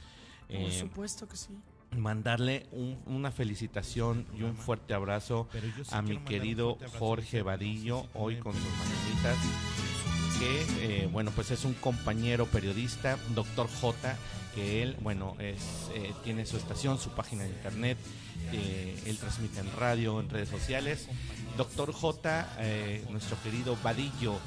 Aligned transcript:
Por 0.51 0.61
eh, 0.61 0.79
supuesto 0.79 1.29
que 1.29 1.37
sí. 1.37 1.57
mandarle 1.97 2.67
una 3.07 3.31
felicitación 3.31 4.27
y 4.37 4.43
un 4.43 4.57
fuerte 4.57 4.95
abrazo 4.95 5.49
a 5.91 6.03
mi 6.03 6.19
querido 6.19 6.79
Jorge 6.99 7.43
Vadillo, 7.43 8.07
hoy 8.15 8.37
con 8.39 8.53
sus 8.53 8.63
mañanitas, 8.63 9.39
que, 10.41 11.03
eh, 11.03 11.09
bueno, 11.13 11.31
pues 11.33 11.51
es 11.51 11.65
un 11.65 11.75
compañero 11.75 12.47
periodista, 12.47 13.19
doctor 13.35 13.69
J, 13.69 14.17
que 14.55 14.83
él, 14.83 14.97
bueno, 15.03 15.37
es, 15.39 15.91
eh, 15.95 16.15
tiene 16.25 16.47
su 16.47 16.57
estación, 16.57 16.99
su 16.99 17.11
página 17.11 17.45
de 17.45 17.51
internet, 17.51 17.99
eh, 18.53 18.99
él 19.05 19.19
transmite 19.19 19.61
en 19.61 19.71
radio, 19.77 20.19
en 20.19 20.31
redes 20.31 20.49
sociales. 20.49 21.09
Doctor 21.57 21.93
J, 21.93 22.49
nuestro 23.11 23.37
querido 23.43 23.77
Vadillo, 23.85 24.39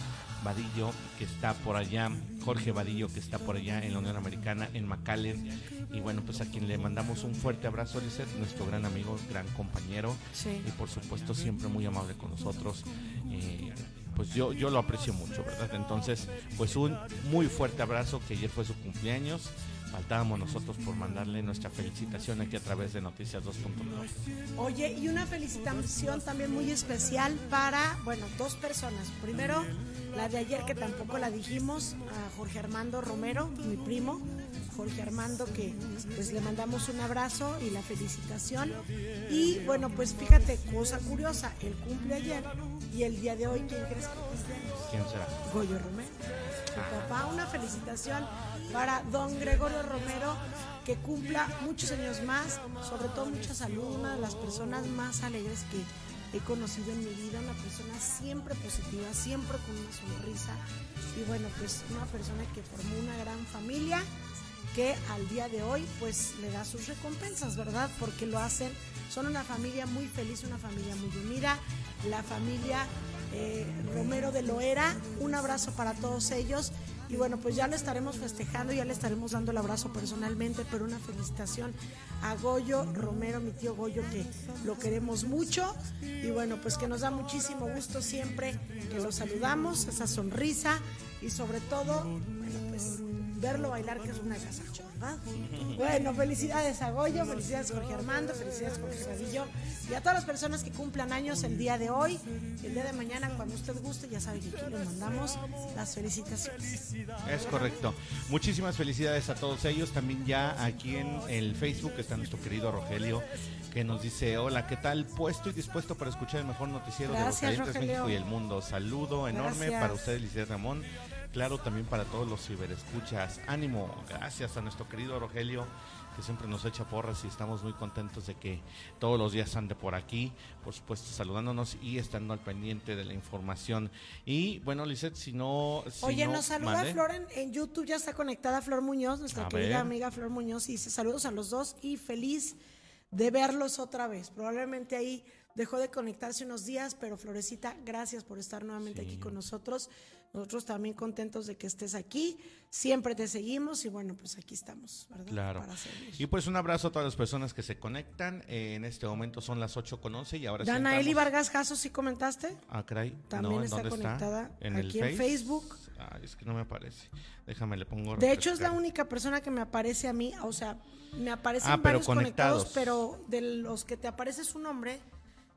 Vadillo, 0.43 0.91
que 1.17 1.23
está 1.23 1.53
por 1.53 1.75
allá, 1.75 2.11
Jorge 2.43 2.71
Vadillo, 2.71 3.07
que 3.07 3.19
está 3.19 3.39
por 3.39 3.55
allá 3.55 3.83
en 3.83 3.93
la 3.93 3.99
Unión 3.99 4.15
Americana, 4.15 4.69
en 4.73 4.87
McAllen. 4.87 5.61
Y 5.91 5.99
bueno, 5.99 6.21
pues 6.25 6.41
a 6.41 6.45
quien 6.45 6.67
le 6.67 6.77
mandamos 6.77 7.23
un 7.23 7.35
fuerte 7.35 7.67
abrazo, 7.67 8.01
Lizeth, 8.01 8.27
nuestro 8.37 8.65
gran 8.65 8.85
amigo, 8.85 9.17
gran 9.29 9.47
compañero. 9.49 10.15
Y 10.45 10.71
por 10.71 10.89
supuesto, 10.89 11.33
siempre 11.33 11.67
muy 11.67 11.85
amable 11.85 12.13
con 12.15 12.31
nosotros. 12.31 12.83
Eh, 13.31 13.73
pues 14.15 14.33
yo, 14.33 14.53
yo 14.53 14.69
lo 14.69 14.79
aprecio 14.79 15.13
mucho, 15.13 15.43
¿verdad? 15.43 15.73
Entonces, 15.73 16.27
pues 16.57 16.75
un 16.75 16.97
muy 17.31 17.47
fuerte 17.47 17.81
abrazo, 17.81 18.21
que 18.27 18.35
ayer 18.35 18.49
fue 18.49 18.65
su 18.65 18.75
cumpleaños 18.75 19.49
faltábamos 19.93 20.39
nosotros 20.39 20.75
por 20.83 20.95
mandarle 20.95 21.43
nuestra 21.43 21.69
felicitación 21.69 22.41
aquí 22.41 22.55
a 22.55 22.59
través 22.59 22.93
de 22.93 23.01
Noticias 23.01 23.43
2.9. 23.43 24.57
Oye, 24.57 24.91
y 24.91 25.07
una 25.07 25.27
felicitación 25.27 26.19
también 26.19 26.51
muy 26.51 26.71
especial 26.71 27.35
para, 27.51 27.99
bueno, 28.03 28.25
dos 28.39 28.55
personas. 28.55 29.07
Primero, 29.21 29.63
la 30.15 30.29
de 30.29 30.39
ayer 30.39 30.65
que 30.65 30.73
tampoco 30.73 31.19
la 31.19 31.29
dijimos, 31.29 31.95
a 32.09 32.37
Jorge 32.37 32.57
Armando 32.57 33.01
Romero, 33.01 33.49
mi 33.67 33.77
primo, 33.77 34.19
Jorge 34.75 35.03
Armando, 35.03 35.45
que 35.45 35.75
pues 36.15 36.33
le 36.33 36.41
mandamos 36.41 36.89
un 36.89 36.99
abrazo 36.99 37.55
y 37.61 37.69
la 37.69 37.83
felicitación. 37.83 38.71
Y 39.29 39.59
bueno, 39.59 39.89
pues 39.89 40.15
fíjate, 40.15 40.57
cosa 40.73 40.97
curiosa, 40.97 41.53
el 41.61 41.73
cumple 41.73 42.15
ayer 42.15 42.43
y 42.95 43.03
el 43.03 43.21
día 43.21 43.35
de 43.35 43.47
hoy, 43.47 43.59
¿quién 43.69 43.83
crees 43.85 44.07
que 44.07 44.15
cumple? 44.15 44.55
¿Quién 44.89 45.03
será? 45.07 45.27
Goyo 45.53 45.77
Romero. 45.77 46.09
papá, 47.09 47.27
una 47.27 47.45
felicitación 47.45 48.25
para 48.71 49.03
don 49.11 49.39
Gregorio 49.39 49.83
Romero, 49.83 50.35
que 50.85 50.95
cumpla 50.95 51.47
muchos 51.61 51.91
años 51.91 52.21
más, 52.23 52.59
sobre 52.87 53.09
todo 53.09 53.27
mucha 53.27 53.53
salud, 53.53 53.83
una 53.99 54.15
de 54.15 54.21
las 54.21 54.35
personas 54.35 54.85
más 54.87 55.23
alegres 55.23 55.65
que 55.71 56.37
he 56.37 56.41
conocido 56.41 56.91
en 56.91 56.99
mi 56.99 57.13
vida, 57.13 57.39
una 57.39 57.53
persona 57.53 57.99
siempre 57.99 58.55
positiva, 58.55 59.13
siempre 59.13 59.57
con 59.59 59.77
una 59.77 59.91
sonrisa 59.91 60.55
y 61.15 61.23
bueno, 61.27 61.47
pues 61.59 61.83
una 61.91 62.05
persona 62.05 62.43
que 62.53 62.63
formó 62.63 62.97
una 62.99 63.15
gran 63.17 63.45
familia 63.45 64.01
que 64.75 64.95
al 65.11 65.27
día 65.29 65.47
de 65.49 65.61
hoy 65.61 65.85
pues 65.99 66.33
le 66.41 66.49
da 66.49 66.65
sus 66.65 66.87
recompensas, 66.87 67.55
¿verdad? 67.55 67.89
Porque 67.99 68.25
lo 68.25 68.39
hacen, 68.39 68.71
son 69.11 69.27
una 69.27 69.43
familia 69.43 69.85
muy 69.85 70.07
feliz, 70.07 70.43
una 70.43 70.57
familia 70.57 70.95
muy 70.95 71.15
unida, 71.25 71.59
la 72.09 72.23
familia 72.23 72.87
eh, 73.33 73.65
Romero 73.93 74.31
de 74.31 74.41
Loera, 74.41 74.95
un 75.19 75.35
abrazo 75.35 75.71
para 75.73 75.93
todos 75.93 76.31
ellos 76.31 76.71
y 77.13 77.15
bueno, 77.15 77.37
pues 77.37 77.55
ya 77.55 77.67
le 77.67 77.75
estaremos 77.75 78.17
festejando, 78.17 78.73
ya 78.73 78.85
le 78.85 78.91
estaremos 78.91 79.33
dando 79.33 79.51
el 79.51 79.57
abrazo 79.57 79.93
personalmente, 79.93 80.65
pero 80.71 80.83
una 80.83 80.97
felicitación 80.97 81.71
a 82.23 82.33
Goyo 82.35 82.85
Romero, 82.91 83.39
mi 83.39 83.51
tío 83.51 83.75
Goyo, 83.75 84.01
que 84.09 84.25
lo 84.65 84.79
queremos 84.79 85.23
mucho. 85.23 85.75
Y 86.01 86.31
bueno, 86.31 86.57
pues 86.59 86.75
que 86.75 86.87
nos 86.87 87.01
da 87.01 87.11
muchísimo 87.11 87.67
gusto 87.67 88.01
siempre 88.01 88.59
que 88.91 88.99
lo 88.99 89.11
saludamos, 89.11 89.85
esa 89.85 90.07
sonrisa 90.07 90.79
y 91.21 91.29
sobre 91.29 91.59
todo, 91.61 92.03
bueno, 92.03 92.69
pues 92.69 92.97
verlo 93.43 93.69
bailar, 93.71 93.99
que 93.99 94.09
es 94.09 94.17
una 94.19 94.35
casa, 94.35 94.63
¿verdad? 94.93 95.17
Bueno, 95.77 96.13
felicidades 96.13 96.81
a 96.81 96.91
Goyo, 96.91 97.25
felicidades 97.25 97.71
a 97.71 97.75
Jorge 97.75 97.93
Armando, 97.93 98.33
felicidades 98.33 98.77
a 98.77 98.81
Jorge 98.81 99.03
Sadillo 99.03 99.45
y 99.89 99.93
a 99.93 99.99
todas 99.99 100.15
las 100.15 100.25
personas 100.25 100.63
que 100.63 100.71
cumplan 100.71 101.11
años 101.11 101.43
el 101.43 101.57
día 101.57 101.77
de 101.77 101.89
hoy, 101.89 102.17
el 102.63 102.73
día 102.73 102.85
de 102.85 102.93
mañana, 102.93 103.29
cuando 103.35 103.53
usted 103.55 103.75
guste, 103.81 104.07
ya 104.07 104.21
sabe 104.21 104.39
que 104.39 104.49
aquí 104.49 104.71
le 104.71 104.85
mandamos 104.85 105.37
las 105.75 105.93
felicitaciones. 105.93 106.93
Es 107.29 107.43
correcto. 107.49 107.93
Muchísimas 108.29 108.77
felicidades 108.77 109.29
a 109.29 109.35
todos 109.35 109.65
ellos. 109.65 109.91
También 109.91 110.25
ya 110.25 110.63
aquí 110.63 110.95
en 110.95 111.19
el 111.27 111.55
Facebook 111.55 111.93
está 111.97 112.15
nuestro 112.15 112.39
querido 112.39 112.71
Rogelio 112.71 113.21
que 113.73 113.83
nos 113.83 114.01
dice, 114.03 114.37
hola, 114.37 114.67
¿qué 114.67 114.77
tal? 114.77 115.05
Puesto 115.05 115.49
y 115.49 115.53
dispuesto 115.53 115.95
para 115.95 116.11
escuchar 116.11 116.41
el 116.41 116.45
mejor 116.45 116.69
noticiero 116.69 117.13
de 117.13 117.25
los 117.25 117.41
México 117.41 118.09
y 118.09 118.13
el 118.13 118.23
mundo. 118.23 118.61
Saludo 118.61 119.27
enorme 119.27 119.71
para 119.71 119.93
usted, 119.93 120.19
Licia 120.21 120.45
Ramón 120.45 120.83
claro 121.33 121.57
también 121.57 121.85
para 121.87 122.05
todos 122.05 122.29
los 122.29 122.45
ciberescuchas. 122.45 123.41
Ánimo, 123.47 123.93
gracias 124.07 124.55
a 124.55 124.61
nuestro 124.61 124.87
querido 124.87 125.19
Rogelio 125.19 125.65
que 126.15 126.21
siempre 126.21 126.47
nos 126.47 126.63
echa 126.63 126.85
porras 126.85 127.23
y 127.25 127.27
estamos 127.27 127.63
muy 127.63 127.73
contentos 127.73 128.27
de 128.27 128.35
que 128.35 128.61
todos 128.99 129.17
los 129.17 129.33
días 129.33 129.55
ande 129.55 129.73
por 129.73 129.95
aquí, 129.95 130.31
por 130.63 130.71
supuesto 130.71 131.11
saludándonos 131.11 131.75
y 131.81 131.97
estando 131.97 132.33
al 132.33 132.39
pendiente 132.39 132.95
de 132.95 133.03
la 133.03 133.13
información. 133.13 133.89
Y 134.23 134.59
bueno, 134.59 134.85
Lisette, 134.85 135.15
si 135.15 135.33
no... 135.33 135.83
Oye, 136.01 136.27
nos 136.27 136.45
saluda 136.45 136.85
Flor 136.85 137.11
en, 137.31 137.51
YouTube, 137.51 137.87
ya 137.87 137.95
está 137.95 138.13
conectada 138.13 138.61
Flor 138.61 138.83
Muñoz, 138.83 139.19
nuestra 139.19 139.47
querida 139.49 139.79
amiga 139.79 140.11
Flor 140.11 140.29
Muñoz, 140.29 140.69
y 140.69 140.73
dice 140.73 140.91
saludos 140.91 141.25
a 141.25 141.31
los 141.31 141.49
dos 141.49 141.75
y 141.81 141.97
feliz 141.97 142.57
de 143.09 143.31
verlos 143.31 143.79
otra 143.79 144.07
vez. 144.07 144.29
Probablemente 144.29 144.95
ahí 144.95 145.25
dejó 145.55 145.79
de 145.79 145.89
conectarse 145.89 146.45
unos 146.45 146.65
días, 146.65 146.93
pero 146.93 147.17
Florecita, 147.17 147.75
gracias 147.83 148.23
por 148.23 148.37
estar 148.37 148.63
nuevamente 148.63 149.01
aquí 149.01 149.17
con 149.17 149.33
nosotros. 149.33 149.89
Nosotros 150.33 150.65
también 150.65 150.95
contentos 150.95 151.45
de 151.45 151.55
que 151.55 151.67
estés 151.67 151.93
aquí, 151.93 152.39
siempre 152.71 153.13
te 153.13 153.27
seguimos 153.27 153.85
y 153.85 153.89
bueno, 153.89 154.15
pues 154.15 154.35
aquí 154.35 154.55
estamos, 154.55 155.05
¿verdad? 155.11 155.27
Claro. 155.27 155.65
y 156.17 156.25
pues 156.25 156.47
un 156.47 156.55
abrazo 156.55 156.87
a 156.87 156.91
todas 156.91 157.05
las 157.05 157.15
personas 157.15 157.53
que 157.53 157.61
se 157.61 157.77
conectan. 157.77 158.43
Eh, 158.47 158.73
en 158.73 158.83
este 158.83 159.05
momento 159.05 159.41
son 159.41 159.59
las 159.59 159.77
8 159.77 160.01
con 160.01 160.15
11 160.15 160.37
y 160.37 160.47
ahora 160.47 160.65
Dana 160.65 160.99
Eli 160.99 161.13
Vargas 161.13 161.51
Caso, 161.51 161.75
¿sí 161.75 161.91
comentaste? 161.91 162.57
Ah, 162.67 162.83
caray. 162.83 163.15
También 163.27 163.61
está 163.61 163.87
conectada 163.87 164.49
aquí 164.59 164.99
en 164.99 165.15
Facebook. 165.15 165.77
Ah, 165.99 166.17
es 166.23 166.35
que 166.35 166.45
no 166.45 166.55
me 166.55 166.61
aparece. 166.61 167.09
Déjame, 167.45 167.77
le 167.77 167.85
pongo. 167.85 168.17
De 168.17 168.31
hecho, 168.31 168.51
es 168.51 168.59
la 168.59 168.71
única 168.71 169.07
persona 169.07 169.39
que 169.41 169.51
me 169.51 169.61
aparece 169.61 170.07
a 170.07 170.13
mí, 170.13 170.33
o 170.41 170.51
sea, 170.51 170.79
me 171.15 171.29
aparecen 171.29 171.73
ah, 171.73 171.77
varios 171.77 172.07
conectados, 172.07 172.71
pero 172.73 173.23
de 173.27 173.41
los 173.41 173.85
que 173.85 173.97
te 173.97 174.07
aparece 174.07 174.43
su 174.43 174.57
nombre 174.57 174.99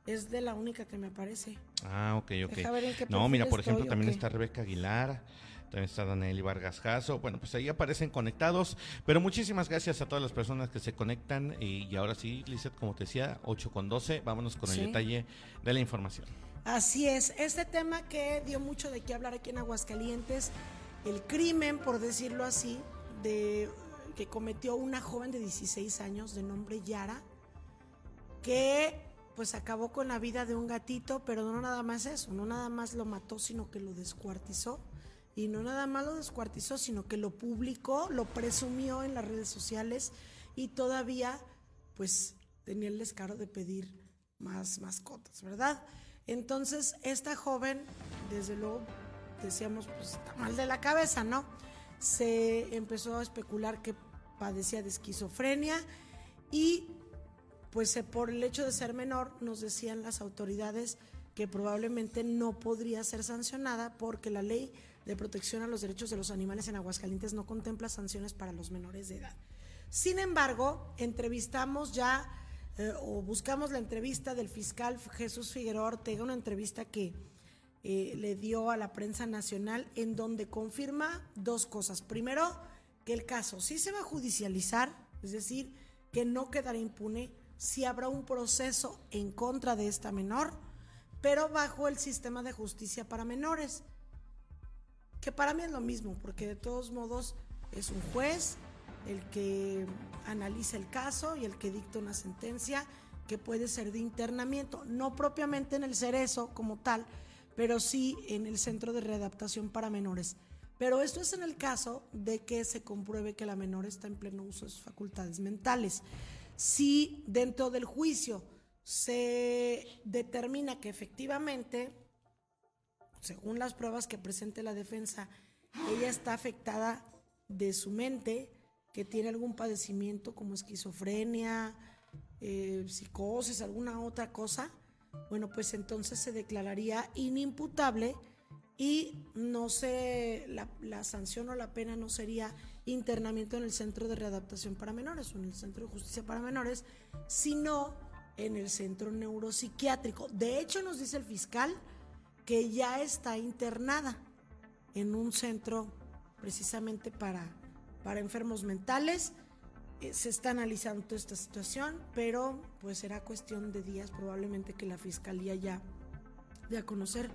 es 0.06 0.30
de 0.30 0.40
la 0.40 0.54
única 0.54 0.84
que 0.84 0.98
me 0.98 1.08
aparece. 1.08 1.58
Ah, 1.84 2.14
ok, 2.16 2.32
ok. 2.46 3.08
no, 3.08 3.28
mira, 3.28 3.46
por 3.46 3.60
ejemplo, 3.60 3.84
también 3.86 4.10
está 4.10 4.28
Rebeca 4.28 4.62
Aguilar. 4.62 5.22
También 5.70 5.84
está 5.84 6.04
Daniel 6.04 6.42
Vargas 6.42 6.80
Jasso. 6.80 7.18
Bueno, 7.18 7.38
pues 7.38 7.54
ahí 7.56 7.68
aparecen 7.68 8.08
conectados. 8.08 8.76
Pero 9.04 9.20
muchísimas 9.20 9.68
gracias 9.68 10.00
a 10.00 10.06
todas 10.06 10.22
las 10.22 10.32
personas 10.32 10.68
que 10.70 10.78
se 10.78 10.92
conectan. 10.92 11.56
Y, 11.60 11.94
ahora 11.96 12.14
sí, 12.14 12.44
Lizeth, 12.46 12.74
como 12.76 12.94
te 12.94 13.04
decía, 13.04 13.40
8 13.44 13.70
con 13.72 13.88
12. 13.88 14.20
Vámonos 14.24 14.56
con 14.56 14.70
el 14.70 14.86
detalle 14.86 15.26
de 15.64 15.72
la 15.72 15.80
información. 15.80 16.26
Así 16.64 17.08
es. 17.08 17.34
Este 17.36 17.64
tema 17.64 18.02
que 18.08 18.42
dio 18.46 18.60
mucho 18.60 18.90
de 18.90 19.00
qué 19.00 19.14
hablar 19.14 19.34
aquí 19.34 19.50
en 19.50 19.58
Aguascalientes, 19.58 20.50
el 21.04 21.22
crimen, 21.22 21.78
por 21.78 21.98
decirlo 21.98 22.44
así, 22.44 22.80
de 23.22 23.68
que 24.16 24.26
cometió 24.26 24.76
una 24.76 25.00
joven 25.00 25.30
de 25.30 25.38
16 25.38 26.00
años 26.00 26.34
de 26.34 26.42
nombre 26.42 26.80
Yara, 26.84 27.20
que 28.42 29.05
pues 29.36 29.54
acabó 29.54 29.92
con 29.92 30.08
la 30.08 30.18
vida 30.18 30.46
de 30.46 30.56
un 30.56 30.66
gatito, 30.66 31.22
pero 31.24 31.44
no 31.44 31.60
nada 31.60 31.82
más 31.82 32.06
eso, 32.06 32.32
no 32.32 32.46
nada 32.46 32.68
más 32.70 32.94
lo 32.94 33.04
mató, 33.04 33.38
sino 33.38 33.70
que 33.70 33.78
lo 33.78 33.94
descuartizó. 33.94 34.80
Y 35.34 35.48
no 35.48 35.62
nada 35.62 35.86
más 35.86 36.06
lo 36.06 36.14
descuartizó, 36.14 36.78
sino 36.78 37.06
que 37.06 37.18
lo 37.18 37.30
publicó, 37.30 38.08
lo 38.10 38.24
presumió 38.24 39.02
en 39.02 39.14
las 39.14 39.26
redes 39.26 39.50
sociales 39.50 40.12
y 40.54 40.68
todavía 40.68 41.38
pues 41.94 42.36
tenía 42.64 42.88
el 42.88 42.98
descaro 42.98 43.36
de 43.36 43.46
pedir 43.46 43.92
más 44.38 44.80
mascotas, 44.80 45.42
¿verdad? 45.42 45.82
Entonces, 46.26 46.94
esta 47.02 47.36
joven, 47.36 47.84
desde 48.30 48.56
luego, 48.56 48.80
decíamos, 49.42 49.86
pues 49.86 50.12
está 50.12 50.34
mal 50.36 50.56
de 50.56 50.66
la 50.66 50.80
cabeza, 50.80 51.22
¿no? 51.22 51.44
Se 51.98 52.74
empezó 52.74 53.18
a 53.18 53.22
especular 53.22 53.82
que 53.82 53.94
padecía 54.38 54.82
de 54.82 54.88
esquizofrenia 54.88 55.76
y 56.50 56.88
pues 57.76 57.94
eh, 57.98 58.02
por 58.02 58.30
el 58.30 58.42
hecho 58.42 58.64
de 58.64 58.72
ser 58.72 58.94
menor, 58.94 59.32
nos 59.42 59.60
decían 59.60 60.00
las 60.00 60.22
autoridades 60.22 60.96
que 61.34 61.46
probablemente 61.46 62.24
no 62.24 62.58
podría 62.58 63.04
ser 63.04 63.22
sancionada 63.22 63.98
porque 63.98 64.30
la 64.30 64.40
ley 64.40 64.72
de 65.04 65.14
protección 65.14 65.62
a 65.62 65.66
los 65.66 65.82
derechos 65.82 66.08
de 66.08 66.16
los 66.16 66.30
animales 66.30 66.68
en 66.68 66.76
Aguascalientes 66.76 67.34
no 67.34 67.44
contempla 67.44 67.90
sanciones 67.90 68.32
para 68.32 68.52
los 68.52 68.70
menores 68.70 69.10
de 69.10 69.18
edad. 69.18 69.36
Sin 69.90 70.18
embargo, 70.18 70.94
entrevistamos 70.96 71.92
ya 71.92 72.26
eh, 72.78 72.94
o 73.02 73.20
buscamos 73.20 73.70
la 73.72 73.76
entrevista 73.76 74.34
del 74.34 74.48
fiscal 74.48 74.98
Jesús 75.12 75.52
Figueroa 75.52 75.88
Ortega, 75.88 76.22
una 76.22 76.32
entrevista 76.32 76.86
que 76.86 77.12
eh, 77.84 78.14
le 78.16 78.36
dio 78.36 78.70
a 78.70 78.78
la 78.78 78.94
prensa 78.94 79.26
nacional 79.26 79.86
en 79.96 80.16
donde 80.16 80.48
confirma 80.48 81.30
dos 81.34 81.66
cosas. 81.66 82.00
Primero, 82.00 82.58
que 83.04 83.12
el 83.12 83.26
caso 83.26 83.60
sí 83.60 83.76
se 83.76 83.92
va 83.92 83.98
a 83.98 84.02
judicializar, 84.02 84.96
es 85.22 85.32
decir, 85.32 85.74
que 86.10 86.24
no 86.24 86.50
quedará 86.50 86.78
impune 86.78 87.30
si 87.56 87.84
habrá 87.84 88.08
un 88.08 88.24
proceso 88.24 89.00
en 89.10 89.32
contra 89.32 89.76
de 89.76 89.88
esta 89.88 90.12
menor, 90.12 90.52
pero 91.20 91.48
bajo 91.48 91.88
el 91.88 91.98
sistema 91.98 92.42
de 92.42 92.52
justicia 92.52 93.08
para 93.08 93.24
menores, 93.24 93.82
que 95.20 95.32
para 95.32 95.54
mí 95.54 95.62
es 95.62 95.70
lo 95.70 95.80
mismo, 95.80 96.16
porque 96.22 96.46
de 96.46 96.56
todos 96.56 96.92
modos 96.92 97.34
es 97.72 97.90
un 97.90 98.00
juez 98.12 98.56
el 99.06 99.22
que 99.30 99.86
analiza 100.26 100.76
el 100.76 100.88
caso 100.88 101.36
y 101.36 101.44
el 101.44 101.56
que 101.58 101.70
dicta 101.70 101.98
una 101.98 102.14
sentencia 102.14 102.86
que 103.26 103.38
puede 103.38 103.68
ser 103.68 103.92
de 103.92 103.98
internamiento, 103.98 104.84
no 104.84 105.16
propiamente 105.16 105.76
en 105.76 105.84
el 105.84 105.96
cerezo 105.96 106.50
como 106.54 106.76
tal, 106.76 107.04
pero 107.56 107.80
sí 107.80 108.16
en 108.28 108.46
el 108.46 108.58
centro 108.58 108.92
de 108.92 109.00
readaptación 109.00 109.68
para 109.68 109.90
menores. 109.90 110.36
Pero 110.78 111.00
esto 111.00 111.20
es 111.20 111.32
en 111.32 111.42
el 111.42 111.56
caso 111.56 112.02
de 112.12 112.44
que 112.44 112.64
se 112.64 112.82
compruebe 112.82 113.34
que 113.34 113.46
la 113.46 113.56
menor 113.56 113.86
está 113.86 114.06
en 114.06 114.16
pleno 114.16 114.42
uso 114.42 114.66
de 114.66 114.70
sus 114.70 114.82
facultades 114.82 115.40
mentales. 115.40 116.02
Si 116.56 117.22
dentro 117.26 117.70
del 117.70 117.84
juicio 117.84 118.42
se 118.82 120.00
determina 120.04 120.80
que 120.80 120.88
efectivamente, 120.88 121.92
según 123.20 123.58
las 123.58 123.74
pruebas 123.74 124.06
que 124.06 124.18
presente 124.18 124.62
la 124.62 124.74
defensa, 124.74 125.28
ella 125.90 126.08
está 126.08 126.32
afectada 126.32 127.04
de 127.48 127.72
su 127.72 127.90
mente, 127.90 128.50
que 128.92 129.04
tiene 129.04 129.28
algún 129.28 129.54
padecimiento 129.54 130.34
como 130.34 130.54
esquizofrenia, 130.54 131.74
eh, 132.40 132.84
psicosis, 132.88 133.60
alguna 133.60 134.00
otra 134.00 134.32
cosa, 134.32 134.70
bueno, 135.30 135.50
pues 135.50 135.74
entonces 135.74 136.18
se 136.18 136.32
declararía 136.32 137.10
inimputable 137.14 138.14
y 138.76 139.24
no 139.34 139.68
se, 139.68 140.46
la, 140.48 140.68
la, 140.80 141.04
sanción 141.04 141.48
o 141.48 141.54
la 141.54 141.72
pena 141.72 141.96
no 141.96 142.08
sería 142.08 142.54
internamiento 142.86 143.56
en 143.56 143.64
el 143.64 143.72
centro 143.72 144.08
de 144.08 144.14
readaptación 144.14 144.74
para 144.74 144.92
menores 144.92 145.34
o 145.34 145.38
en 145.38 145.44
el 145.44 145.54
centro 145.54 145.84
de 145.86 145.92
justicia 145.92 146.24
para 146.24 146.40
menores, 146.40 146.84
sino 147.26 147.94
en 148.36 148.56
el 148.56 148.70
centro 148.70 149.10
neuropsiquiátrico. 149.10 150.28
De 150.28 150.60
hecho, 150.60 150.82
nos 150.82 150.98
dice 150.98 151.18
el 151.18 151.24
fiscal 151.24 151.74
que 152.44 152.70
ya 152.70 153.02
está 153.02 153.36
internada 153.36 154.16
en 154.94 155.14
un 155.14 155.32
centro 155.32 155.88
precisamente 156.40 157.10
para, 157.10 157.44
para 158.04 158.20
enfermos 158.20 158.62
mentales. 158.62 159.32
Eh, 160.00 160.12
se 160.12 160.28
está 160.28 160.50
analizando 160.50 161.02
toda 161.04 161.16
esta 161.16 161.36
situación, 161.36 162.00
pero 162.14 162.60
pues 162.80 162.98
será 162.98 163.24
cuestión 163.24 163.72
de 163.72 163.82
días 163.82 164.10
probablemente 164.10 164.74
que 164.74 164.86
la 164.86 164.98
fiscalía 164.98 165.54
ya 165.54 165.80
dé 166.70 166.78
a 166.78 166.86
conocer 166.86 167.30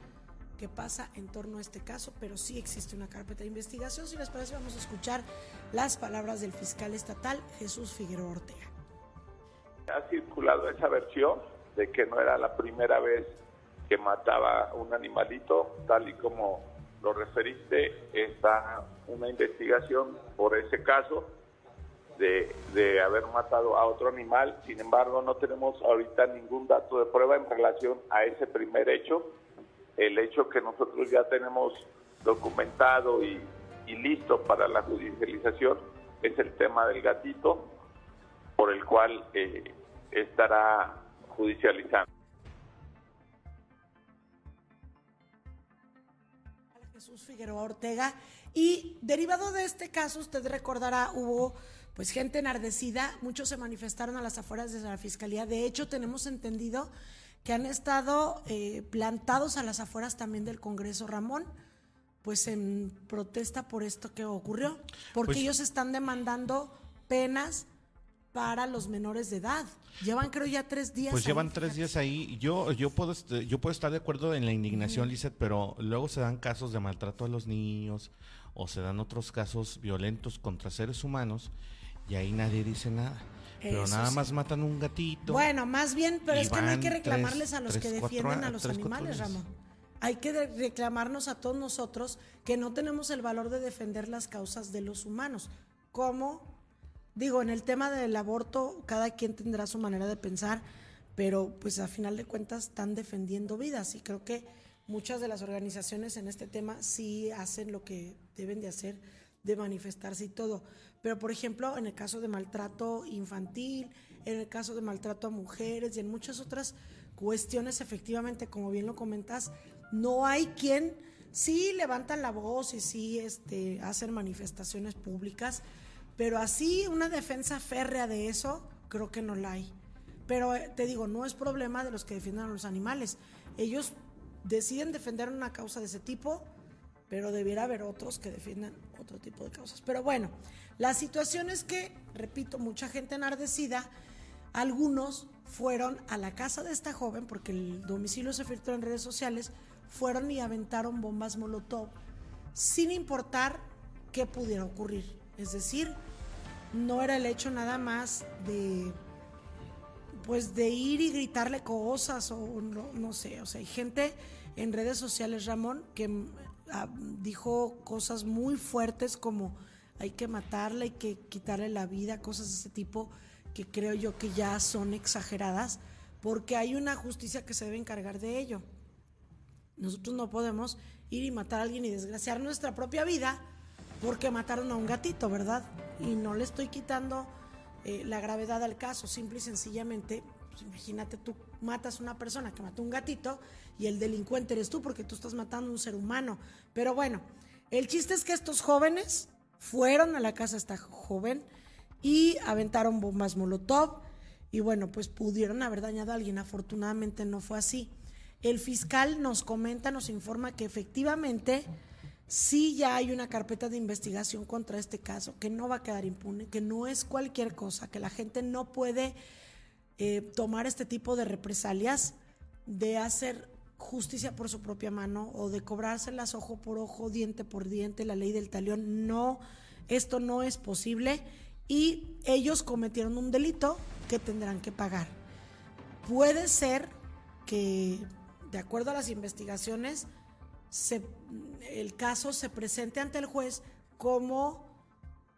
qué 0.62 0.70
pasa 0.70 1.10
en 1.16 1.28
torno 1.28 1.58
a 1.58 1.62
este 1.62 1.80
caso, 1.80 2.14
pero 2.20 2.38
sí 2.38 2.60
existe 2.60 2.96
una 2.96 3.10
carpeta 3.10 3.40
de 3.40 3.48
investigación. 3.48 4.06
Si 4.06 4.16
les 4.16 4.30
parece, 4.30 4.54
vamos 4.54 4.76
a 4.76 4.78
escuchar 4.78 5.22
las 5.74 5.98
palabras 5.98 6.42
del 6.42 6.52
fiscal 6.52 6.94
estatal 6.94 7.40
Jesús 7.58 7.94
Figueroa 7.94 8.30
Ortega. 8.30 8.68
Ha 9.88 10.08
circulado 10.12 10.70
esa 10.70 10.88
versión 10.88 11.40
de 11.76 11.92
que 11.92 12.06
no 12.06 12.22
era 12.22 12.38
la 12.38 12.56
primera 12.56 13.00
vez 13.00 13.26
que 13.90 13.98
mataba 13.98 14.72
un 14.76 14.94
animalito, 14.94 15.78
tal 15.88 16.08
y 16.08 16.14
como 16.14 16.64
lo 17.02 17.12
referiste, 17.14 17.96
está 18.14 18.84
una 19.08 19.30
investigación 19.30 20.16
por 20.38 20.56
ese 20.56 20.84
caso 20.84 21.28
de, 22.20 22.56
de, 22.76 23.02
haber 23.02 23.26
matado 23.34 23.76
a 23.76 23.86
otro 23.88 24.10
animal. 24.10 24.62
Sin 24.68 24.80
embargo, 24.80 25.24
no 25.24 25.38
tenemos 25.38 25.82
ahorita 25.82 26.28
ningún 26.28 26.68
dato 26.68 27.00
de 27.00 27.06
prueba 27.08 27.36
en 27.36 27.50
relación 27.50 27.98
a 28.12 28.26
ese 28.26 28.46
primer 28.46 28.88
hecho 28.90 29.41
el 30.02 30.18
hecho 30.18 30.50
que 30.50 30.60
nosotros 30.62 31.12
ya 31.12 31.24
tenemos 31.30 31.74
documentado 32.24 33.24
y, 33.24 33.40
listo 33.88 34.42
para 34.44 34.70
la 34.70 34.82
judicialización 34.84 35.78
es 36.24 36.40
el 36.40 36.56
tema 36.56 36.88
del 36.88 37.02
gatito, 37.02 37.70
por 38.56 38.72
el 38.72 38.86
cual 38.86 39.26
eh, 39.34 39.66
estará 40.12 40.96
judicializando. 41.28 42.10
Jesús 46.94 47.22
Figueroa 47.24 47.64
Ortega. 47.64 48.14
Y 48.54 48.98
derivado 49.02 49.52
de 49.52 49.66
este 49.66 49.92
caso, 49.92 50.22
usted 50.22 50.48
recordará, 50.48 51.12
hubo 51.14 51.54
pues 51.94 52.12
gente 52.12 52.40
enardecida, 52.40 53.12
muchos 53.22 53.50
se 53.50 53.58
manifestaron 53.58 54.16
a 54.16 54.22
las 54.22 54.38
afueras 54.38 54.72
de 54.72 54.80
la 54.80 54.98
fiscalía. 54.98 55.46
De 55.46 55.66
hecho, 55.66 55.90
tenemos 55.90 56.28
entendido 56.28 56.90
que 57.44 57.54
han 57.54 57.66
estado 57.66 58.42
eh, 58.48 58.84
plantados 58.92 59.58
a 59.58 59.64
las 59.64 59.80
afueras 59.80 60.18
también 60.18 60.46
del 60.46 60.60
Congreso 60.60 61.08
Ramón, 61.08 61.46
pues 62.22 62.48
en 62.48 62.92
protesta 63.08 63.68
por 63.68 63.84
esto 63.84 64.14
que 64.14 64.26
ocurrió, 64.26 64.78
porque 65.14 65.34
pues 65.34 65.38
ellos 65.38 65.60
están 65.60 65.92
demandando 65.92 66.72
penas 67.08 67.66
para 68.32 68.68
los 68.68 68.88
menores 68.88 69.30
de 69.30 69.38
edad. 69.38 69.66
Llevan 70.04 70.30
creo 70.30 70.46
ya 70.46 70.68
tres 70.68 70.94
días. 70.94 71.12
Pues 71.12 71.26
llevan 71.26 71.52
tres 71.52 71.76
días 71.76 71.98
ahí. 71.98 72.38
Yo 72.40 72.72
yo 72.72 72.90
puedo 72.92 73.14
yo 73.14 73.60
puedo 73.60 73.72
estar 73.72 73.92
de 73.92 73.98
acuerdo 73.98 74.34
en 74.34 74.46
la 74.46 74.52
indignación, 74.52 75.10
Lizeth, 75.10 75.34
pero 75.38 75.76
luego 75.80 76.08
se 76.08 76.22
dan 76.22 76.38
casos 76.38 76.72
de 76.72 76.80
maltrato 76.80 77.26
a 77.26 77.28
los 77.28 77.48
niños 77.48 78.12
o 78.54 78.68
se 78.68 78.82
dan 78.82 79.00
otros 79.00 79.32
casos 79.32 79.80
violentos 79.82 80.40
contra 80.40 80.70
seres 80.70 81.04
humanos 81.04 81.52
y 82.08 82.16
ahí 82.16 82.32
nadie 82.32 82.64
dice 82.64 82.90
nada. 82.90 83.22
Pero 83.62 83.86
nada 83.88 84.12
más 84.12 84.32
matan 84.32 84.64
un 84.64 84.80
gatito. 84.80 85.34
Bueno, 85.34 85.66
más 85.66 85.94
bien, 85.94 86.22
pero 86.26 86.40
es 86.40 86.50
que 86.50 86.62
no 86.62 86.70
hay 86.70 86.80
que 86.80 86.90
reclamarles 86.90 87.54
a 87.54 87.62
los 87.62 87.78
que 87.78 87.92
defienden 87.92 88.44
a 88.44 88.50
los 88.50 88.66
animales, 88.66 89.20
Ramón. 89.20 89.46
Hay 90.00 90.16
que 90.16 90.32
reclamarnos 90.48 91.28
a 91.28 91.36
todos 91.36 91.56
nosotros 91.56 92.18
que 92.44 92.58
no 92.58 92.74
tenemos 92.74 93.12
el 93.12 93.22
valor 93.22 93.50
de 93.50 93.60
defender 93.60 94.08
las 94.08 94.28
causas 94.28 94.72
de 94.72 94.82
los 94.82 95.06
humanos. 95.06 95.52
Como, 95.92 96.42
digo, 97.14 97.44
en 97.44 97.52
el 97.52 97.62
tema 97.62 97.92
del 97.92 98.16
aborto, 98.16 98.82
cada 98.88 99.12
quien 99.12 99.36
tendrá 99.36 99.68
su 99.68 99.78
manera 99.78 100.08
de 100.08 100.16
pensar, 100.16 100.64
pero 101.14 101.56
pues 101.60 101.78
a 101.78 101.88
final 101.88 102.18
de 102.18 102.26
cuentas 102.26 102.70
están 102.70 102.96
defendiendo 102.96 103.58
vidas 103.60 103.94
y 103.94 104.02
creo 104.02 104.24
que 104.24 104.48
muchas 104.88 105.22
de 105.22 105.28
las 105.28 105.44
organizaciones 105.44 106.18
en 106.18 106.28
este 106.28 106.48
tema 106.48 106.82
sí 106.82 107.30
hacen 107.32 107.72
lo 107.72 107.84
que 107.84 108.18
deben 108.36 108.60
de 108.60 108.70
hacer, 108.70 109.00
de 109.44 109.56
manifestarse 109.56 110.26
y 110.26 110.30
todo. 110.30 110.64
Pero, 111.02 111.18
por 111.18 111.32
ejemplo, 111.32 111.78
en 111.78 111.88
el 111.88 111.94
caso 111.94 112.22
de 112.22 112.28
maltrato 112.28 113.06
infantil, 113.06 113.90
en 114.26 114.40
el 114.40 114.48
caso 114.48 114.76
de 114.76 114.82
maltrato 114.82 115.28
a 115.28 115.30
mujeres 115.32 115.98
y 115.98 116.00
en 116.00 116.10
muchas 116.10 116.40
otras 116.40 116.76
cuestiones, 117.16 117.82
efectivamente, 117.82 118.48
como 118.48 118.72
bien 118.72 118.86
lo 118.86 118.96
comentas, 118.96 119.52
no 119.92 120.26
hay 120.26 120.48
quien 120.48 120.96
sí 121.32 121.74
levantan 121.74 122.22
la 122.22 122.32
voz 122.32 122.74
y 122.74 122.82
sí 122.82 123.20
este, 123.20 123.82
hacen 123.82 124.12
manifestaciones 124.12 124.96
públicas, 124.96 125.64
pero 126.18 126.38
así 126.38 126.86
una 126.88 127.10
defensa 127.10 127.60
férrea 127.60 128.08
de 128.08 128.28
eso, 128.28 128.68
creo 128.90 129.12
que 129.12 129.22
no 129.22 129.36
la 129.36 129.54
hay. 129.54 129.72
Pero 130.28 130.56
eh, 130.56 130.72
te 130.76 130.86
digo, 130.86 131.08
no 131.08 131.26
es 131.26 131.34
problema 131.34 131.84
de 131.84 131.92
los 131.92 132.06
que 132.06 132.16
defiendan 132.16 132.46
a 132.46 132.54
los 132.54 132.66
animales. 132.66 133.18
Ellos 133.58 133.94
deciden 134.44 134.92
defender 134.92 135.30
una 135.30 135.52
causa 135.52 135.80
de 135.80 135.88
ese 135.88 136.00
tipo, 136.00 136.44
pero 137.10 137.32
debiera 137.32 137.64
haber 137.64 137.82
otros 137.84 138.20
que 138.20 138.32
defiendan 138.32 138.74
otro 139.00 139.18
tipo 139.20 139.44
de 139.44 139.52
causas. 139.52 139.82
Pero 139.82 140.04
bueno, 140.04 140.30
la 140.82 140.96
situación 140.96 141.52
es 141.52 141.64
que, 141.64 141.92
repito, 142.16 142.58
mucha 142.58 142.88
gente 142.88 143.14
enardecida, 143.14 143.88
algunos 144.52 145.28
fueron 145.46 146.02
a 146.10 146.18
la 146.18 146.34
casa 146.34 146.64
de 146.64 146.72
esta 146.72 146.92
joven, 146.92 147.28
porque 147.28 147.52
el 147.52 147.86
domicilio 147.86 148.34
se 148.34 148.46
filtró 148.46 148.74
en 148.74 148.82
redes 148.82 149.04
sociales, 149.04 149.52
fueron 149.88 150.32
y 150.32 150.40
aventaron 150.40 151.00
bombas 151.00 151.38
Molotov, 151.38 151.90
sin 152.56 152.90
importar 152.90 153.60
qué 154.12 154.26
pudiera 154.26 154.66
ocurrir. 154.66 155.06
Es 155.38 155.52
decir, 155.52 155.94
no 156.74 157.04
era 157.04 157.16
el 157.18 157.28
hecho 157.28 157.52
nada 157.52 157.78
más 157.78 158.26
de 158.48 158.92
pues 160.26 160.56
de 160.56 160.70
ir 160.70 161.00
y 161.00 161.12
gritarle 161.12 161.62
cosas 161.62 162.32
o 162.32 162.60
no, 162.60 162.92
no 162.94 163.14
sé, 163.14 163.40
o 163.40 163.46
sea, 163.46 163.60
hay 163.60 163.68
gente 163.68 164.16
en 164.56 164.74
redes 164.74 164.98
sociales, 164.98 165.46
Ramón, 165.46 165.84
que 165.94 166.26
ah, 166.72 166.88
dijo 167.22 167.78
cosas 167.84 168.24
muy 168.24 168.56
fuertes 168.56 169.16
como 169.16 169.56
hay 170.02 170.10
que 170.10 170.28
matarla, 170.28 170.86
hay 170.86 170.92
que 170.92 171.16
quitarle 171.30 171.70
la 171.70 171.86
vida, 171.86 172.24
cosas 172.24 172.48
de 172.48 172.56
ese 172.56 172.70
tipo 172.72 173.12
que 173.54 173.68
creo 173.68 173.94
yo 173.94 174.18
que 174.18 174.32
ya 174.32 174.60
son 174.60 174.96
exageradas, 174.96 175.80
porque 176.22 176.58
hay 176.58 176.74
una 176.74 176.96
justicia 176.96 177.46
que 177.46 177.54
se 177.54 177.66
debe 177.66 177.78
encargar 177.78 178.20
de 178.20 178.40
ello. 178.40 178.64
Nosotros 179.78 180.16
no 180.16 180.32
podemos 180.32 180.80
ir 181.12 181.24
y 181.24 181.30
matar 181.30 181.60
a 181.60 181.64
alguien 181.64 181.86
y 181.86 181.92
desgraciar 181.92 182.40
nuestra 182.40 182.74
propia 182.74 183.04
vida 183.04 183.40
porque 184.02 184.32
mataron 184.32 184.72
a 184.72 184.76
un 184.76 184.88
gatito, 184.88 185.30
¿verdad? 185.30 185.64
Y 186.00 186.16
no 186.16 186.34
le 186.34 186.46
estoy 186.46 186.70
quitando 186.70 187.28
eh, 187.84 188.02
la 188.04 188.20
gravedad 188.22 188.64
al 188.64 188.78
caso, 188.78 189.06
simple 189.06 189.38
y 189.38 189.42
sencillamente, 189.42 190.24
pues, 190.50 190.64
imagínate 190.64 191.18
tú 191.18 191.36
matas 191.62 192.00
a 192.00 192.04
una 192.04 192.18
persona 192.18 192.52
que 192.56 192.64
mató 192.64 192.82
un 192.82 192.90
gatito 192.90 193.40
y 193.78 193.86
el 193.86 194.00
delincuente 194.00 194.56
eres 194.56 194.72
tú 194.72 194.82
porque 194.82 195.04
tú 195.04 195.14
estás 195.14 195.36
matando 195.36 195.70
a 195.70 195.74
un 195.74 195.80
ser 195.80 195.94
humano. 195.94 196.40
Pero 196.74 196.96
bueno, 196.96 197.22
el 197.70 197.88
chiste 197.88 198.16
es 198.16 198.24
que 198.24 198.34
estos 198.34 198.62
jóvenes 198.62 199.30
fueron 199.62 200.16
a 200.16 200.20
la 200.20 200.34
casa 200.34 200.54
de 200.54 200.58
esta 200.58 200.76
joven 200.76 201.44
y 202.02 202.36
aventaron 202.48 203.00
bombas 203.00 203.38
Molotov 203.38 204.02
y 204.50 204.60
bueno, 204.60 204.92
pues 204.92 205.08
pudieron 205.08 205.62
haber 205.62 205.82
dañado 205.82 206.12
a 206.12 206.16
alguien. 206.16 206.40
Afortunadamente 206.40 207.26
no 207.26 207.42
fue 207.42 207.60
así. 207.60 207.88
El 208.42 208.58
fiscal 208.58 209.22
nos 209.22 209.44
comenta, 209.44 209.92
nos 209.92 210.10
informa 210.10 210.52
que 210.52 210.66
efectivamente 210.66 211.64
sí 212.26 212.76
ya 212.76 212.96
hay 212.96 213.12
una 213.12 213.30
carpeta 213.30 213.70
de 213.70 213.78
investigación 213.78 214.46
contra 214.46 214.80
este 214.80 214.98
caso, 214.98 215.36
que 215.38 215.52
no 215.52 215.68
va 215.70 215.76
a 215.76 215.84
quedar 215.84 216.06
impune, 216.06 216.48
que 216.48 216.60
no 216.60 216.88
es 216.88 217.06
cualquier 217.06 217.54
cosa, 217.54 217.88
que 217.88 218.00
la 218.00 218.10
gente 218.10 218.42
no 218.42 218.72
puede 218.72 219.14
eh, 220.00 220.22
tomar 220.36 220.66
este 220.66 220.86
tipo 220.86 221.16
de 221.16 221.26
represalias 221.26 222.16
de 222.66 222.98
hacer 222.98 223.48
justicia 223.82 224.36
por 224.36 224.48
su 224.48 224.62
propia 224.62 224.92
mano 224.92 225.32
o 225.34 225.50
de 225.50 225.62
cobrárselas 225.62 226.36
ojo 226.36 226.58
por 226.58 226.78
ojo, 226.78 227.10
diente 227.10 227.44
por 227.44 227.68
diente, 227.68 228.06
la 228.06 228.16
ley 228.16 228.32
del 228.32 228.50
talión. 228.50 229.08
No, 229.08 229.40
esto 229.88 230.20
no 230.20 230.44
es 230.44 230.58
posible 230.58 231.22
y 231.68 232.16
ellos 232.24 232.64
cometieron 232.64 233.18
un 233.18 233.32
delito 233.32 233.78
que 234.08 234.20
tendrán 234.20 234.62
que 234.62 234.72
pagar. 234.72 235.08
Puede 236.08 236.48
ser 236.48 236.88
que, 237.46 238.00
de 238.52 238.60
acuerdo 238.60 238.92
a 238.92 238.94
las 238.94 239.10
investigaciones, 239.10 240.08
el 241.70 241.96
caso 241.96 242.34
se 242.34 242.50
presente 242.50 243.00
ante 243.00 243.18
el 243.18 243.26
juez 243.26 243.62
como 243.98 244.66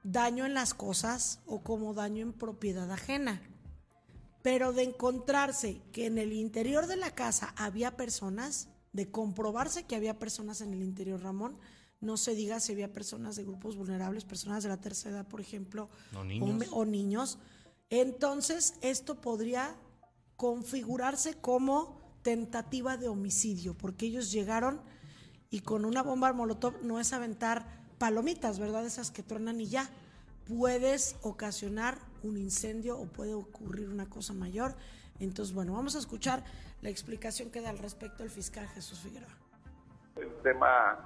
daño 0.03 0.45
en 0.45 0.53
las 0.53 0.73
cosas 0.73 1.39
o 1.47 1.61
como 1.61 1.93
daño 1.93 2.21
en 2.21 2.33
propiedad 2.33 2.91
ajena. 2.91 3.41
Pero 4.43 4.73
de 4.73 4.83
encontrarse 4.83 5.81
que 5.91 6.05
en 6.05 6.19
el 6.19 6.33
interior 6.33 6.85
de 6.85 6.97
la 6.97 7.09
casa 7.11 7.53
había 7.57 7.97
personas, 7.97 8.69
de 8.91 9.09
comprobarse 9.09 9.85
que 9.85 9.95
había 9.95 10.19
personas 10.19 10.61
en 10.61 10.73
el 10.73 10.83
interior, 10.83 11.23
Ramón, 11.23 11.57
no 11.99 12.17
se 12.17 12.35
diga 12.35 12.59
si 12.59 12.73
había 12.73 12.93
personas 12.93 13.35
de 13.35 13.45
grupos 13.45 13.75
vulnerables, 13.75 14.25
personas 14.25 14.61
de 14.61 14.69
la 14.69 14.79
tercera 14.79 15.15
edad, 15.15 15.27
por 15.27 15.41
ejemplo, 15.41 15.89
o 16.71 16.85
niños. 16.85 17.39
Entonces, 17.89 18.75
esto 18.81 19.21
podría 19.21 19.75
configurarse 20.35 21.35
como 21.35 22.01
tentativa 22.21 22.97
de 22.97 23.07
homicidio, 23.07 23.77
porque 23.77 24.05
ellos 24.05 24.31
llegaron 24.31 24.81
y 25.49 25.59
con 25.59 25.85
una 25.85 26.03
bomba 26.03 26.33
molotov 26.33 26.83
no 26.83 26.99
es 26.99 27.13
aventar 27.13 27.85
palomitas, 27.97 28.59
¿verdad? 28.59 28.85
Esas 28.85 29.11
que 29.11 29.23
tronan 29.23 29.61
y 29.61 29.67
ya. 29.67 29.89
Puedes 30.47 31.17
ocasionar 31.21 31.95
un 32.23 32.37
incendio 32.37 32.97
o 32.97 33.05
puede 33.05 33.33
ocurrir 33.33 33.89
una 33.89 34.09
cosa 34.09 34.33
mayor. 34.33 34.75
Entonces, 35.19 35.53
bueno, 35.53 35.73
vamos 35.73 35.95
a 35.95 35.99
escuchar 35.99 36.43
la 36.81 36.89
explicación 36.89 37.49
que 37.49 37.61
da 37.61 37.69
al 37.69 37.77
respecto 37.77 38.23
el 38.23 38.29
fiscal 38.29 38.67
Jesús 38.67 38.99
Figueroa. 38.99 39.29
El 40.15 40.29
tema 40.41 40.99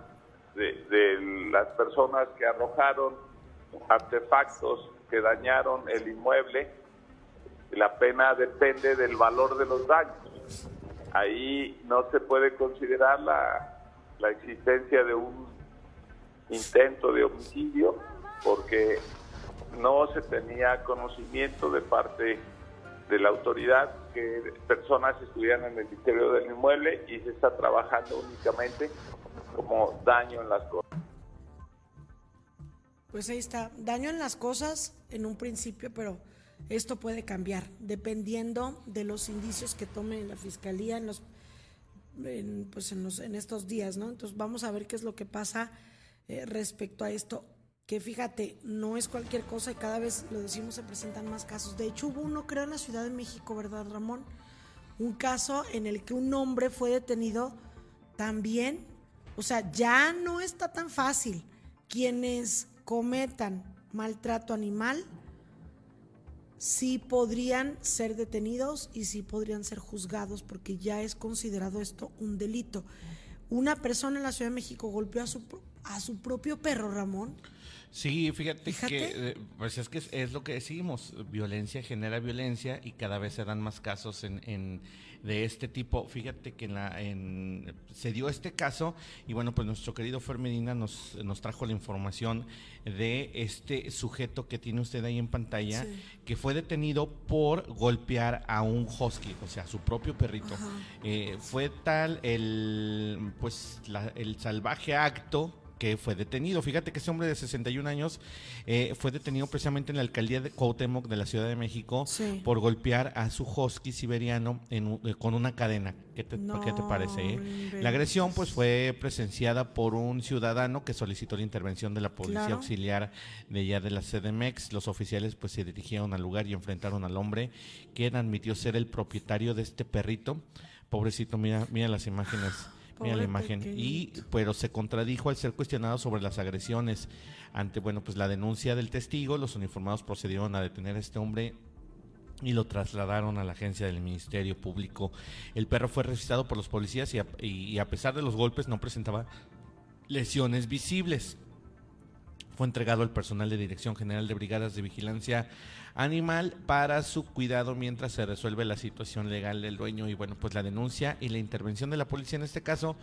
de, 0.55 1.49
las 1.51 1.67
personas 1.69 2.27
que 2.37 2.45
arrojaron 2.45 3.13
artefactos 3.89 4.89
que 5.09 5.21
dañaron 5.21 5.87
el 5.89 6.07
inmueble, 6.07 6.69
la 7.71 7.97
pena 7.99 8.33
depende 8.33 8.95
del 8.95 9.15
valor 9.15 9.57
de 9.57 9.65
los 9.65 9.87
daños. 9.87 10.67
Ahí 11.13 11.81
no 11.85 12.09
se 12.11 12.19
puede 12.19 12.55
considerar 12.55 13.19
la, 13.19 13.77
la 14.19 14.29
existencia 14.31 15.03
de 15.03 15.13
un 15.13 15.47
intento 16.49 17.11
de 17.13 17.23
homicidio 17.23 17.97
porque 18.43 18.99
no 19.77 20.11
se 20.13 20.21
tenía 20.21 20.83
conocimiento 20.83 21.69
de 21.71 21.81
parte 21.81 22.39
de 23.09 23.19
la 23.19 23.29
autoridad 23.29 23.91
que 24.13 24.53
personas 24.67 25.21
estuvieran 25.21 25.71
en 25.71 25.79
el 25.79 25.93
interior 25.93 26.33
del 26.33 26.51
inmueble 26.51 27.05
y 27.07 27.19
se 27.19 27.29
está 27.29 27.55
trabajando 27.55 28.19
únicamente 28.19 28.89
como 29.55 30.01
daño 30.03 30.41
en 30.41 30.49
las 30.49 30.63
cosas. 30.63 30.91
Pues 33.11 33.29
ahí 33.29 33.37
está, 33.37 33.71
daño 33.77 34.09
en 34.09 34.19
las 34.19 34.35
cosas 34.35 34.93
en 35.09 35.25
un 35.25 35.37
principio, 35.37 35.91
pero 35.93 36.17
esto 36.69 36.97
puede 36.97 37.23
cambiar 37.23 37.63
dependiendo 37.79 38.83
de 38.85 39.05
los 39.05 39.29
indicios 39.29 39.73
que 39.73 39.85
tome 39.85 40.23
la 40.23 40.35
fiscalía 40.35 40.97
en 40.97 41.07
los 41.07 41.23
pues 42.71 42.91
en, 42.91 43.03
los, 43.03 43.19
en 43.19 43.35
estos 43.35 43.67
días, 43.67 43.95
¿no? 43.95 44.09
Entonces 44.09 44.35
vamos 44.35 44.63
a 44.63 44.71
ver 44.71 44.87
qué 44.87 44.95
es 44.95 45.03
lo 45.03 45.13
que 45.13 45.25
pasa 45.25 45.71
eh, 46.27 46.45
respecto 46.47 47.05
a 47.05 47.11
esto 47.11 47.45
que 47.87 47.99
fíjate, 47.99 48.59
no 48.63 48.97
es 48.97 49.07
cualquier 49.07 49.43
cosa 49.43 49.71
y 49.71 49.75
cada 49.75 49.97
vez 49.97 50.25
lo 50.29 50.41
decimos 50.41 50.75
se 50.75 50.83
presentan 50.83 51.29
más 51.29 51.45
casos. 51.45 51.77
De 51.77 51.87
hecho, 51.87 52.07
hubo 52.07 52.21
uno, 52.21 52.45
creo, 52.45 52.63
en 52.63 52.69
la 52.69 52.77
Ciudad 52.77 53.03
de 53.03 53.09
México, 53.09 53.55
¿verdad, 53.55 53.87
Ramón? 53.89 54.23
Un 54.99 55.13
caso 55.13 55.63
en 55.73 55.87
el 55.87 56.03
que 56.03 56.13
un 56.13 56.31
hombre 56.33 56.69
fue 56.69 56.91
detenido 56.91 57.55
también 58.17 58.85
o 59.37 59.43
sea, 59.43 59.71
ya 59.71 60.13
no 60.13 60.41
está 60.41 60.73
tan 60.73 60.89
fácil. 60.89 61.43
Quienes 61.87 62.67
cometan 62.83 63.63
maltrato 63.93 64.53
animal 64.53 65.05
sí 66.57 66.97
podrían 66.97 67.77
ser 67.81 68.15
detenidos 68.15 68.89
y 68.93 69.05
sí 69.05 69.21
podrían 69.21 69.63
ser 69.63 69.77
juzgados 69.77 70.41
porque 70.41 70.77
ya 70.77 71.03
es 71.03 71.13
considerado 71.13 71.81
esto 71.81 72.11
un 72.19 72.39
delito. 72.39 72.83
Una 73.51 73.75
persona 73.75 74.17
en 74.17 74.23
la 74.23 74.31
Ciudad 74.31 74.49
de 74.49 74.55
México 74.55 74.89
golpeó 74.89 75.21
a 75.21 75.27
su, 75.27 75.43
a 75.83 75.99
su 75.99 76.17
propio 76.17 76.59
perro, 76.59 76.91
Ramón. 76.91 77.39
Sí, 77.91 78.31
fíjate, 78.31 78.73
que 78.73 79.11
eh, 79.15 79.37
pues 79.57 79.77
es 79.77 79.89
que 79.89 80.01
es, 80.11 80.31
lo 80.31 80.43
que 80.43 80.53
decimos, 80.53 81.13
violencia 81.31 81.81
genera 81.81 82.19
violencia 82.19 82.79
y 82.83 82.91
cada 82.91 83.17
vez 83.17 83.33
se 83.33 83.45
dan 83.45 83.61
más 83.61 83.79
casos 83.79 84.23
en 84.23 84.81
de 85.23 85.43
este 85.43 85.67
tipo. 85.67 86.07
Fíjate 86.07 86.53
que 86.53 86.65
en 86.65 86.73
la, 86.73 87.01
en, 87.01 87.73
se 87.91 88.11
dio 88.11 88.29
este 88.29 88.53
caso 88.53 88.95
y 89.27 89.33
bueno, 89.33 89.53
pues 89.53 89.65
nuestro 89.65 89.93
querido 89.93 90.19
Fer 90.19 90.37
Medina 90.37 90.75
nos, 90.75 91.15
nos 91.23 91.41
trajo 91.41 91.65
la 91.65 91.71
información 91.71 92.45
de 92.85 93.31
este 93.33 93.91
sujeto 93.91 94.47
que 94.47 94.57
tiene 94.57 94.81
usted 94.81 95.03
ahí 95.03 95.17
en 95.17 95.27
pantalla, 95.27 95.85
que 96.25 96.35
fue 96.35 96.53
detenido 96.53 97.09
por 97.09 97.67
golpear 97.73 98.43
a 98.47 98.61
un 98.61 98.87
husky, 98.87 99.35
o 99.43 99.47
sea, 99.47 99.63
a 99.63 99.67
su 99.67 99.79
propio 99.79 100.17
perrito. 100.17 100.55
Eh, 101.03 101.37
fue 101.39 101.69
tal 101.83 102.19
el, 102.23 103.33
pues, 103.39 103.81
el 104.15 104.39
salvaje 104.39 104.95
acto 104.95 105.53
que 105.77 105.97
fue 105.97 106.15
detenido. 106.15 106.61
Fíjate 106.61 106.91
que 106.91 106.99
ese 106.99 107.11
hombre 107.11 107.27
de 107.27 107.35
61 107.35 107.87
años 107.87 108.19
eh, 108.65 108.93
fue 108.97 109.11
detenido 109.11 109.47
precisamente 109.47 109.91
en 109.91 109.97
la 109.97 110.01
alcaldía 110.01 110.41
de 110.41 110.51
Cuauhtémoc 110.51 111.07
de 111.07 111.15
la 111.15 111.25
Ciudad 111.25 111.47
de 111.47 111.55
México 111.55 112.05
por 112.43 112.59
golpear 112.59 113.13
a 113.15 113.29
su 113.29 113.43
husky 113.43 113.91
siberiano 113.91 114.59
en, 114.69 114.99
eh, 115.05 115.15
con 115.17 115.33
una 115.33 115.55
cadena. 115.55 115.95
¿Qué 116.15 116.23
te, 116.23 116.37
¿qué 116.63 116.73
te 116.73 116.81
parece? 116.81 117.21
Eh? 117.21 117.79
La 117.81 117.89
agresión 117.89 118.33
pues 118.33 118.51
fue 118.51 118.97
presenciada 118.99 119.73
por 119.73 119.93
un 119.93 120.23
ciudadano 120.23 120.83
que 120.83 120.93
solicitó 120.93 121.37
la 121.37 121.43
intervención 121.43 121.93
de 121.93 122.01
la 122.01 122.15
policía 122.15 122.53
auxiliar 122.53 123.11
de 123.49 123.59
allá 123.59 123.79
de 123.79 123.91
la 123.91 124.01
CDMX. 124.01 124.73
Los 124.73 124.87
oficiales 124.87 125.35
pues 125.35 125.53
se 125.53 125.63
dirigieron 125.63 126.13
al 126.13 126.21
lugar 126.21 126.47
y 126.47 126.53
enfrentaron 126.53 127.03
al 127.03 127.17
hombre, 127.17 127.51
quien 127.93 128.15
admitió 128.15 128.55
ser 128.55 128.75
el 128.75 128.87
propietario 128.87 129.53
de 129.53 129.61
este 129.61 129.85
perrito. 129.85 130.41
Pobrecito, 130.89 131.37
mira, 131.37 131.67
mira 131.69 131.87
las 131.87 132.07
imágenes 132.07 132.53
Mira 132.99 133.15
la 133.15 133.23
imagen. 133.23 133.61
Y, 133.75 134.11
pero 134.31 134.53
se 134.53 134.71
contradijo 134.71 135.29
al 135.29 135.35
ser 135.35 135.53
cuestionado 135.53 135.97
sobre 135.97 136.21
las 136.21 136.39
agresiones. 136.39 137.09
Ante, 137.53 137.79
bueno, 137.79 138.03
pues 138.03 138.17
la 138.17 138.27
denuncia 138.27 138.75
del 138.75 138.89
testigo, 138.89 139.37
los 139.37 139.55
uniformados 139.55 140.03
procedieron 140.03 140.55
a 140.55 140.61
detener 140.61 140.95
a 140.95 140.99
este 140.99 141.19
hombre 141.19 141.55
y 142.41 142.53
lo 142.53 142.65
trasladaron 142.65 143.37
a 143.37 143.43
la 143.43 143.53
agencia 143.53 143.87
del 143.87 143.99
Ministerio 143.99 144.55
Público. 144.55 145.11
El 145.55 145.67
perro 145.67 145.89
fue 145.89 146.03
registrado 146.03 146.47
por 146.47 146.57
los 146.57 146.69
policías 146.69 147.13
y 147.13 147.19
a, 147.19 147.25
y 147.39 147.77
a 147.79 147.87
pesar 147.87 148.13
de 148.13 148.21
los 148.21 148.35
golpes 148.35 148.67
no 148.67 148.79
presentaba 148.79 149.25
lesiones 150.07 150.67
visibles. 150.67 151.37
Fue 152.55 152.65
entregado 152.65 153.03
al 153.03 153.11
personal 153.11 153.49
de 153.49 153.57
Dirección 153.57 153.95
General 153.95 154.27
de 154.27 154.33
Brigadas 154.33 154.75
de 154.75 154.81
Vigilancia 154.81 155.47
animal 155.97 156.53
para 156.67 157.01
su 157.01 157.25
cuidado 157.25 157.73
mientras 157.73 158.11
se 158.11 158.25
resuelve 158.25 158.63
la 158.65 158.77
situación 158.77 159.29
legal 159.29 159.63
del 159.63 159.77
dueño. 159.77 160.07
Y 160.07 160.13
bueno, 160.13 160.35
pues 160.39 160.53
la 160.53 160.61
denuncia 160.63 161.17
y 161.19 161.29
la 161.29 161.39
intervención 161.39 161.89
de 161.89 161.97
la 161.97 162.07
policía 162.07 162.37
en 162.37 162.43
este 162.43 162.61
caso 162.61 162.95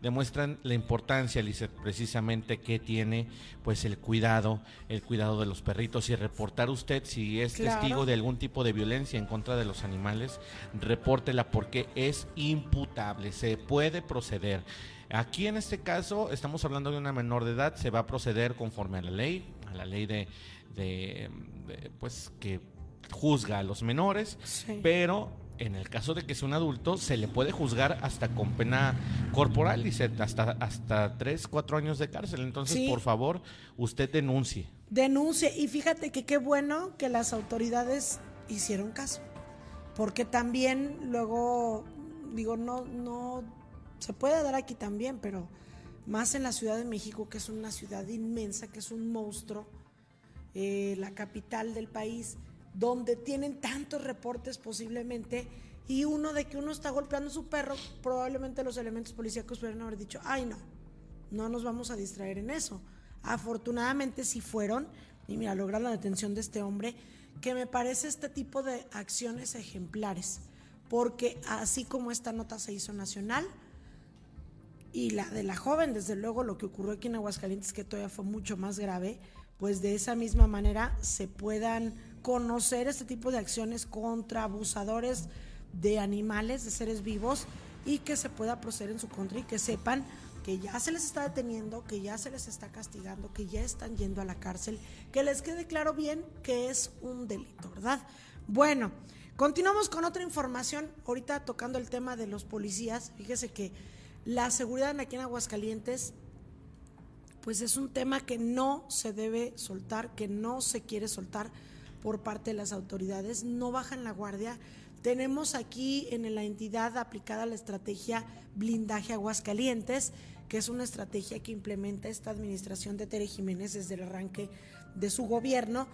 demuestran 0.00 0.58
la 0.62 0.74
importancia, 0.74 1.42
Lizeth, 1.42 1.70
precisamente 1.82 2.58
que 2.58 2.78
tiene 2.78 3.26
pues 3.62 3.84
el 3.84 3.98
cuidado, 3.98 4.60
el 4.88 5.02
cuidado 5.02 5.38
de 5.38 5.46
los 5.46 5.60
perritos 5.60 6.08
y 6.08 6.16
reportar 6.16 6.70
usted 6.70 7.04
si 7.04 7.42
es 7.42 7.54
testigo 7.54 8.06
de 8.06 8.14
algún 8.14 8.38
tipo 8.38 8.64
de 8.64 8.72
violencia 8.72 9.18
en 9.18 9.26
contra 9.26 9.56
de 9.56 9.66
los 9.66 9.84
animales, 9.84 10.40
repórtela 10.80 11.50
porque 11.50 11.86
es 11.96 12.28
imputable, 12.34 13.32
se 13.32 13.58
puede 13.58 14.00
proceder. 14.00 14.62
Aquí 15.10 15.46
en 15.48 15.56
este 15.56 15.80
caso 15.80 16.30
estamos 16.32 16.64
hablando 16.64 16.90
de 16.90 16.98
una 16.98 17.12
menor 17.12 17.44
de 17.44 17.52
edad, 17.52 17.74
se 17.74 17.90
va 17.90 18.00
a 18.00 18.06
proceder 18.06 18.54
conforme 18.54 18.98
a 18.98 19.02
la 19.02 19.10
ley, 19.10 19.44
a 19.66 19.74
la 19.74 19.84
ley 19.84 20.06
de, 20.06 20.28
de, 20.74 21.30
pues 21.98 22.32
que 22.40 22.60
juzga 23.10 23.58
a 23.58 23.62
los 23.62 23.82
menores, 23.82 24.38
pero 24.82 25.30
en 25.58 25.74
el 25.74 25.88
caso 25.88 26.14
de 26.14 26.24
que 26.24 26.34
sea 26.34 26.46
un 26.46 26.54
adulto, 26.54 26.96
se 26.96 27.16
le 27.16 27.28
puede 27.28 27.52
juzgar 27.52 27.98
hasta 28.02 28.28
con 28.28 28.52
pena 28.52 28.94
corporal, 29.32 29.82
dice, 29.82 30.10
hasta, 30.18 30.52
hasta 30.60 31.18
3, 31.18 31.48
4 31.48 31.76
años 31.76 31.98
de 31.98 32.10
cárcel. 32.10 32.40
Entonces, 32.40 32.88
por 32.88 33.00
favor, 33.00 33.42
usted 33.76 34.10
denuncie. 34.10 34.68
Denuncie. 34.90 35.52
Y 35.56 35.68
fíjate 35.68 36.10
que 36.10 36.24
qué 36.24 36.38
bueno 36.38 36.96
que 36.96 37.08
las 37.08 37.32
autoridades 37.32 38.20
hicieron 38.48 38.92
caso. 38.92 39.20
Porque 39.96 40.24
también 40.24 41.10
luego, 41.10 41.84
digo, 42.34 42.56
no, 42.56 42.84
no, 42.84 43.42
se 43.98 44.12
puede 44.12 44.42
dar 44.42 44.54
aquí 44.54 44.74
también, 44.74 45.18
pero 45.18 45.48
más 46.06 46.34
en 46.34 46.44
la 46.44 46.52
Ciudad 46.52 46.76
de 46.76 46.84
México, 46.84 47.28
que 47.28 47.38
es 47.38 47.48
una 47.48 47.72
ciudad 47.72 48.06
inmensa, 48.06 48.68
que 48.68 48.78
es 48.78 48.92
un 48.92 49.10
monstruo 49.10 49.66
eh, 50.54 50.96
la 50.98 51.14
capital 51.14 51.74
del 51.74 51.88
país, 51.88 52.36
donde 52.74 53.16
tienen 53.16 53.60
tantos 53.60 54.04
reportes 54.04 54.58
posiblemente, 54.58 55.48
y 55.86 56.04
uno 56.04 56.32
de 56.32 56.44
que 56.44 56.58
uno 56.58 56.70
está 56.70 56.90
golpeando 56.90 57.30
a 57.30 57.32
su 57.32 57.48
perro, 57.48 57.74
probablemente 58.02 58.62
los 58.62 58.76
elementos 58.76 59.12
policíacos 59.14 59.58
pudieran 59.58 59.82
haber 59.82 59.96
dicho, 59.96 60.20
ay 60.22 60.44
no, 60.44 60.58
no 61.30 61.48
nos 61.48 61.64
vamos 61.64 61.90
a 61.90 61.96
distraer 61.96 62.38
en 62.38 62.50
eso. 62.50 62.80
Afortunadamente 63.22 64.24
sí 64.24 64.40
fueron, 64.40 64.86
y 65.26 65.36
mira, 65.36 65.54
lograron 65.54 65.84
la 65.84 65.90
detención 65.90 66.34
de 66.34 66.40
este 66.40 66.62
hombre, 66.62 66.94
que 67.40 67.54
me 67.54 67.66
parece 67.66 68.08
este 68.08 68.28
tipo 68.28 68.62
de 68.62 68.86
acciones 68.92 69.54
ejemplares, 69.54 70.40
porque 70.88 71.40
así 71.48 71.84
como 71.84 72.10
esta 72.10 72.32
nota 72.32 72.58
se 72.58 72.72
hizo 72.72 72.92
nacional, 72.92 73.46
y 74.92 75.10
la 75.10 75.28
de 75.28 75.42
la 75.42 75.56
joven, 75.56 75.92
desde 75.92 76.16
luego, 76.16 76.44
lo 76.44 76.58
que 76.58 76.66
ocurrió 76.66 76.92
aquí 76.92 77.08
en 77.08 77.16
Aguascalientes, 77.16 77.72
que 77.72 77.84
todavía 77.84 78.08
fue 78.08 78.24
mucho 78.24 78.56
más 78.56 78.78
grave, 78.78 79.20
pues 79.58 79.82
de 79.82 79.94
esa 79.94 80.14
misma 80.14 80.46
manera 80.46 80.96
se 81.00 81.28
puedan 81.28 81.94
conocer 82.22 82.88
este 82.88 83.04
tipo 83.04 83.30
de 83.30 83.38
acciones 83.38 83.86
contra 83.86 84.44
abusadores 84.44 85.28
de 85.72 85.98
animales, 85.98 86.64
de 86.64 86.70
seres 86.70 87.02
vivos, 87.02 87.46
y 87.84 87.98
que 87.98 88.16
se 88.16 88.28
pueda 88.28 88.60
proceder 88.60 88.92
en 88.92 89.00
su 89.00 89.08
contra 89.08 89.38
y 89.38 89.44
que 89.44 89.58
sepan 89.58 90.04
que 90.44 90.58
ya 90.58 90.78
se 90.80 90.92
les 90.92 91.04
está 91.04 91.22
deteniendo, 91.22 91.84
que 91.84 92.00
ya 92.00 92.16
se 92.18 92.30
les 92.30 92.48
está 92.48 92.68
castigando, 92.68 93.32
que 93.32 93.46
ya 93.46 93.62
están 93.62 93.96
yendo 93.96 94.20
a 94.22 94.24
la 94.24 94.34
cárcel, 94.34 94.78
que 95.12 95.22
les 95.22 95.42
quede 95.42 95.66
claro 95.66 95.94
bien 95.94 96.24
que 96.42 96.70
es 96.70 96.90
un 97.02 97.28
delito, 97.28 97.70
¿verdad? 97.70 98.00
Bueno, 98.46 98.90
continuamos 99.36 99.88
con 99.88 100.04
otra 100.04 100.22
información, 100.22 100.90
ahorita 101.06 101.44
tocando 101.44 101.78
el 101.78 101.90
tema 101.90 102.16
de 102.16 102.26
los 102.26 102.44
policías, 102.44 103.12
fíjese 103.16 103.48
que 103.48 103.72
la 104.24 104.50
seguridad 104.50 104.98
aquí 105.00 105.16
en 105.16 105.22
Aguascalientes 105.22 106.14
pues 107.42 107.60
es 107.60 107.76
un 107.76 107.88
tema 107.88 108.20
que 108.20 108.38
no 108.38 108.84
se 108.88 109.12
debe 109.12 109.52
soltar, 109.56 110.14
que 110.14 110.28
no 110.28 110.60
se 110.60 110.82
quiere 110.82 111.08
soltar 111.08 111.50
por 112.02 112.22
parte 112.22 112.50
de 112.50 112.56
las 112.56 112.72
autoridades, 112.72 113.44
no 113.44 113.72
bajan 113.72 114.04
la 114.04 114.12
guardia. 114.12 114.58
Tenemos 115.02 115.54
aquí 115.54 116.08
en 116.10 116.34
la 116.34 116.42
entidad 116.42 116.96
aplicada 116.98 117.46
la 117.46 117.54
estrategia 117.54 118.24
Blindaje 118.54 119.12
Aguascalientes, 119.12 120.12
que 120.48 120.58
es 120.58 120.68
una 120.68 120.84
estrategia 120.84 121.40
que 121.40 121.52
implementa 121.52 122.08
esta 122.08 122.30
administración 122.30 122.96
de 122.96 123.06
Tere 123.06 123.26
Jiménez 123.26 123.74
desde 123.74 123.94
el 123.94 124.02
arranque 124.02 124.48
de 124.94 125.10
su 125.10 125.26
gobierno 125.26 125.86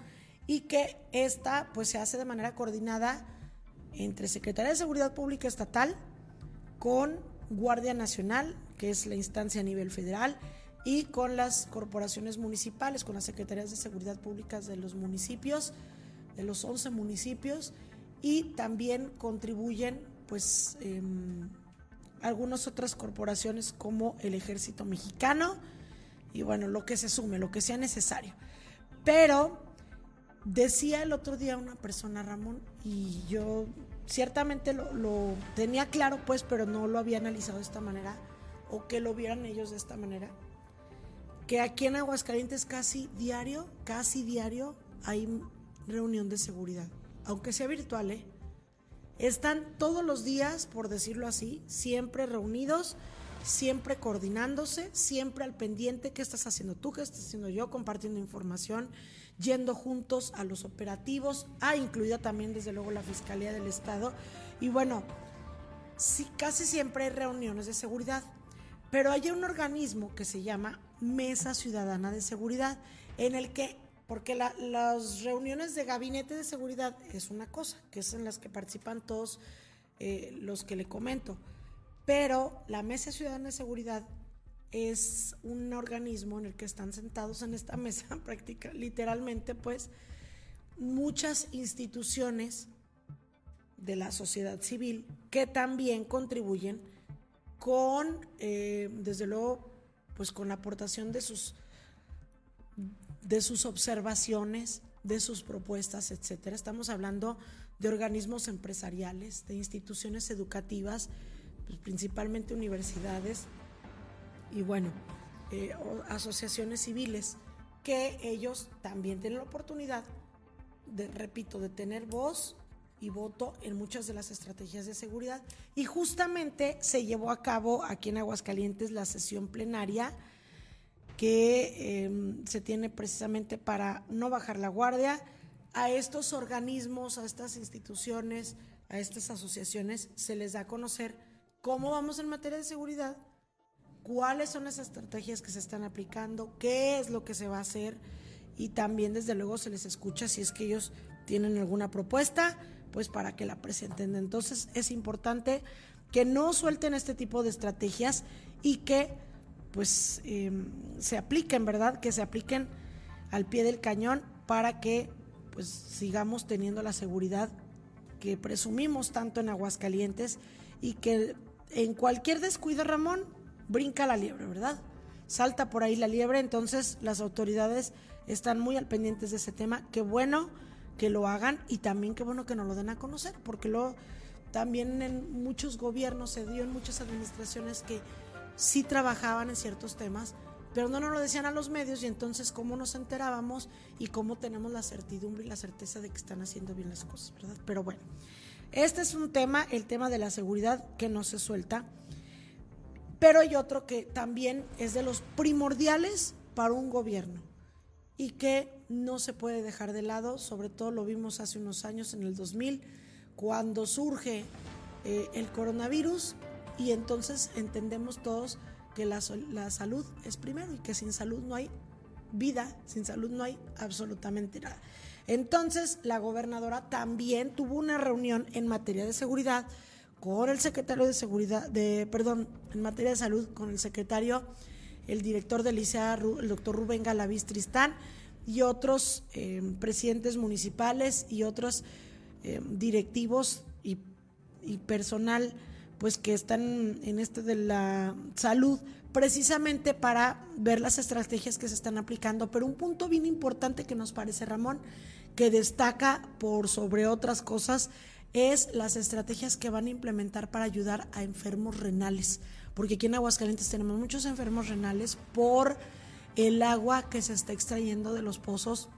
y 0.46 0.60
que 0.60 0.96
esta 1.12 1.70
pues 1.74 1.88
se 1.88 1.98
hace 1.98 2.18
de 2.18 2.24
manera 2.24 2.54
coordinada 2.54 3.26
entre 3.92 4.28
Secretaría 4.28 4.70
de 4.70 4.76
Seguridad 4.76 5.14
Pública 5.14 5.48
Estatal 5.48 5.96
con 6.78 7.18
Guardia 7.50 7.94
Nacional, 7.94 8.56
que 8.78 8.90
es 8.90 9.06
la 9.06 9.14
instancia 9.14 9.60
a 9.60 9.64
nivel 9.64 9.90
federal, 9.90 10.38
y 10.84 11.04
con 11.04 11.36
las 11.36 11.66
corporaciones 11.66 12.36
municipales, 12.36 13.04
con 13.04 13.14
las 13.14 13.24
secretarías 13.24 13.70
de 13.70 13.76
seguridad 13.76 14.20
pública 14.20 14.60
de 14.60 14.76
los 14.76 14.94
municipios, 14.94 15.72
de 16.36 16.42
los 16.42 16.64
11 16.64 16.90
municipios, 16.90 17.72
y 18.20 18.44
también 18.54 19.10
contribuyen 19.18 20.00
pues 20.26 20.76
em, 20.80 21.48
algunas 22.22 22.66
otras 22.66 22.94
corporaciones 22.94 23.74
como 23.76 24.16
el 24.20 24.34
ejército 24.34 24.84
mexicano 24.84 25.56
y 26.32 26.42
bueno, 26.42 26.66
lo 26.66 26.84
que 26.84 26.96
se 26.96 27.08
sume, 27.08 27.38
lo 27.38 27.50
que 27.50 27.60
sea 27.60 27.76
necesario. 27.76 28.34
Pero 29.04 29.62
decía 30.44 31.02
el 31.02 31.12
otro 31.12 31.36
día 31.36 31.56
una 31.56 31.76
persona, 31.76 32.22
Ramón, 32.22 32.60
y 32.84 33.22
yo 33.28 33.66
ciertamente 34.06 34.72
lo 34.72 35.34
tenía 35.54 35.86
claro 35.86 36.18
pues, 36.26 36.42
pero 36.42 36.66
no 36.66 36.88
lo 36.88 36.98
había 36.98 37.18
analizado 37.18 37.58
de 37.58 37.64
esta 37.64 37.80
manera, 37.80 38.16
o 38.70 38.86
que 38.86 39.00
lo 39.00 39.14
vieran 39.14 39.46
ellos 39.46 39.70
de 39.70 39.76
esta 39.76 39.96
manera 39.96 40.28
que 41.46 41.60
aquí 41.60 41.86
en 41.86 41.96
Aguascalientes 41.96 42.64
casi 42.64 43.08
diario, 43.18 43.66
casi 43.84 44.22
diario 44.22 44.74
hay 45.04 45.40
reunión 45.86 46.28
de 46.28 46.38
seguridad, 46.38 46.88
aunque 47.24 47.52
sea 47.52 47.66
virtual, 47.66 48.10
¿eh? 48.10 48.24
Están 49.18 49.64
todos 49.78 50.04
los 50.04 50.24
días, 50.24 50.66
por 50.66 50.88
decirlo 50.88 51.28
así, 51.28 51.62
siempre 51.66 52.26
reunidos, 52.26 52.96
siempre 53.44 53.96
coordinándose, 53.96 54.90
siempre 54.92 55.44
al 55.44 55.54
pendiente, 55.54 56.12
qué 56.12 56.22
estás 56.22 56.46
haciendo 56.46 56.74
tú, 56.74 56.92
qué 56.92 57.02
estás 57.02 57.26
haciendo 57.26 57.48
yo, 57.48 57.70
compartiendo 57.70 58.18
información, 58.18 58.88
yendo 59.38 59.74
juntos 59.74 60.32
a 60.34 60.42
los 60.42 60.64
operativos, 60.64 61.46
ha 61.60 61.76
incluida 61.76 62.18
también 62.18 62.54
desde 62.54 62.72
luego 62.72 62.90
la 62.90 63.02
Fiscalía 63.02 63.52
del 63.52 63.66
Estado. 63.66 64.12
Y 64.60 64.68
bueno, 64.70 65.04
sí, 65.96 66.26
casi 66.36 66.64
siempre 66.64 67.04
hay 67.04 67.10
reuniones 67.10 67.66
de 67.66 67.74
seguridad, 67.74 68.24
pero 68.90 69.12
hay 69.12 69.30
un 69.30 69.44
organismo 69.44 70.12
que 70.14 70.24
se 70.24 70.42
llama 70.42 70.80
Mesa 71.00 71.54
Ciudadana 71.54 72.10
de 72.12 72.20
Seguridad, 72.20 72.78
en 73.18 73.34
el 73.34 73.52
que, 73.52 73.76
porque 74.06 74.34
las 74.34 75.22
reuniones 75.22 75.74
de 75.74 75.84
gabinete 75.84 76.34
de 76.34 76.44
seguridad 76.44 76.96
es 77.12 77.30
una 77.30 77.46
cosa, 77.46 77.78
que 77.90 78.00
es 78.00 78.14
en 78.14 78.24
las 78.24 78.38
que 78.38 78.48
participan 78.48 79.00
todos 79.00 79.40
eh, 80.00 80.36
los 80.40 80.64
que 80.64 80.76
le 80.76 80.84
comento, 80.84 81.36
pero 82.04 82.62
la 82.68 82.82
Mesa 82.82 83.12
Ciudadana 83.12 83.46
de 83.46 83.52
Seguridad 83.52 84.04
es 84.72 85.36
un 85.44 85.72
organismo 85.72 86.40
en 86.40 86.46
el 86.46 86.54
que 86.54 86.64
están 86.64 86.92
sentados 86.92 87.42
en 87.42 87.54
esta 87.54 87.76
mesa 87.78 88.16
práctica, 88.24 88.72
literalmente 88.72 89.54
pues 89.54 89.90
muchas 90.76 91.48
instituciones 91.52 92.68
de 93.76 93.96
la 93.96 94.10
sociedad 94.10 94.60
civil 94.62 95.06
que 95.30 95.46
también 95.46 96.04
contribuyen 96.04 96.80
con, 97.58 98.26
eh, 98.38 98.90
desde 98.92 99.26
luego, 99.26 99.73
pues 100.16 100.32
con 100.32 100.48
la 100.48 100.54
aportación 100.54 101.12
de 101.12 101.20
sus, 101.20 101.54
de 103.22 103.40
sus 103.40 103.66
observaciones, 103.66 104.82
de 105.02 105.20
sus 105.20 105.42
propuestas, 105.42 106.10
etcétera. 106.10 106.56
Estamos 106.56 106.88
hablando 106.88 107.36
de 107.78 107.88
organismos 107.88 108.48
empresariales, 108.48 109.46
de 109.46 109.54
instituciones 109.54 110.30
educativas, 110.30 111.10
pues 111.66 111.78
principalmente 111.78 112.54
universidades 112.54 113.44
y 114.52 114.62
bueno, 114.62 114.90
eh, 115.50 115.72
asociaciones 116.08 116.80
civiles, 116.80 117.36
que 117.82 118.18
ellos 118.22 118.68
también 118.82 119.20
tienen 119.20 119.38
la 119.38 119.44
oportunidad 119.44 120.04
de, 120.86 121.08
repito, 121.08 121.58
de 121.58 121.68
tener 121.68 122.06
voz 122.06 122.56
y 123.00 123.10
voto 123.10 123.54
en 123.62 123.76
muchas 123.76 124.06
de 124.06 124.14
las 124.14 124.30
estrategias 124.30 124.86
de 124.86 124.94
seguridad. 124.94 125.42
Y 125.74 125.84
justamente 125.84 126.78
se 126.80 127.04
llevó 127.04 127.30
a 127.30 127.42
cabo 127.42 127.84
aquí 127.84 128.08
en 128.08 128.18
Aguascalientes 128.18 128.90
la 128.90 129.04
sesión 129.04 129.48
plenaria 129.48 130.16
que 131.16 132.04
em, 132.04 132.44
se 132.46 132.60
tiene 132.60 132.90
precisamente 132.90 133.58
para 133.58 134.04
no 134.08 134.30
bajar 134.30 134.58
la 134.58 134.68
guardia. 134.68 135.20
A 135.72 135.90
estos 135.90 136.32
organismos, 136.32 137.18
a 137.18 137.24
estas 137.24 137.56
instituciones, 137.56 138.56
a 138.88 138.98
estas 138.98 139.30
asociaciones 139.30 140.08
se 140.14 140.36
les 140.36 140.52
da 140.52 140.60
a 140.60 140.66
conocer 140.66 141.16
cómo 141.60 141.90
vamos 141.90 142.18
en 142.18 142.28
materia 142.28 142.58
de 142.58 142.64
seguridad, 142.64 143.16
cuáles 144.02 144.50
son 144.50 144.64
las 144.64 144.78
estrategias 144.78 145.42
que 145.42 145.50
se 145.50 145.58
están 145.58 145.82
aplicando, 145.82 146.56
qué 146.58 146.98
es 146.98 147.10
lo 147.10 147.24
que 147.24 147.34
se 147.34 147.48
va 147.48 147.58
a 147.58 147.62
hacer 147.62 147.96
y 148.56 148.68
también 148.68 149.14
desde 149.14 149.34
luego 149.34 149.58
se 149.58 149.70
les 149.70 149.84
escucha 149.84 150.28
si 150.28 150.42
es 150.42 150.52
que 150.52 150.64
ellos 150.64 150.92
tienen 151.26 151.56
alguna 151.58 151.90
propuesta 151.90 152.56
pues 152.94 153.08
para 153.08 153.34
que 153.34 153.44
la 153.44 153.60
presenten. 153.60 154.14
Entonces 154.14 154.68
es 154.72 154.92
importante 154.92 155.64
que 156.12 156.24
no 156.24 156.52
suelten 156.52 156.94
este 156.94 157.12
tipo 157.12 157.42
de 157.42 157.50
estrategias 157.50 158.22
y 158.62 158.76
que 158.76 159.10
pues 159.72 160.22
em, 160.24 160.66
se 161.00 161.18
apliquen, 161.18 161.64
¿verdad? 161.64 161.98
Que 161.98 162.12
se 162.12 162.22
apliquen 162.22 162.68
al 163.32 163.46
pie 163.46 163.64
del 163.64 163.80
cañón 163.80 164.22
para 164.46 164.78
que 164.78 165.10
pues 165.50 165.66
sigamos 165.66 166.46
teniendo 166.46 166.84
la 166.84 166.92
seguridad 166.92 167.50
que 168.20 168.36
presumimos 168.36 169.10
tanto 169.10 169.40
en 169.40 169.48
Aguascalientes 169.48 170.38
y 170.80 170.94
que 170.94 171.34
en 171.72 171.94
cualquier 171.94 172.38
descuido, 172.38 172.84
Ramón, 172.84 173.24
brinca 173.66 174.06
la 174.06 174.16
liebre, 174.16 174.46
¿verdad? 174.46 174.80
Salta 175.26 175.68
por 175.68 175.82
ahí 175.82 175.96
la 175.96 176.06
liebre, 176.06 176.38
entonces 176.38 176.96
las 177.02 177.20
autoridades 177.20 177.92
están 178.28 178.60
muy 178.60 178.76
al 178.76 178.86
pendientes 178.86 179.32
de 179.32 179.38
ese 179.38 179.50
tema. 179.50 179.84
Qué 179.90 180.00
bueno 180.00 180.48
que 180.98 181.10
lo 181.10 181.26
hagan 181.26 181.60
y 181.68 181.78
también 181.78 182.14
qué 182.14 182.22
bueno 182.22 182.46
que 182.46 182.54
nos 182.54 182.66
lo 182.66 182.74
den 182.74 182.90
a 182.90 182.96
conocer, 182.96 183.34
porque 183.42 183.68
lo, 183.68 183.94
también 184.52 185.02
en 185.02 185.42
muchos 185.42 185.78
gobiernos 185.78 186.30
se 186.30 186.46
dio, 186.46 186.62
en 186.62 186.72
muchas 186.72 187.00
administraciones 187.00 187.82
que 187.82 188.00
sí 188.56 188.82
trabajaban 188.82 189.50
en 189.50 189.56
ciertos 189.56 189.96
temas, 189.96 190.34
pero 190.74 190.88
no 190.88 191.00
nos 191.00 191.10
lo 191.10 191.20
decían 191.20 191.46
a 191.46 191.50
los 191.50 191.70
medios 191.70 192.02
y 192.02 192.06
entonces 192.06 192.52
cómo 192.52 192.76
nos 192.76 192.94
enterábamos 192.94 193.68
y 193.98 194.08
cómo 194.08 194.36
tenemos 194.36 194.72
la 194.72 194.82
certidumbre 194.82 195.44
y 195.44 195.48
la 195.48 195.56
certeza 195.56 196.00
de 196.00 196.10
que 196.10 196.16
están 196.16 196.42
haciendo 196.42 196.74
bien 196.74 196.88
las 196.88 197.04
cosas, 197.04 197.32
¿verdad? 197.34 197.56
Pero 197.64 197.82
bueno, 197.82 198.00
este 198.72 199.02
es 199.02 199.14
un 199.14 199.30
tema, 199.30 199.66
el 199.70 199.86
tema 199.86 200.10
de 200.10 200.18
la 200.18 200.30
seguridad 200.30 200.84
que 200.96 201.08
no 201.08 201.24
se 201.24 201.38
suelta, 201.38 201.84
pero 203.18 203.40
hay 203.40 203.54
otro 203.54 203.86
que 203.86 204.02
también 204.02 204.64
es 204.78 204.94
de 204.94 205.02
los 205.02 205.22
primordiales 205.36 206.34
para 206.54 206.72
un 206.72 206.90
gobierno 206.90 207.53
y 208.16 208.30
que 208.30 208.72
no 208.88 209.18
se 209.18 209.32
puede 209.32 209.62
dejar 209.62 209.92
de 209.92 210.02
lado, 210.02 210.38
sobre 210.38 210.68
todo 210.68 210.90
lo 210.90 211.04
vimos 211.04 211.40
hace 211.40 211.58
unos 211.58 211.84
años, 211.84 212.14
en 212.14 212.22
el 212.22 212.34
2000, 212.34 212.80
cuando 213.36 213.86
surge 213.86 214.44
eh, 215.04 215.28
el 215.34 215.50
coronavirus 215.50 216.36
y 216.78 216.92
entonces 216.92 217.50
entendemos 217.56 218.22
todos 218.22 218.58
que 218.94 219.04
la, 219.04 219.20
la 219.50 219.70
salud 219.70 220.04
es 220.24 220.36
primero 220.36 220.72
y 220.74 220.78
que 220.78 220.94
sin 220.94 221.12
salud 221.12 221.40
no 221.40 221.56
hay 221.56 221.70
vida, 222.32 222.76
sin 222.86 223.04
salud 223.04 223.30
no 223.30 223.44
hay 223.44 223.58
absolutamente 223.78 224.60
nada. 224.60 224.80
Entonces, 225.26 225.98
la 226.02 226.18
gobernadora 226.18 226.88
también 226.90 227.54
tuvo 227.54 227.76
una 227.76 227.98
reunión 227.98 228.46
en 228.52 228.66
materia 228.66 229.06
de 229.06 229.12
seguridad 229.12 229.66
con 230.20 230.48
el 230.48 230.60
secretario 230.60 231.04
de 231.04 231.14
seguridad, 231.14 231.68
de, 231.68 232.06
perdón, 232.10 232.48
en 232.72 232.82
materia 232.82 233.10
de 233.10 233.16
salud, 233.16 233.48
con 233.54 233.70
el 233.70 233.78
secretario 233.78 234.44
el 235.06 235.22
director 235.22 235.62
del 235.62 235.78
ICEA, 235.78 236.14
el 236.14 236.48
doctor 236.48 236.76
Rubén 236.76 237.02
Galaviz 237.02 237.44
Tristán, 237.44 237.94
y 238.46 238.62
otros 238.62 239.24
eh, 239.32 239.62
presidentes 239.80 240.36
municipales 240.36 241.26
y 241.30 241.44
otros 241.44 241.84
eh, 242.42 242.60
directivos 242.68 243.62
y, 243.82 243.98
personal 244.86 245.52
pues 245.98 246.16
que 246.16 246.32
están 246.32 246.98
en 247.04 247.18
este 247.20 247.42
de 247.42 247.54
la 247.54 248.14
salud 248.34 248.80
precisamente 249.12 249.92
para 249.92 250.42
ver 250.56 250.80
las 250.80 250.98
estrategias 250.98 251.58
que 251.58 251.68
se 251.68 251.74
están 251.74 251.98
aplicando. 251.98 252.50
Pero 252.50 252.66
un 252.66 252.74
punto 252.74 253.08
bien 253.08 253.26
importante 253.26 253.84
que 253.84 253.94
nos 253.94 254.12
parece, 254.12 254.46
Ramón, 254.46 254.80
que 255.36 255.50
destaca 255.50 256.28
por 256.38 256.68
sobre 256.68 257.06
otras 257.06 257.42
cosas, 257.42 257.90
es 258.32 258.74
las 258.74 258.96
estrategias 258.96 259.56
que 259.56 259.70
van 259.70 259.86
a 259.86 259.90
implementar 259.90 260.50
para 260.50 260.64
ayudar 260.64 261.08
a 261.12 261.22
enfermos 261.22 261.78
renales. 261.78 262.40
Porque 262.74 262.94
aquí 262.94 263.06
en 263.06 263.14
Aguascalientes 263.14 263.68
tenemos 263.68 263.98
muchos 263.98 264.24
enfermos 264.24 264.68
renales 264.68 265.16
por 265.32 265.76
el 266.36 266.62
agua 266.62 267.08
que 267.08 267.22
se 267.22 267.32
está 267.32 267.52
extrayendo 267.52 268.12
de 268.12 268.22
los 268.22 268.38
pozos 268.38 268.88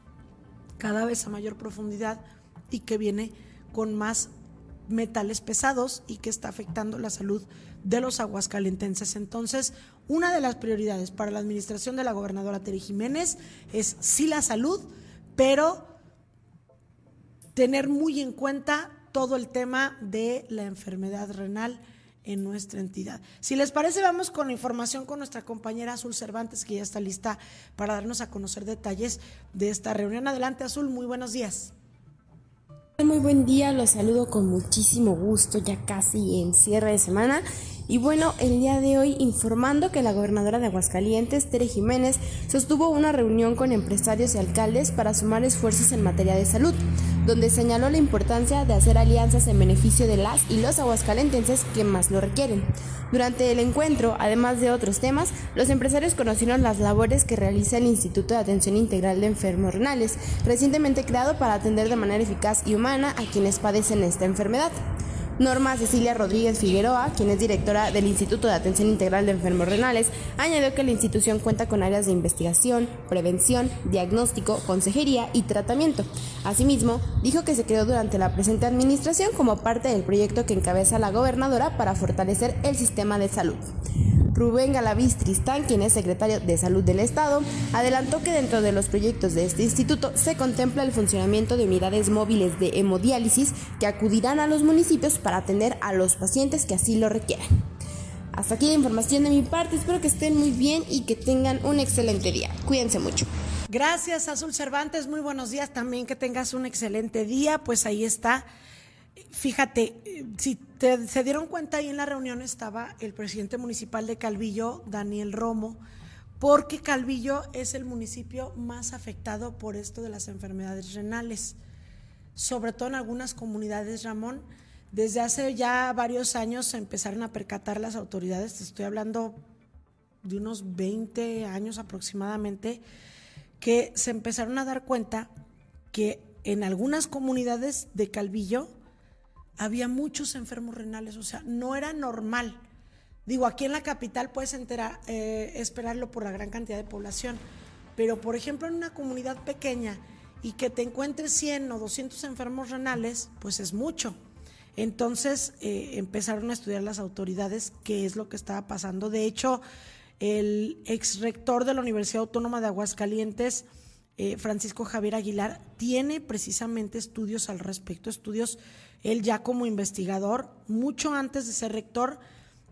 cada 0.79 1.05
vez 1.05 1.27
a 1.27 1.31
mayor 1.31 1.57
profundidad 1.57 2.21
y 2.71 2.81
que 2.81 2.99
viene 2.99 3.33
con 3.73 3.95
más 3.95 4.31
metales 4.89 5.41
pesados 5.41 6.03
y 6.07 6.19
que 6.19 6.31
está 6.31 6.49
afectando 6.49 6.99
la 6.99 7.11
salud 7.11 7.43
de 7.85 8.01
los 8.01 8.21
aguascalentenses. 8.21 9.17
Entonces, 9.17 9.75
una 10.09 10.35
de 10.35 10.41
las 10.41 10.57
prioridades 10.57 11.11
para 11.11 11.31
la 11.31 11.41
administración 11.41 11.97
de 11.97 12.05
la 12.05 12.13
gobernadora 12.13 12.63
Tere 12.63 12.79
Jiménez 12.79 13.39
es 13.73 13.97
sí 14.01 14.27
la 14.27 14.43
salud, 14.43 14.81
pero 15.35 15.87
tener 17.55 17.89
muy 17.89 18.21
en 18.21 18.33
cuenta 18.33 18.91
todo 19.13 19.37
el 19.37 19.49
tema 19.49 19.97
de 20.01 20.47
la 20.49 20.65
enfermedad 20.65 21.31
renal 21.33 21.81
en 22.27 22.45
nuestra 22.45 22.81
entidad. 22.81 23.21
Si 23.41 23.57
les 23.57 23.73
parece, 23.73 24.03
vamos 24.03 24.31
con 24.31 24.49
la 24.49 24.53
información 24.53 25.07
con 25.07 25.19
nuestra 25.19 25.43
compañera 25.43 25.95
Azul 25.95 26.15
Cervantes, 26.15 26.65
que 26.65 26.75
ya 26.75 26.83
está 26.83 27.01
lista 27.01 27.39
para 27.77 27.95
darnos 27.95 28.21
a 28.21 28.29
conocer 28.29 28.67
detalles 28.67 29.21
de 29.55 29.71
esta 29.71 29.95
reunión. 29.95 30.29
Adelante, 30.29 30.65
Azul, 30.65 30.91
muy 30.91 31.07
buenos 31.07 31.33
días. 31.33 31.73
Muy 33.05 33.19
buen 33.19 33.45
día, 33.45 33.73
los 33.73 33.91
saludo 33.91 34.31
con 34.31 34.47
muchísimo 34.47 35.15
gusto, 35.15 35.59
ya 35.59 35.85
casi 35.85 36.41
en 36.41 36.55
cierre 36.55 36.93
de 36.93 36.99
semana. 36.99 37.43
Y 37.89 37.99
bueno, 37.99 38.35
el 38.41 38.59
día 38.59 38.81
de 38.81 38.99
hoy 38.99 39.17
informando 39.21 39.93
que 39.93 40.03
la 40.03 40.13
gobernadora 40.13 40.59
de 40.59 40.67
Aguascalientes, 40.67 41.51
Tere 41.51 41.69
Jiménez, 41.69 42.17
sostuvo 42.49 42.89
una 42.89 43.13
reunión 43.13 43.55
con 43.55 43.71
empresarios 43.71 44.35
y 44.35 44.39
alcaldes 44.39 44.91
para 44.91 45.15
sumar 45.15 45.45
esfuerzos 45.45 45.93
en 45.93 46.03
materia 46.03 46.35
de 46.35 46.47
salud, 46.47 46.75
donde 47.27 47.51
señaló 47.51 47.91
la 47.91 47.99
importancia 47.99 48.65
de 48.65 48.75
hacer 48.75 48.97
alianzas 48.97 49.49
en 49.49 49.59
beneficio 49.59 50.07
de 50.07 50.17
las 50.17 50.49
y 50.49 50.61
los 50.61 50.79
aguascalentenses 50.79 51.65
que 51.75 51.85
más 51.85 52.11
lo 52.11 52.21
requieren. 52.21 52.63
Durante 53.13 53.53
el 53.53 53.59
encuentro, 53.59 54.17
además 54.19 54.61
de 54.61 54.71
otros 54.71 55.01
temas, 55.01 55.31
los 55.55 55.69
empresarios 55.71 56.15
conocieron 56.15 56.63
las 56.63 56.79
labores 56.79 57.25
que 57.25 57.37
realiza 57.37 57.79
el 57.79 57.85
Instituto 57.85 58.35
de 58.35 58.41
Atención 58.41 58.77
Integral 58.77 59.21
de 59.21 59.27
Enfermos 59.27 59.75
Renales, 59.75 60.17
recientemente 60.45 61.05
creado 61.05 61.37
para 61.39 61.55
atender 61.55 61.89
de 61.89 61.97
manera 61.97 62.23
eficaz 62.23 62.63
y 62.67 62.75
humana 62.75 63.15
a 63.17 63.31
quienes 63.31 63.59
padecen 63.59 64.03
esta 64.03 64.25
enfermedad. 64.25 64.71
Norma 65.39 65.77
Cecilia 65.77 66.15
Rodríguez 66.15 66.59
Figueroa, 66.59 67.13
quien 67.15 67.29
es 67.29 67.39
directora 67.39 67.91
del 67.91 68.07
Instituto 68.07 68.49
de 68.49 68.55
Atención 68.55 68.89
Integral 68.89 69.27
de 69.27 69.33
Enfermos 69.33 69.69
Renales, 69.69 70.07
añadió 70.39 70.75
que 70.75 70.83
la 70.83 70.93
institución 70.93 71.41
cuenta 71.41 71.69
con 71.69 71.83
áreas 71.83 72.07
de 72.07 72.13
investigación, 72.13 72.89
prevención, 73.11 73.71
diagnóstico, 73.85 74.59
consejería 74.67 75.29
y 75.35 75.43
tratamiento. 75.43 76.07
Asimismo, 76.45 77.03
dijo 77.23 77.45
que 77.45 77.55
se 77.55 77.65
creó 77.65 77.85
durante 77.85 78.17
la 78.19 78.33
presente 78.33 78.65
administración 78.65 79.31
como 79.37 79.59
parte 79.59 79.89
del 79.89 80.05
proyecto 80.05 80.47
que 80.47 80.55
encabeza 80.55 80.99
la 80.99 81.11
gobernadora 81.11 81.77
para 81.77 81.95
fortalecer 81.95 82.57
el 82.63 82.75
sistema 82.75 83.19
de 83.19 83.29
salud. 83.29 83.57
Rubén 84.37 84.75
Galaviz 84.75 85.17
Tristán, 85.17 85.65
quien 85.65 85.81
es 85.81 85.95
secretario 85.95 86.41
de 86.41 86.59
Salud 86.59 86.85
del 86.85 87.01
Estado, 87.01 87.41
adelantó 87.73 88.23
que 88.23 88.33
dentro 88.33 88.61
de 88.61 88.71
los 88.71 88.87
proyectos 88.87 89.35
de 89.35 89.47
este 89.47 89.63
instituto 89.63 90.13
se 90.15 90.37
contempla 90.37 90.83
el 90.83 90.93
funcionamiento 90.93 91.57
de 91.57 91.65
unidades 91.65 92.11
móviles 92.11 92.61
de 92.61 92.79
hemodiálisis 92.79 93.55
que 93.81 93.87
acudirán 93.87 94.39
a 94.39 94.47
los 94.47 94.63
municipios 94.63 95.19
para 95.27 95.39
atender 95.39 95.77
a 95.81 95.93
los 95.93 96.15
pacientes 96.15 96.67
que 96.67 96.77
así 96.77 97.01
lo 97.01 97.09
requieran. 97.09 97.49
Hasta 98.31 98.55
aquí 98.55 98.69
la 98.69 98.75
información 98.75 99.25
de 99.25 99.31
mi 99.31 99.43
parte, 99.43 99.75
espero 99.75 100.01
que 100.01 100.07
estén 100.07 100.37
muy 100.37 100.53
bien 100.53 100.85
y 100.89 101.01
que 101.01 101.17
tengan 101.17 101.59
un 101.67 101.81
excelente 101.81 102.31
día. 102.31 102.55
Cuídense 102.65 103.01
mucho. 103.01 103.27
Gracias, 103.69 104.29
Azul 104.29 104.55
Cervantes. 104.55 105.09
Muy 105.09 105.19
buenos 105.19 105.51
días 105.51 105.71
también. 105.73 106.07
Que 106.07 106.15
tengas 106.15 106.55
un 106.55 106.65
excelente 106.65 107.25
día. 107.25 107.59
Pues 107.59 107.87
ahí 107.87 108.05
está 108.05 108.47
Fíjate, 109.33 110.25
si 110.39 110.59
se 111.09 111.25
dieron 111.25 111.49
cuenta, 111.49 111.79
ahí 111.79 111.89
en 111.89 111.97
la 111.97 112.07
reunión 112.07 112.41
estaba 112.41 112.95
el 113.01 113.15
presidente 113.15 113.59
municipal 113.59 114.07
de 114.07 114.17
Calvillo, 114.17 114.85
Daniel 114.87 115.33
Romo, 115.33 115.77
porque 116.39 116.79
Calvillo 116.79 117.43
es 117.53 117.75
el 117.75 117.85
municipio 117.85 118.53
más 118.57 118.93
afectado 118.93 119.59
por 119.59 119.75
esto 119.75 120.03
de 120.03 120.11
las 120.11 120.29
enfermedades 120.29 120.95
renales, 120.95 121.57
sobre 122.35 122.73
todo 122.73 122.91
en 122.91 122.95
algunas 122.95 123.35
comunidades, 123.35 124.05
Ramón. 124.05 124.41
Desde 124.97 125.21
hace 125.21 125.55
ya 125.55 125.93
varios 125.93 126.37
años 126.37 126.65
se 126.65 126.79
empezaron 126.79 127.23
a 127.23 127.31
percatar 127.31 127.79
las 127.79 127.97
autoridades, 127.97 128.55
te 128.55 128.65
estoy 128.65 128.87
hablando 128.87 129.35
de 130.23 130.39
unos 130.39 130.75
20 130.75 131.45
años 131.45 131.77
aproximadamente, 131.77 132.81
que 133.61 133.93
se 133.95 134.11
empezaron 134.11 134.57
a 134.57 134.65
dar 134.65 134.87
cuenta 134.87 135.29
que 135.93 136.23
en 136.45 136.65
algunas 136.65 137.09
comunidades 137.09 137.89
de 137.93 138.11
Calvillo, 138.11 138.71
había 139.59 139.87
muchos 139.87 140.35
enfermos 140.35 140.75
renales, 140.75 141.19
o 141.19 141.23
sea, 141.23 141.43
no 141.45 141.77
era 141.77 141.93
normal. 141.93 142.59
Digo, 143.27 143.45
aquí 143.45 143.67
en 143.67 143.73
la 143.73 143.83
capital 143.83 144.31
puedes 144.33 144.55
enterar, 144.55 144.99
eh, 145.09 145.53
esperarlo 145.57 146.11
por 146.11 146.25
la 146.25 146.31
gran 146.31 146.49
cantidad 146.49 146.79
de 146.79 146.85
población, 146.85 147.37
pero 147.97 148.19
por 148.19 148.35
ejemplo 148.35 148.67
en 148.67 148.73
una 148.73 148.95
comunidad 148.95 149.45
pequeña 149.45 149.99
y 150.43 150.53
que 150.53 150.71
te 150.71 150.81
encuentres 150.81 151.35
100 151.35 151.71
o 151.71 151.79
200 151.79 152.25
enfermos 152.25 152.71
renales, 152.71 153.29
pues 153.41 153.61
es 153.61 153.75
mucho. 153.75 154.17
Entonces 154.77 155.55
eh, 155.61 155.93
empezaron 155.95 156.51
a 156.51 156.53
estudiar 156.53 156.83
las 156.83 156.99
autoridades 156.99 157.73
qué 157.83 158.05
es 158.05 158.17
lo 158.17 158.29
que 158.29 158.37
estaba 158.37 158.67
pasando. 158.67 159.11
De 159.11 159.25
hecho, 159.25 159.63
el 160.21 160.83
ex 160.87 161.21
rector 161.21 161.65
de 161.65 161.75
la 161.75 161.81
Universidad 161.81 162.21
Autónoma 162.21 162.61
de 162.61 162.69
Aguascalientes, 162.69 163.65
eh, 164.19 164.37
Francisco 164.37 164.85
Javier 164.85 165.15
Aguilar, 165.15 165.61
tiene 165.77 166.21
precisamente 166.21 166.99
estudios 166.99 167.49
al 167.49 167.59
respecto, 167.59 168.09
estudios 168.11 168.59
él 169.03 169.23
ya 169.23 169.43
como 169.43 169.67
investigador, 169.67 170.51
mucho 170.69 171.15
antes 171.15 171.47
de 171.47 171.53
ser 171.53 171.73
rector, 171.73 172.19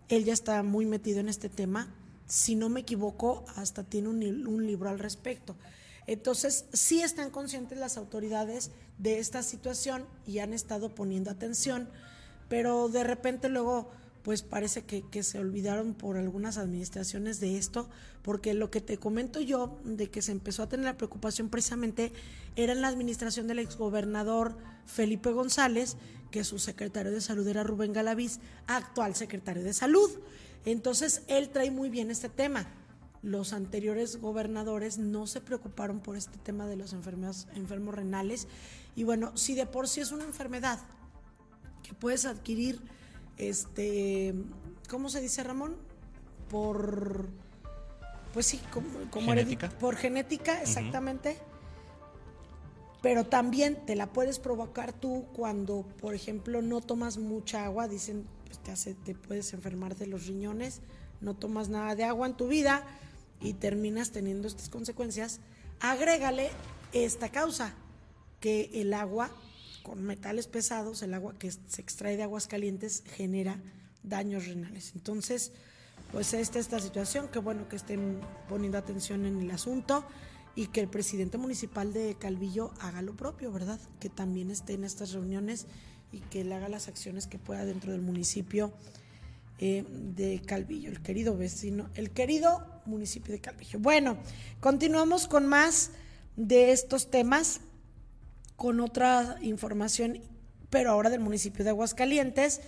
él 0.09 0.25
ya 0.25 0.33
está 0.33 0.63
muy 0.63 0.87
metido 0.87 1.21
en 1.21 1.29
este 1.29 1.49
tema. 1.49 1.95
Si 2.27 2.55
no 2.55 2.69
me 2.69 2.81
equivoco, 2.81 3.45
hasta 3.57 3.85
tiene 3.85 4.09
un, 4.09 4.67
libro 4.67 4.89
al 4.89 4.99
respecto. 4.99 5.57
Entonces, 6.07 6.67
sí 6.73 7.01
están 7.03 7.31
conscientes 7.31 7.79
las 7.79 7.97
autoridades 7.97 8.71
de 8.99 9.19
esta 9.19 9.43
situación 9.43 10.07
y 10.27 10.39
han 10.39 10.53
estado 10.53 10.95
poniendo 10.95 11.31
atención, 11.31 11.89
pero 12.49 12.89
de 12.89 13.05
repente 13.05 13.49
luego 13.49 13.91
pues 14.25 14.43
parece 14.43 14.85
que, 14.85 15.23
se 15.23 15.39
olvidaron 15.39 15.93
por 15.93 16.17
algunas 16.17 16.57
administraciones 16.57 17.41
de 17.41 17.59
esto, 17.59 17.91
porque 18.23 18.55
lo 18.55 18.71
que 18.71 18.81
te 18.81 18.97
comento 18.97 19.39
yo, 19.43 19.79
de 19.85 20.09
que 20.09 20.23
se 20.23 20.33
empezó 20.33 20.63
a 20.63 20.69
tener 20.69 20.87
la 20.87 20.97
preocupación 20.97 21.51
precisamente, 21.51 22.11
era 22.57 22.73
en 22.73 22.81
la 22.81 22.89
administración 22.89 23.47
del 23.49 23.59
exgobernador 23.59 24.57
Felipe 24.87 25.31
González, 25.31 25.99
que 26.31 26.43
su 26.43 26.59
secretario 26.59 27.13
de 27.13 27.21
salud 27.21 27.47
era 27.47 27.65
Rubén 27.65 27.93
Galaviz, 27.93 28.41
actual 28.67 29.15
secretario 29.15 29.63
de 29.63 29.75
salud. 29.75 30.11
Entonces, 30.65 31.21
él 31.29 31.51
trae 31.51 31.71
muy 31.71 31.91
bien 31.91 32.11
este 32.11 32.31
tema. 32.31 32.67
Los 33.25 33.55
anteriores 33.55 34.19
gobernadores 34.21 34.99
no 34.99 35.27
se 35.27 35.41
preocuparon 35.41 36.01
por 36.01 36.15
este 36.15 36.37
tema 36.37 36.67
de 36.67 36.77
los 36.77 36.93
enfermos, 36.93 37.49
enfermos 37.55 37.95
renales. 37.95 38.49
Y 38.95 39.05
bueno, 39.05 39.35
si 39.35 39.55
de 39.55 39.65
por 39.65 39.89
sí 39.89 40.03
es 40.03 40.13
una 40.13 40.25
enfermedad 40.25 40.79
que 41.83 41.95
puedes 41.95 42.27
adquirir 42.27 42.83
este, 43.39 44.35
¿cómo 44.91 45.09
se 45.09 45.23
dice 45.23 45.43
Ramón? 45.43 45.75
Por, 46.51 47.31
pues 48.35 48.45
sí, 48.45 48.61
como, 48.71 49.25
¿Genética? 49.25 49.71
por 49.71 49.97
genética, 49.97 50.61
exactamente. 50.61 51.39
Pero 53.01 53.25
también 53.25 53.85
te 53.87 53.97
la 53.97 54.13
puedes 54.13 54.39
provocar 54.39 54.93
tú 54.93 55.27
cuando, 55.33 55.87
por 55.99 56.15
ejemplo, 56.15 56.61
no 56.61 56.83
tomas 56.83 57.17
mucha 57.17 57.65
agua, 57.65 57.89
dicen, 57.89 58.27
pues 58.45 58.59
te, 58.59 58.71
hace, 58.71 58.95
te 58.95 59.15
puedes 59.15 59.55
enfermar 59.55 59.97
de 59.97 60.09
los 60.09 60.27
riñones, 60.27 60.83
no 61.23 61.35
tomas 61.35 61.71
nada 61.71 61.95
de 61.95 62.05
agua 62.05 62.27
en 62.27 62.35
tu 62.35 62.49
vida 62.49 62.87
y 63.45 63.53
terminas 63.53 64.11
teniendo 64.11 64.49
estas 64.49 64.69
consecuencias. 64.69 65.41
Agrégale 65.79 66.51
esta 66.93 67.29
causa, 67.29 67.75
que 68.41 68.71
el 68.75 68.93
agua 68.93 69.31
con 69.83 70.03
metales 70.03 70.49
pesados, 70.49 71.03
el 71.03 71.15
agua 71.15 71.35
que 71.39 71.51
se 71.51 71.81
extrae 71.81 72.17
de 72.17 72.23
aguas 72.23 72.47
calientes 72.47 73.05
genera 73.17 73.61
daños 74.03 74.47
renales. 74.47 74.93
Entonces, 74.95 75.53
pues 76.11 76.33
esta 76.33 76.59
esta 76.59 76.81
situación, 76.81 77.29
qué 77.31 77.39
bueno 77.39 77.69
que 77.69 77.77
estén 77.77 78.19
poniendo 78.49 78.79
atención 78.79 79.27
en 79.27 79.41
el 79.41 79.51
asunto 79.51 80.05
y 80.57 80.69
que 80.69 80.81
el 80.81 80.89
presidente 80.89 81.39
municipal 81.39 81.93
de 81.93 82.17
Calvillo 82.19 82.73
haga 82.81 83.03
lo 83.03 83.15
propio, 83.15 83.53
¿verdad? 83.53 83.81
Que 84.01 84.09
también 84.09 84.51
esté 84.51 84.75
en 84.75 84.85
estas 84.85 85.13
reuniones 85.13 85.67
y 86.13 86.21
que 86.21 86.43
él 86.43 86.53
haga 86.53 86.69
las 86.69 86.89
acciones 86.89 87.27
que 87.27 87.39
pueda 87.39 87.65
dentro 87.65 87.93
del 87.93 88.01
municipio 88.01 88.73
eh, 89.59 89.85
de 89.89 90.41
Calvillo, 90.45 90.91
el 90.91 91.01
querido 91.01 91.37
vecino, 91.37 91.89
el 91.95 92.11
querido 92.11 92.83
municipio 92.87 93.33
de 93.33 93.41
Calvillo. 93.41 93.79
Bueno, 93.79 94.17
continuamos 94.61 95.29
con 95.29 95.47
más 95.47 95.93
de 96.37 96.73
estos 96.73 97.11
temas 97.11 97.61
con 98.57 98.81
otra 98.81 99.37
información, 99.43 100.21
pero 100.71 100.91
ahora 100.91 101.11
del 101.11 101.21
municipio 101.21 101.65
de 101.65 101.71
Aguascalientes, 101.71 102.61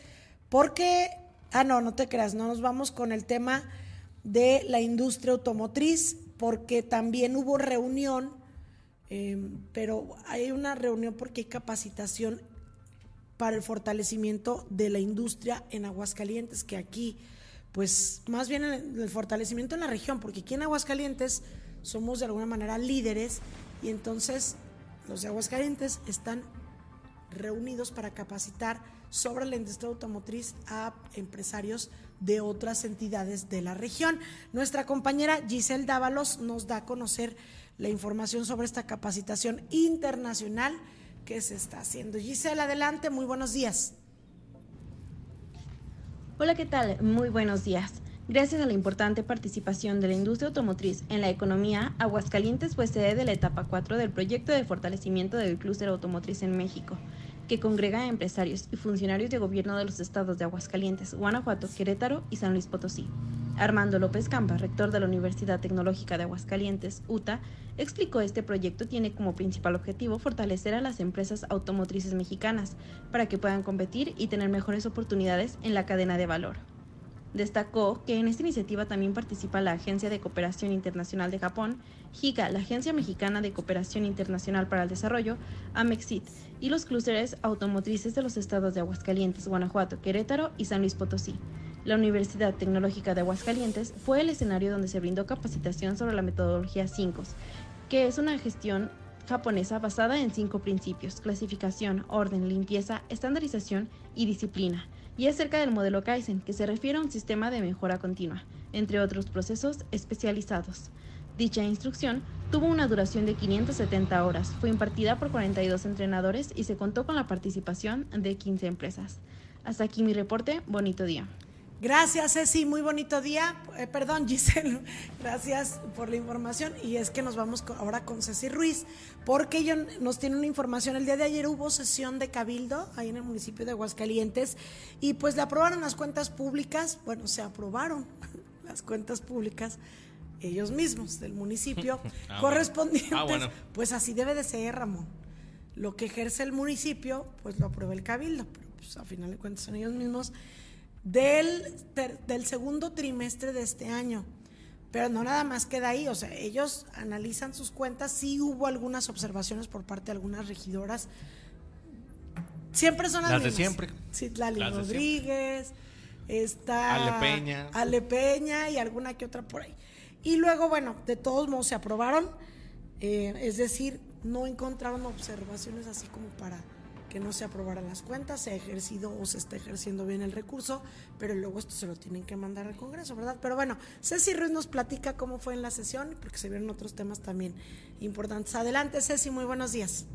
porque, 0.49 1.11
ah, 1.53 1.65
no, 1.65 1.81
no 1.81 1.95
te 1.95 2.09
creas, 2.09 2.35
no 2.35 2.47
nos 2.47 2.61
vamos 2.61 2.93
con 2.93 3.13
el 3.13 3.25
tema 3.25 3.69
de 4.23 4.65
la 4.69 4.81
industria 4.81 5.33
automotriz, 5.33 6.17
porque 6.37 6.83
también 6.83 7.37
hubo 7.37 7.59
reunión, 7.59 8.31
em, 9.11 9.59
pero 9.73 10.17
hay 10.27 10.51
una 10.51 10.75
reunión 10.75 11.15
porque 11.15 11.43
hay 11.43 11.47
capacitación 11.47 12.41
para 13.37 13.57
el 13.57 13.63
fortalecimiento 13.63 14.67
de 14.71 14.91
la 14.91 14.99
industria 14.99 15.65
en 15.71 15.85
Aguascalientes, 15.85 16.65
que 16.65 16.77
aquí, 16.77 17.19
pues 17.73 18.23
más 18.29 18.49
bien 18.49 18.65
el, 18.65 19.09
fortalecimiento 19.09 19.75
en 19.75 19.83
la 19.83 19.87
región, 19.87 20.21
porque 20.21 20.41
aquí 20.41 20.55
en 20.55 20.63
Aguascalientes 20.63 21.43
somos 21.83 22.19
de 22.19 22.27
alguna 22.27 22.47
manera 22.47 22.79
líderes 22.79 23.41
y 23.83 23.91
entonces 23.91 24.57
los 25.09 25.23
de 25.23 25.29
Aguascalientes 25.29 26.01
están 26.07 26.43
reunidos 27.31 27.91
para 27.91 28.15
capacitar 28.15 28.83
sobre 29.11 29.45
la 29.45 29.57
industria 29.57 29.89
automotriz 29.89 30.55
a 30.67 30.95
empresarios 31.15 31.91
de 32.21 32.41
otras 32.41 32.85
entidades 32.85 33.49
de 33.51 33.63
la 33.63 33.75
región. 33.75 34.19
Nuestra 34.53 34.87
compañera 34.87 35.43
Giselle 35.47 35.85
Dávalos 35.85 36.39
nos 36.39 36.67
da 36.67 36.79
a 36.79 36.85
conocer 36.85 37.37
la 37.79 37.89
información 37.89 38.47
sobre 38.47 38.65
esta 38.65 38.87
capacitación 38.87 39.63
internacional 39.71 40.75
que 41.27 41.43
se 41.43 41.57
está 41.57 41.81
haciendo. 41.81 42.19
Giselle, 42.19 42.63
adelante, 42.63 43.11
muy 43.11 43.27
buenos 43.27 43.53
días. 43.53 43.93
Hola, 46.39 46.55
¿qué 46.55 46.65
tal? 46.65 47.03
Muy 47.03 47.29
buenos 47.29 47.65
días. 47.65 47.95
Gracias 48.29 48.61
a 48.63 48.67
la 48.67 48.73
importante 48.73 49.23
participación 49.23 50.01
de 50.01 50.09
la 50.09 50.15
industria 50.15 50.49
automotriz 50.49 51.03
en 51.09 51.21
la 51.21 51.29
economía, 51.29 51.95
Aguascalientes 51.99 52.75
fue 52.75 52.87
sede 52.87 53.15
de 53.15 53.25
la 53.25 53.33
etapa 53.33 53.65
4 53.65 53.97
del 53.97 54.11
proyecto 54.11 54.53
de 54.53 54.65
fortalecimiento 54.65 55.37
del 55.37 55.59
clúster 55.59 55.89
automotriz 55.89 56.43
en 56.43 56.57
México, 56.57 56.97
que 57.47 57.61
congrega 57.61 58.01
a 58.01 58.07
empresarios 58.07 58.69
y 58.73 58.77
funcionarios 58.77 59.31
de 59.31 59.39
gobierno 59.39 59.77
de 59.77 59.85
los 59.85 60.01
estados 60.01 60.39
de 60.39 60.45
Aguascalientes, 60.45 61.15
Guanajuato, 61.15 61.69
Querétaro 61.75 62.25
y 62.31 62.37
San 62.37 62.53
Luis 62.53 62.67
Potosí. 62.67 63.09
Armando 63.57 63.99
López 63.99 64.29
Campa, 64.29 64.59
rector 64.59 64.91
de 64.91 65.01
la 65.01 65.07
Universidad 65.07 65.61
Tecnológica 65.61 66.19
de 66.19 66.25
Aguascalientes, 66.25 67.03
UTA, 67.09 67.41
explicó 67.79 68.21
este 68.21 68.43
proyecto 68.43 68.87
tiene 68.87 69.13
como 69.13 69.35
principal 69.35 69.75
objetivo 69.75 70.19
fortalecer 70.19 70.75
a 70.75 70.81
las 70.81 71.01
empresas 71.01 71.47
automotrices 71.49 72.15
mexicanas 72.15 72.77
para 73.11 73.27
que 73.27 73.39
puedan 73.39 73.63
competir 73.63 74.15
y 74.19 74.27
tener 74.27 74.51
mejores 74.51 74.85
oportunidades 74.85 75.59
en 75.63 75.73
la 75.73 75.87
cadena 75.87 76.19
de 76.19 76.27
valor. 76.27 76.57
Destacó 77.37 78.03
que 78.07 78.17
en 78.17 78.29
esta 78.29 78.43
iniciativa 78.43 78.87
también 78.87 79.13
participa 79.13 79.61
la 79.61 79.73
Agencia 79.73 80.09
de 80.09 80.21
Cooperación 80.21 80.73
Internacional 80.73 81.31
de 81.31 81.39
Japón, 81.39 81.77
JICA, 82.15 82.49
la 82.49 82.61
Agencia 82.61 82.95
Mexicana 82.95 83.43
de 83.43 83.53
Cooperación 83.53 84.07
Internacional 84.07 84.69
para 84.69 84.85
el 84.85 84.89
Desarrollo, 84.89 85.37
AMEXIT, 85.75 86.23
y 86.61 86.71
los 86.71 86.87
clústeres 86.87 87.37
automotrices 87.43 88.15
de 88.15 88.23
los 88.23 88.39
estados 88.39 88.73
de 88.73 88.81
Aguascalientes, 88.81 89.49
Guanajuato, 89.49 90.01
Querétaro 90.01 90.51
y 90.57 90.65
San 90.65 90.81
Luis 90.81 90.95
Potosí. 90.95 91.35
La 91.85 91.97
Universidad 91.97 92.55
Tecnológica 92.55 93.15
de 93.15 93.21
Aguascalientes 93.21 93.93
fue 94.03 94.23
el 94.23 94.31
escenario 94.31 94.73
donde 94.73 94.89
se 94.89 95.01
brindó 95.01 95.27
capacitación 95.27 95.99
sobre 95.99 96.15
la 96.15 96.23
metodología 96.23 96.89
5, 96.89 97.23
que 97.91 98.07
es 98.07 98.17
una 98.17 98.39
gestión 98.39 98.91
japonesa 99.29 99.79
basada 99.79 100.19
en 100.19 100.33
cinco 100.33 100.61
principios, 100.61 101.21
clasificación, 101.21 102.07
orden, 102.09 102.49
limpieza, 102.49 103.03
estandarización 103.11 103.91
y 104.15 104.25
disciplina 104.25 104.89
y 105.17 105.29
acerca 105.29 105.59
del 105.59 105.71
modelo 105.71 106.05
Kaizen, 106.05 106.41
que 106.41 106.53
se 106.53 106.67
refiere 106.67 106.99
a 106.99 107.03
un 107.03 107.11
sistema 107.11 107.51
de 107.51 107.61
mejora 107.61 107.99
continua, 107.99 108.45
entre 108.73 109.01
otros 109.01 109.27
procesos 109.27 109.79
especializados. 109.91 110.91
Dicha 111.39 111.63
instrucción 111.63 112.23
tuvo 112.51 112.67
una 112.67 112.87
duración 112.87 113.27
de 113.27 113.35
570 113.35 114.25
horas, 114.25 114.55
fue 114.61 114.71
impartida 114.71 115.19
por 115.19 115.31
42 115.31 115.85
entrenadores 115.85 116.53
y 116.55 116.65
se 116.65 116.77
contó 116.77 117.05
con 117.05 117.15
la 117.15 117.27
participación 117.27 118.07
de 118.11 118.37
15 118.37 118.67
empresas. 118.67 119.19
Hasta 119.65 119.85
aquí 119.85 120.03
mi 120.03 120.15
reporte, 120.15 120.63
bonito 120.67 121.05
día. 121.05 121.27
Gracias, 121.79 122.33
Ceci, 122.33 122.65
muy 122.65 122.81
bonito 122.81 123.21
día. 123.21 123.55
Eh, 123.77 123.87
perdón, 123.87 124.27
Giselle, 124.29 124.81
gracias 125.21 125.79
por 125.95 126.09
la 126.09 126.17
información. 126.17 126.73
Y 126.83 126.97
es 126.97 127.11
que 127.11 127.21
nos 127.21 127.37
vamos 127.37 127.65
ahora 127.79 128.07
con 128.07 128.23
Ceci 128.23 128.49
Ruiz, 128.49 128.87
porque 129.27 129.59
ella 129.59 129.77
nos 130.01 130.19
tiene 130.19 130.37
una 130.37 130.47
información. 130.47 130.97
El 130.97 131.05
día 131.05 131.19
de 131.19 131.25
ayer 131.25 131.47
hubo 131.47 131.69
sesión 131.69 132.19
de 132.19 132.31
Cabildo 132.31 132.89
ahí 132.97 133.11
en 133.11 133.17
el 133.17 133.25
municipio 133.25 133.67
de 133.67 133.73
Aguascalientes 133.73 134.57
y 135.01 135.15
pues 135.15 135.37
le 135.37 135.43
aprobaron 135.43 135.83
las 135.83 135.95
cuentas 135.95 136.31
públicas. 136.31 136.99
Bueno, 137.05 137.27
se 137.27 137.43
aprobaron 137.43 138.07
las 138.65 138.81
cuentas 138.81 139.21
públicas 139.21 139.79
ellos 140.41 140.71
mismos 140.71 141.21
del 141.21 141.35
municipio 141.35 142.01
ah, 142.31 142.41
correspondientes. 142.41 143.13
Ah, 143.13 143.51
pues 143.75 143.93
así 143.93 144.15
debe 144.15 144.35
de 144.35 144.45
ser, 144.45 144.75
Ramón. 144.75 145.07
Lo 145.75 145.95
que 145.95 146.07
ejerce 146.07 146.43
el 146.43 146.53
municipio, 146.53 147.27
pues 147.43 147.59
lo 147.59 147.67
aprueba 147.67 147.93
el 147.93 148.03
Cabildo, 148.03 148.47
pero 148.51 148.67
pues 148.77 148.97
a 148.97 149.05
final 149.05 149.31
de 149.31 149.37
cuentas 149.37 149.67
son 149.67 149.75
ellos 149.75 149.93
mismos 149.93 150.33
del, 151.07 151.73
del 152.27 152.47
segundo 152.47 152.93
trimestre 152.93 153.53
de 153.53 153.63
este 153.63 153.89
año. 153.89 154.25
Pero 154.91 155.09
no 155.09 155.23
nada 155.23 155.45
más 155.45 155.67
queda 155.67 155.91
ahí, 155.91 156.09
o 156.09 156.15
sea, 156.15 156.33
ellos 156.35 156.87
analizan 156.95 157.55
sus 157.55 157.71
cuentas, 157.71 158.11
sí 158.13 158.41
hubo 158.41 158.67
algunas 158.67 159.09
observaciones 159.09 159.69
por 159.69 159.85
parte 159.85 160.07
de 160.07 160.13
algunas 160.13 160.49
regidoras. 160.49 161.09
Siempre 162.73 163.09
son 163.09 163.23
las, 163.23 163.43
de 163.43 163.53
siempre. 163.53 163.89
Citlali 164.13 164.61
Rodríguez, 164.61 165.73
está 166.29 166.95
Ale 166.95 167.13
Peña. 167.21 167.69
Ale 167.73 168.03
Peña 168.03 168.69
y 168.71 168.79
alguna 168.79 169.15
que 169.15 169.27
otra 169.27 169.43
por 169.43 169.63
ahí. 169.63 169.75
Y 170.23 170.37
luego, 170.37 170.69
bueno, 170.69 170.97
de 171.07 171.17
todos 171.17 171.49
modos 171.49 171.69
se 171.69 171.75
aprobaron, 171.75 172.31
eh, 173.01 173.35
es 173.43 173.57
decir, 173.59 174.01
no 174.25 174.47
encontraron 174.47 175.07
observaciones 175.07 175.87
así 175.87 176.07
como 176.09 176.27
para 176.31 176.59
que 177.09 177.21
no 177.21 177.33
se 177.33 177.45
aprobaran 177.45 177.87
las 177.87 178.03
cuentas, 178.03 178.41
se 178.41 178.51
ha 178.51 178.55
ejercido 178.55 179.17
o 179.21 179.27
se 179.27 179.39
está 179.39 179.57
ejerciendo 179.57 180.07
bien 180.07 180.23
el 180.23 180.33
recurso, 180.33 180.83
pero 181.19 181.35
luego 181.35 181.59
esto 181.59 181.73
se 181.73 181.87
lo 181.87 181.97
tienen 181.97 182.25
que 182.25 182.37
mandar 182.37 182.67
al 182.67 182.77
Congreso, 182.77 183.17
¿verdad? 183.17 183.37
Pero 183.41 183.57
bueno, 183.57 183.79
Ceci 184.03 184.35
Ruiz 184.35 184.51
nos 184.51 184.67
platica 184.67 185.17
cómo 185.17 185.39
fue 185.39 185.55
en 185.55 185.63
la 185.63 185.71
sesión, 185.71 186.17
porque 186.21 186.39
se 186.39 186.49
vieron 186.49 186.69
otros 186.71 186.95
temas 186.95 187.21
también 187.21 187.55
importantes. 188.01 188.55
Adelante, 188.55 189.01
Ceci, 189.01 189.31
muy 189.31 189.45
buenos 189.45 189.73
días. 189.73 190.07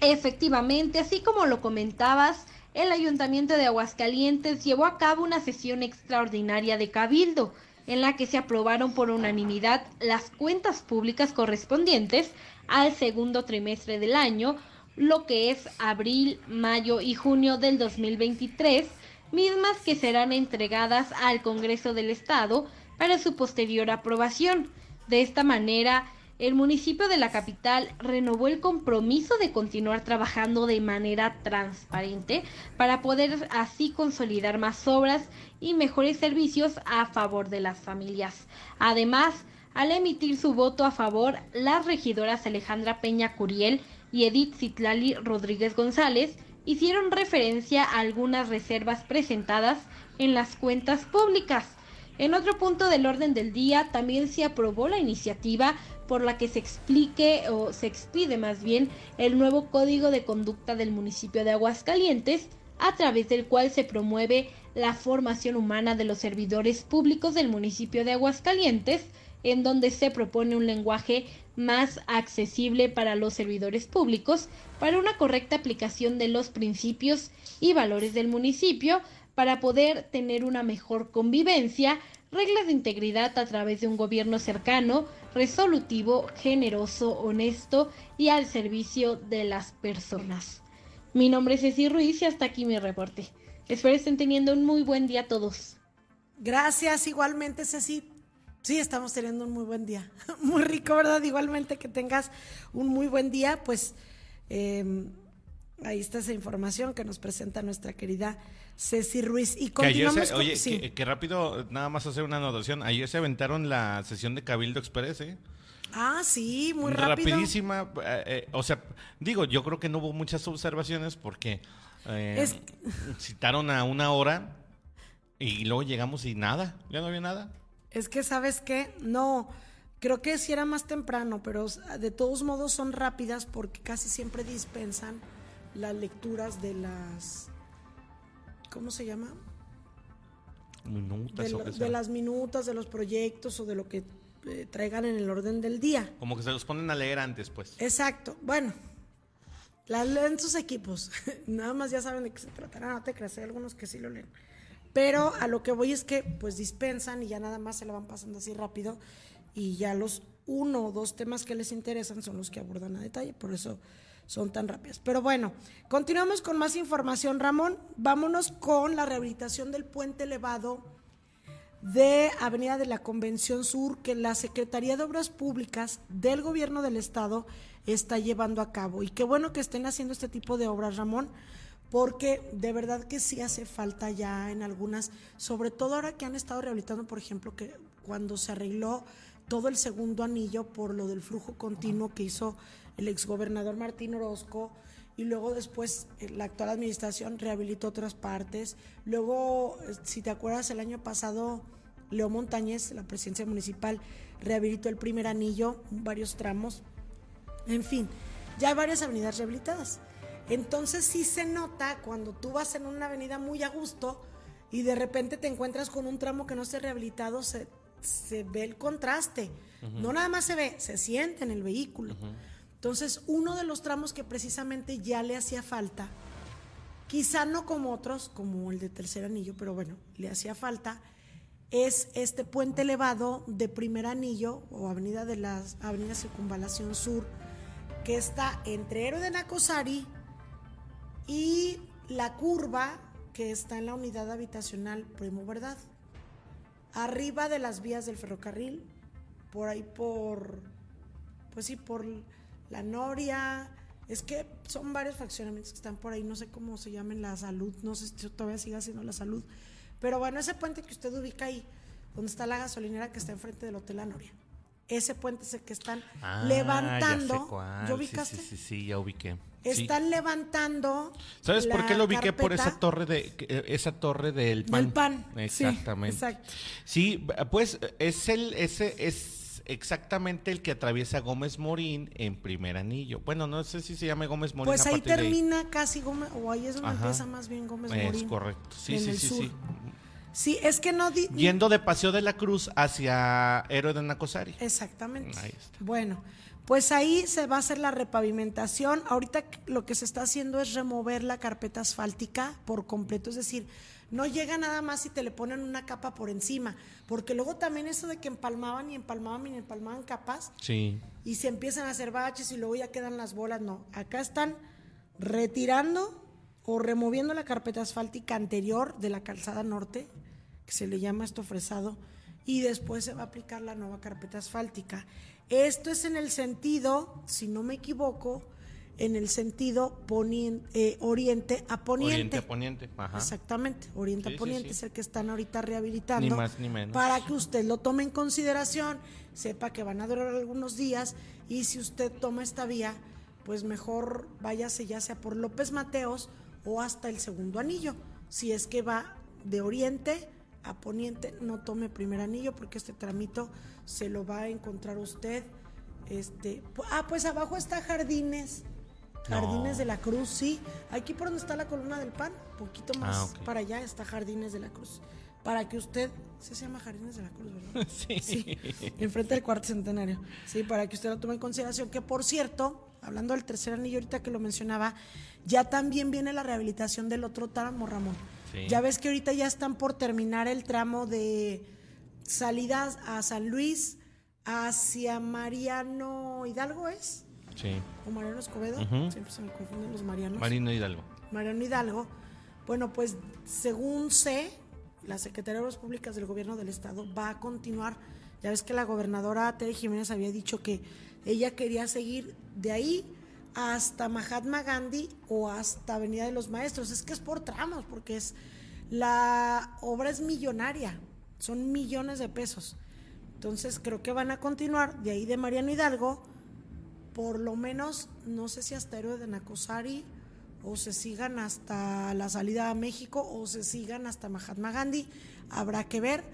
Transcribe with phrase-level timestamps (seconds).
[0.00, 6.76] Efectivamente, así como lo comentabas, el Ayuntamiento de Aguascalientes llevó a cabo una sesión extraordinaria
[6.76, 7.54] de cabildo
[7.86, 12.30] en la que se aprobaron por unanimidad las cuentas públicas correspondientes
[12.68, 14.56] al segundo trimestre del año,
[14.96, 18.86] lo que es abril, mayo y junio del 2023,
[19.32, 22.66] mismas que serán entregadas al Congreso del Estado
[22.98, 24.70] para su posterior aprobación.
[25.08, 26.06] De esta manera,
[26.38, 32.42] el municipio de la capital renovó el compromiso de continuar trabajando de manera transparente
[32.76, 35.28] para poder así consolidar más obras
[35.60, 38.46] y mejores servicios a favor de las familias.
[38.80, 39.44] Además,
[39.74, 43.80] al emitir su voto a favor, las regidoras Alejandra Peña Curiel
[44.12, 49.78] y Edith Citlali Rodríguez González hicieron referencia a algunas reservas presentadas
[50.18, 51.66] en las cuentas públicas.
[52.16, 55.74] En otro punto del orden del día también se aprobó la iniciativa
[56.06, 60.76] por la que se explique o se expide más bien el nuevo código de conducta
[60.76, 66.18] del municipio de Aguascalientes, a través del cual se promueve la formación humana de los
[66.18, 69.04] servidores públicos del municipio de Aguascalientes,
[69.44, 74.48] en donde se propone un lenguaje más accesible para los servidores públicos,
[74.80, 77.30] para una correcta aplicación de los principios
[77.60, 79.00] y valores del municipio,
[79.36, 82.00] para poder tener una mejor convivencia,
[82.32, 89.16] reglas de integridad a través de un gobierno cercano, resolutivo, generoso, honesto y al servicio
[89.16, 90.62] de las personas.
[91.12, 93.28] Mi nombre es Ceci Ruiz y hasta aquí mi reporte.
[93.68, 95.76] Espero estén teniendo un muy buen día todos.
[96.38, 98.13] Gracias, igualmente Ceci.
[98.64, 100.10] Sí, estamos teniendo un muy buen día.
[100.42, 101.22] Muy rico, ¿verdad?
[101.22, 102.30] Igualmente que tengas
[102.72, 103.94] un muy buen día, pues
[104.48, 105.10] em,
[105.84, 108.38] Ahí está esa información que nos presenta nuestra querida
[108.78, 109.54] Ceci Ruiz.
[109.58, 110.78] Y Que ayer continuamos se- con- oye, sí.
[110.80, 112.82] que, que rápido, nada más hacer una anotación.
[112.82, 115.36] Ayer se aventaron la sesión de Cabildo Express, ¿eh?
[115.92, 117.28] Ah, sí, muy rápido.
[117.36, 117.90] Rapidísima.
[118.02, 118.82] eh, eh, o sea,
[119.20, 121.60] digo, yo creo que no hubo muchas observaciones porque
[122.06, 122.56] eh, Es-
[123.20, 124.56] citaron a una hora
[125.38, 127.52] y luego llegamos y nada, ya no había nada.
[127.94, 128.92] Es que, ¿sabes qué?
[129.00, 129.48] No,
[130.00, 131.66] creo que sí era más temprano, pero
[131.98, 135.20] de todos modos son rápidas porque casi siempre dispensan
[135.74, 137.48] las lecturas de las...
[138.70, 139.32] ¿Cómo se llama?
[140.84, 144.04] Minutas De, lo- las minutas, de los proyectos o de lo que
[144.46, 146.12] eh, traigan en el orden del día.
[146.18, 147.76] Como que se los ponen a leer antes, pues.
[147.80, 148.36] Exacto.
[148.42, 148.74] Bueno,
[149.86, 151.10] las leen sus equipos.
[151.46, 152.92] Nada más ya saben de qué se tratará.
[152.92, 154.26] No te creas, hay algunos que sí lo leen.
[154.94, 157.92] Pero a lo que voy es que pues dispensan y ya nada más se la
[157.92, 158.98] van pasando así rápido
[159.52, 163.00] y ya los uno o dos temas que les interesan son los que abordan a
[163.00, 163.78] detalle, por eso
[164.26, 165.00] son tan rápidas.
[165.00, 165.52] Pero bueno,
[165.88, 167.78] continuamos con más información, Ramón.
[167.96, 170.82] Vámonos con la rehabilitación del puente elevado
[171.82, 176.96] de Avenida de la Convención Sur que la Secretaría de Obras Públicas del Gobierno del
[176.96, 177.46] Estado
[177.84, 179.02] está llevando a cabo.
[179.02, 181.28] Y qué bueno que estén haciendo este tipo de obras, Ramón,
[181.94, 186.34] porque de verdad que sí hace falta ya en algunas, sobre todo ahora que han
[186.34, 187.72] estado rehabilitando, por ejemplo, que
[188.02, 189.04] cuando se arregló
[189.46, 192.56] todo el segundo anillo por lo del flujo continuo que hizo
[192.96, 194.72] el exgobernador Martín Orozco,
[195.16, 198.76] y luego después eh, la actual administración rehabilitó otras partes.
[199.04, 201.62] Luego, eh, si te acuerdas, el año pasado
[202.10, 204.00] Leo Montañez, la presidencia municipal,
[204.40, 206.82] rehabilitó el primer anillo, varios tramos.
[207.68, 208.08] En fin,
[208.58, 210.00] ya hay varias avenidas rehabilitadas.
[210.48, 214.20] Entonces sí se nota cuando tú vas en una avenida muy a gusto
[214.70, 217.68] y de repente te encuentras con un tramo que no esté rehabilitado, se,
[218.00, 219.50] se ve el contraste.
[219.82, 222.16] No nada más se ve, se siente en el vehículo.
[222.74, 226.08] Entonces, uno de los tramos que precisamente ya le hacía falta,
[227.06, 231.02] quizá no como otros, como el de tercer anillo, pero bueno, le hacía falta,
[231.70, 237.26] es este puente elevado de primer anillo o avenida de las Avenida Circunvalación Sur,
[238.04, 240.06] que está entre Héroe de Nacosari
[241.26, 242.98] y la curva
[243.32, 245.76] que está en la unidad habitacional Primo Verdad.
[246.92, 248.84] Arriba de las vías del ferrocarril,
[249.52, 250.60] por ahí por,
[251.52, 252.04] pues sí, por
[252.70, 253.68] la Noria.
[254.08, 257.36] Es que son varios fraccionamientos que están por ahí, no sé cómo se llamen la
[257.36, 259.42] salud, no sé si todavía sigue siendo la salud.
[260.00, 261.64] Pero bueno, ese puente que usted ubica ahí,
[262.14, 264.32] donde está la gasolinera que está enfrente del Hotel La Noria.
[264.88, 267.34] Ese puente es el que están Ah, levantando.
[267.34, 267.80] ya sé cuál.
[267.82, 268.36] ¿Ya Sí, ubicaste?
[268.36, 269.36] Sí, sí, sí, ya ubiqué.
[269.64, 269.70] Sí.
[269.82, 271.10] Están levantando.
[271.40, 274.84] ¿Sabes por qué lo ubiqué por esa torre de eh, esa torre del pan?
[274.84, 275.26] Del pan.
[275.36, 276.14] Sí, Exactamente.
[276.14, 276.52] exacto.
[276.84, 283.20] Sí, pues es el ese es exactamente el que atraviesa Gómez Morín en primer anillo.
[283.20, 284.66] Bueno, no sé si se llama Gómez Morín.
[284.70, 286.98] Pues ahí termina casi Gómez, o ahí es donde Ajá.
[286.98, 288.28] empieza más bien Gómez Es Morín.
[288.28, 288.76] correcto.
[288.78, 289.38] Sí, en sí, el sí, sur.
[289.44, 289.50] sí.
[290.34, 294.54] Sí, es que no di- Yendo de Paseo de la Cruz hacia Héroe de Nacosari.
[294.60, 295.38] Exactamente.
[295.38, 295.78] Ahí está.
[295.80, 296.22] Bueno,
[296.66, 299.02] pues ahí se va a hacer la repavimentación.
[299.06, 303.66] Ahorita lo que se está haciendo es remover la carpeta asfáltica por completo, es decir,
[304.10, 306.76] no llega nada más y te le ponen una capa por encima,
[307.06, 311.00] porque luego también eso de que empalmaban y empalmaban y empalmaban capas Sí.
[311.24, 314.56] y se empiezan a hacer baches y luego ya quedan las bolas, no, acá están
[315.18, 316.22] retirando
[316.64, 320.06] o removiendo la carpeta asfáltica anterior de la calzada norte,
[320.66, 321.96] que se le llama esto fresado,
[322.46, 325.06] y después se va a aplicar la nueva carpeta asfáltica.
[325.48, 328.42] Esto es en el sentido, si no me equivoco,
[328.96, 332.14] en el sentido ponien- eh, oriente a poniente.
[332.14, 332.90] Oriente a poniente.
[332.96, 333.18] Ajá.
[333.18, 334.70] Exactamente, Oriente Sí, a sí, Poniente sí.
[334.70, 336.28] es el que están ahorita rehabilitando.
[336.28, 336.94] Ni más ni menos.
[336.94, 338.98] Para que usted lo tome en consideración,
[339.32, 341.16] sepa que van a durar algunos días
[341.48, 342.94] y si usted toma esta vía,
[343.44, 346.28] pues mejor váyase ya sea por López Mateos
[346.64, 347.96] o hasta el segundo anillo.
[348.28, 350.28] Si es que va de Oriente
[350.64, 353.50] a Poniente, no tome primer anillo porque este tramito
[353.84, 355.44] se lo va a encontrar usted.
[356.10, 358.62] Este, ah, pues abajo está Jardines.
[359.28, 359.78] Jardines No.
[359.78, 360.60] de la Cruz, sí.
[360.90, 363.44] Aquí por donde está la columna del pan, poquito más Ah, ok.
[363.44, 365.00] para allá está Jardines de la Cruz.
[365.42, 366.10] Para que usted,
[366.40, 367.88] ¿sí se llama Jardines de la Cruz, ¿verdad?
[368.22, 368.58] Sí.
[368.98, 370.20] enfrente del cuarto centenario.
[370.46, 371.88] Sí, para que usted lo tome en consideración.
[371.90, 374.94] Que por cierto, hablando del tercer anillo, ahorita que lo mencionaba,
[375.46, 378.14] ya también viene la rehabilitación del otro tramo, Ramón.
[378.54, 378.68] Sí.
[378.68, 381.66] Ya ves que ahorita ya están por terminar el tramo de
[382.22, 383.98] salidas a San Luis
[384.44, 387.24] hacia Mariano Hidalgo, ¿es?
[387.56, 387.72] Sí.
[388.06, 388.78] ¿O Mariano Escobedo?
[389.10, 390.38] Siempre se me confunden los Marianos.
[390.38, 391.02] Marino Hidalgo.
[391.32, 392.06] Mariano Hidalgo.
[392.66, 394.50] Bueno, pues según sé,
[395.02, 397.96] la Secretaría de Obras Públicas del Gobierno del Estado va a continuar.
[398.42, 400.80] Ya ves que la gobernadora Tere Jiménez había dicho que
[401.24, 403.04] ella quería seguir de ahí
[403.54, 406.90] hasta Mahatma Gandhi o hasta Avenida de los Maestros.
[406.90, 408.34] Es que es por tramos, porque es
[408.90, 410.98] la obra es millonaria,
[411.38, 412.76] son millones de pesos.
[413.34, 416.22] Entonces creo que van a continuar de ahí de Mariano Hidalgo,
[417.12, 420.04] por lo menos, no sé si hasta Héroe de Nacosari,
[420.64, 425.06] o se sigan hasta la salida a México, o se sigan hasta Mahatma Gandhi,
[425.50, 426.24] habrá que ver.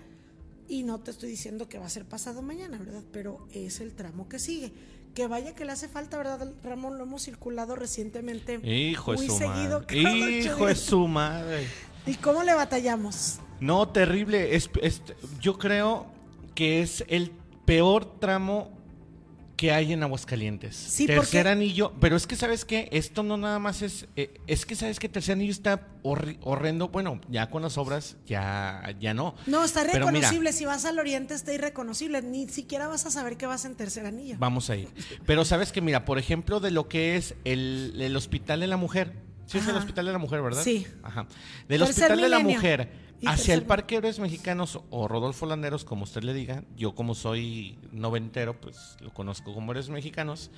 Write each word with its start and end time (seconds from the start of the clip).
Y 0.69 0.85
no 0.85 1.01
te 1.01 1.11
estoy 1.11 1.31
diciendo 1.31 1.69
que 1.69 1.79
va 1.79 1.87
a 1.87 1.91
ser 1.91 2.05
pasado 2.05 2.43
mañana, 2.43 2.79
¿verdad? 2.79 3.03
Pero 3.13 3.49
es 3.53 3.81
el 3.81 3.93
tramo 3.93 4.29
que 4.29 4.39
sigue. 4.39 4.73
Que 5.15 5.27
vaya 5.27 5.55
que 5.55 5.65
le 5.65 5.73
hace 5.73 5.89
falta, 5.89 6.17
¿verdad, 6.17 6.49
Ramón? 6.63 6.97
Lo 6.99 7.05
hemos 7.05 7.23
circulado 7.23 7.75
recientemente. 7.77 8.61
Hijo 8.63 9.13
muy 9.13 9.27
de 9.27 9.33
su 9.33 9.39
seguido. 9.39 9.81
madre. 9.81 10.39
Hijo 10.39 10.67
de 10.67 10.75
su 10.77 11.09
madre. 11.09 11.67
¿Y 12.07 12.15
cómo 12.15 12.43
le 12.43 12.55
batallamos? 12.55 13.41
No, 13.61 13.89
terrible. 13.89 14.55
Es, 14.55 14.71
es- 14.83 15.03
yo 15.41 15.59
creo 15.59 16.07
que 16.55 16.81
es 16.83 17.05
el 17.09 17.33
peor 17.65 18.19
tramo 18.21 18.71
que 19.61 19.73
hay 19.73 19.93
en 19.93 20.03
Aguascalientes. 20.03 20.75
Sí, 20.75 21.07
tercer 21.07 21.43
porque- 21.45 21.49
anillo, 21.51 21.93
pero 22.01 22.17
es 22.17 22.27
que 22.27 22.35
sabes 22.35 22.65
que 22.65 22.89
esto 22.93 23.23
no 23.23 23.37
nada 23.37 23.59
más 23.59 23.83
es, 23.83 24.07
eh, 24.17 24.33
es 24.47 24.65
que 24.65 24.75
sabes 24.75 24.99
que 24.99 25.07
tercer 25.11 25.35
anillo 25.35 25.53
está 25.53 25.87
horri- 26.03 26.39
horrendo. 26.41 26.89
Bueno, 26.89 27.21
ya 27.29 27.51
con 27.51 27.61
las 27.61 27.77
obras 27.77 28.17
ya, 28.25 28.83
ya 28.99 29.13
no. 29.13 29.35
No, 29.47 29.63
está 29.63 29.85
reconocible. 29.85 30.55
si 30.55 30.65
vas 30.65 30.87
al 30.87 30.99
oriente 30.99 31.35
está 31.35 31.53
irreconocible. 31.53 32.23
Ni 32.23 32.49
siquiera 32.49 32.89
vas 32.89 33.05
a 33.05 33.11
saber 33.11 33.37
que 33.37 33.45
vas 33.45 33.67
en 33.67 33.75
tercer 33.75 34.07
anillo. 34.07 34.37
Vamos 34.39 34.71
a 34.71 34.77
ir. 34.77 34.89
Pero 35.27 35.45
sabes 35.45 35.73
que, 35.73 35.83
mira, 35.83 36.07
por 36.07 36.19
ejemplo, 36.19 36.61
de 36.61 36.71
lo 36.71 36.89
que 36.89 37.17
es 37.17 37.35
el, 37.45 37.97
el 38.01 38.17
Hospital 38.17 38.61
de 38.61 38.67
la 38.67 38.79
Mujer. 38.79 39.13
Sí, 39.51 39.59
es 39.59 39.65
el 39.65 39.71
Ajá. 39.71 39.81
Hospital 39.81 40.07
de 40.07 40.13
la 40.13 40.19
Mujer, 40.19 40.43
¿verdad? 40.43 40.63
Sí. 40.63 40.87
Ajá. 41.03 41.27
Del 41.69 41.81
Tercer 41.81 42.05
Hospital 42.05 42.21
de 42.21 42.29
la. 42.29 42.39
Mujer 42.39 42.89
hacia 43.27 43.35
tercer 43.35 43.55
el 43.59 43.63
Parque 43.65 43.97
Héroes 43.97 44.21
Mexicanos 44.21 44.79
o 44.91 45.09
Rodolfo 45.09 45.45
Landeros, 45.45 45.85
como 45.85 46.05
usted 46.05 46.23
le 46.23 46.33
diga. 46.35 46.63
Yo, 46.77 46.95
como 46.95 47.17
soy 47.17 47.77
noventero, 47.91 48.61
pues 48.61 48.97
lo 49.01 49.13
conozco 49.13 49.53
como 49.53 49.73
Héroes 49.73 49.89
Mexicanos. 49.89 50.53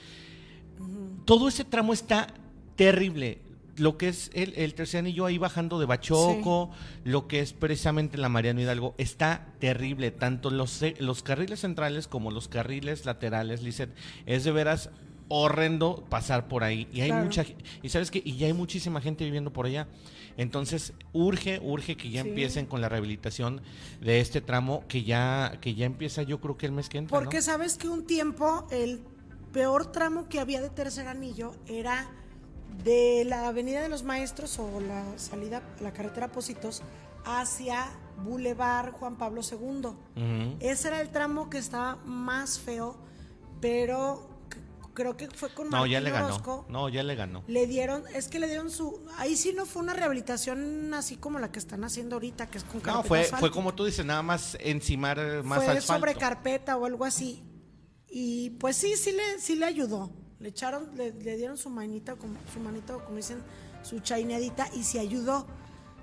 Todo 1.24 1.48
ese 1.48 1.64
tramo 1.64 1.94
está 1.94 2.34
terrible. 2.76 3.38
Lo 3.78 3.96
que 3.96 4.08
es 4.08 4.30
el, 4.34 4.52
el 4.56 4.74
tercer 4.74 4.98
anillo 4.98 5.24
ahí 5.24 5.38
bajando 5.38 5.80
de 5.80 5.86
Bachoco, 5.86 6.70
lo 7.04 7.26
que 7.28 7.40
es 7.40 7.54
precisamente 7.54 8.18
la 8.18 8.28
Mariano 8.28 8.60
Hidalgo, 8.60 8.94
está 8.98 9.46
terrible. 9.58 10.10
Tanto 10.10 10.50
los, 10.50 10.82
los 10.98 11.22
carriles 11.22 11.60
centrales 11.60 12.08
como 12.08 12.30
los 12.30 12.48
carriles 12.48 13.06
laterales, 13.06 13.62
Lizeth, 13.62 13.94
es 14.26 14.44
de 14.44 14.52
veras 14.52 14.90
horrendo 15.34 16.04
pasar 16.10 16.46
por 16.46 16.62
ahí. 16.62 16.86
Y 16.92 17.00
hay 17.00 17.08
Claro. 17.08 17.24
mucha 17.24 17.44
y 17.82 17.88
sabes 17.88 18.10
que 18.10 18.20
y 18.22 18.36
ya 18.36 18.46
hay 18.48 18.52
muchísima 18.52 19.00
gente 19.00 19.24
viviendo 19.24 19.50
por 19.52 19.64
allá. 19.64 19.88
Entonces, 20.36 20.92
urge, 21.14 21.58
urge 21.62 21.96
que 21.96 22.10
ya 22.10 22.22
Sí. 22.22 22.28
empiecen 22.28 22.66
con 22.66 22.80
la 22.82 22.88
rehabilitación 22.90 23.62
de 24.02 24.20
este 24.20 24.42
tramo 24.42 24.84
que 24.88 25.04
ya, 25.04 25.58
que 25.62 25.74
ya 25.74 25.86
empieza 25.86 26.22
yo 26.22 26.38
creo 26.40 26.56
que 26.58 26.66
el 26.66 26.72
mes 26.72 26.88
que 26.90 26.98
entra. 26.98 27.16
¿no? 27.18 27.24
Porque 27.24 27.40
sabes 27.40 27.78
que 27.78 27.88
un 27.88 28.06
tiempo 28.06 28.66
el 28.70 29.00
peor 29.52 29.90
tramo 29.90 30.28
que 30.28 30.38
había 30.38 30.60
de 30.60 30.68
tercer 30.70 31.06
anillo 31.08 31.54
era 31.66 32.10
de 32.84 33.24
la 33.26 33.48
Avenida 33.48 33.80
de 33.80 33.88
los 33.88 34.02
Maestros 34.02 34.58
o 34.58 34.80
la 34.80 35.18
salida 35.18 35.62
la 35.80 35.92
carretera 35.92 36.30
Positos 36.30 36.82
hacia 37.24 37.86
Boulevard 38.22 38.92
Juan 38.92 39.16
Pablo 39.16 39.40
II. 39.42 40.56
Ese 40.60 40.88
era 40.88 41.00
el 41.00 41.08
tramo 41.10 41.48
que 41.48 41.56
estaba 41.58 41.96
más 42.04 42.58
feo, 42.58 42.96
pero 43.60 44.28
creo 44.94 45.16
que 45.16 45.28
fue 45.30 45.52
con 45.54 45.66
No, 45.70 45.78
Martín 45.78 45.92
ya 45.92 46.00
le 46.00 46.10
ganó. 46.10 46.26
Orozco. 46.26 46.66
No, 46.68 46.88
ya 46.88 47.02
le 47.02 47.14
ganó. 47.14 47.44
Le 47.46 47.66
dieron, 47.66 48.04
es 48.14 48.28
que 48.28 48.38
le 48.38 48.46
dieron 48.46 48.70
su, 48.70 49.04
ahí 49.18 49.36
sí 49.36 49.52
no 49.52 49.66
fue 49.66 49.82
una 49.82 49.92
rehabilitación 49.94 50.92
así 50.94 51.16
como 51.16 51.38
la 51.38 51.50
que 51.52 51.58
están 51.58 51.84
haciendo 51.84 52.16
ahorita, 52.16 52.48
que 52.50 52.58
es 52.58 52.64
con 52.64 52.76
No, 52.78 52.82
carpeta 52.82 53.08
fue, 53.08 53.20
asfalto. 53.20 53.40
fue 53.46 53.50
como 53.50 53.74
tú 53.74 53.84
dices, 53.84 54.04
nada 54.04 54.22
más 54.22 54.56
encimar 54.60 55.42
más 55.44 55.64
fue 55.64 55.66
asfalto. 55.78 55.92
sobre 55.92 56.14
carpeta 56.14 56.76
o 56.76 56.84
algo 56.86 57.04
así. 57.04 57.42
Y 58.08 58.50
pues 58.50 58.76
sí, 58.76 58.94
sí 58.96 59.12
le, 59.12 59.38
sí 59.40 59.54
le 59.56 59.64
ayudó. 59.64 60.12
Le 60.38 60.48
echaron, 60.50 60.90
le, 60.96 61.12
le 61.12 61.36
dieron 61.36 61.56
su 61.56 61.70
manita, 61.70 62.16
su 62.52 62.60
manito, 62.60 63.02
como 63.04 63.16
dicen, 63.16 63.42
su 63.82 64.00
chaineadita 64.00 64.68
y 64.74 64.82
se 64.84 64.98
ayudó. 64.98 65.46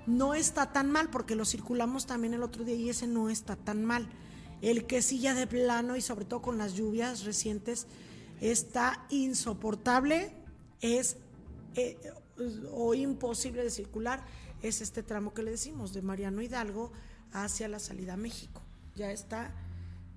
No 0.06 0.34
está 0.34 0.72
tan 0.72 0.90
mal, 0.90 1.10
porque 1.10 1.34
lo 1.36 1.44
circulamos 1.44 2.06
también 2.06 2.34
el 2.34 2.42
otro 2.42 2.64
día 2.64 2.74
y 2.74 2.88
ese 2.88 3.06
no 3.06 3.28
está 3.30 3.54
tan 3.54 3.84
mal. 3.84 4.08
El 4.62 4.86
que 4.86 5.02
sí 5.02 5.20
ya 5.20 5.34
de 5.34 5.46
plano 5.46 5.94
y 5.96 6.00
sobre 6.00 6.24
todo 6.24 6.42
con 6.42 6.58
las 6.58 6.74
lluvias 6.74 7.24
recientes 7.24 7.86
está 8.40 9.06
insoportable, 9.10 10.32
es 10.80 11.16
eh, 11.76 11.96
o 12.72 12.94
imposible 12.94 13.62
de 13.62 13.70
circular, 13.70 14.24
es 14.62 14.80
este 14.80 15.02
tramo 15.02 15.34
que 15.34 15.42
le 15.42 15.50
decimos, 15.50 15.92
de 15.92 16.02
Mariano 16.02 16.42
Hidalgo 16.42 16.92
hacia 17.32 17.68
la 17.68 17.78
salida 17.78 18.14
a 18.14 18.16
México. 18.16 18.62
Ya 18.96 19.12
está 19.12 19.52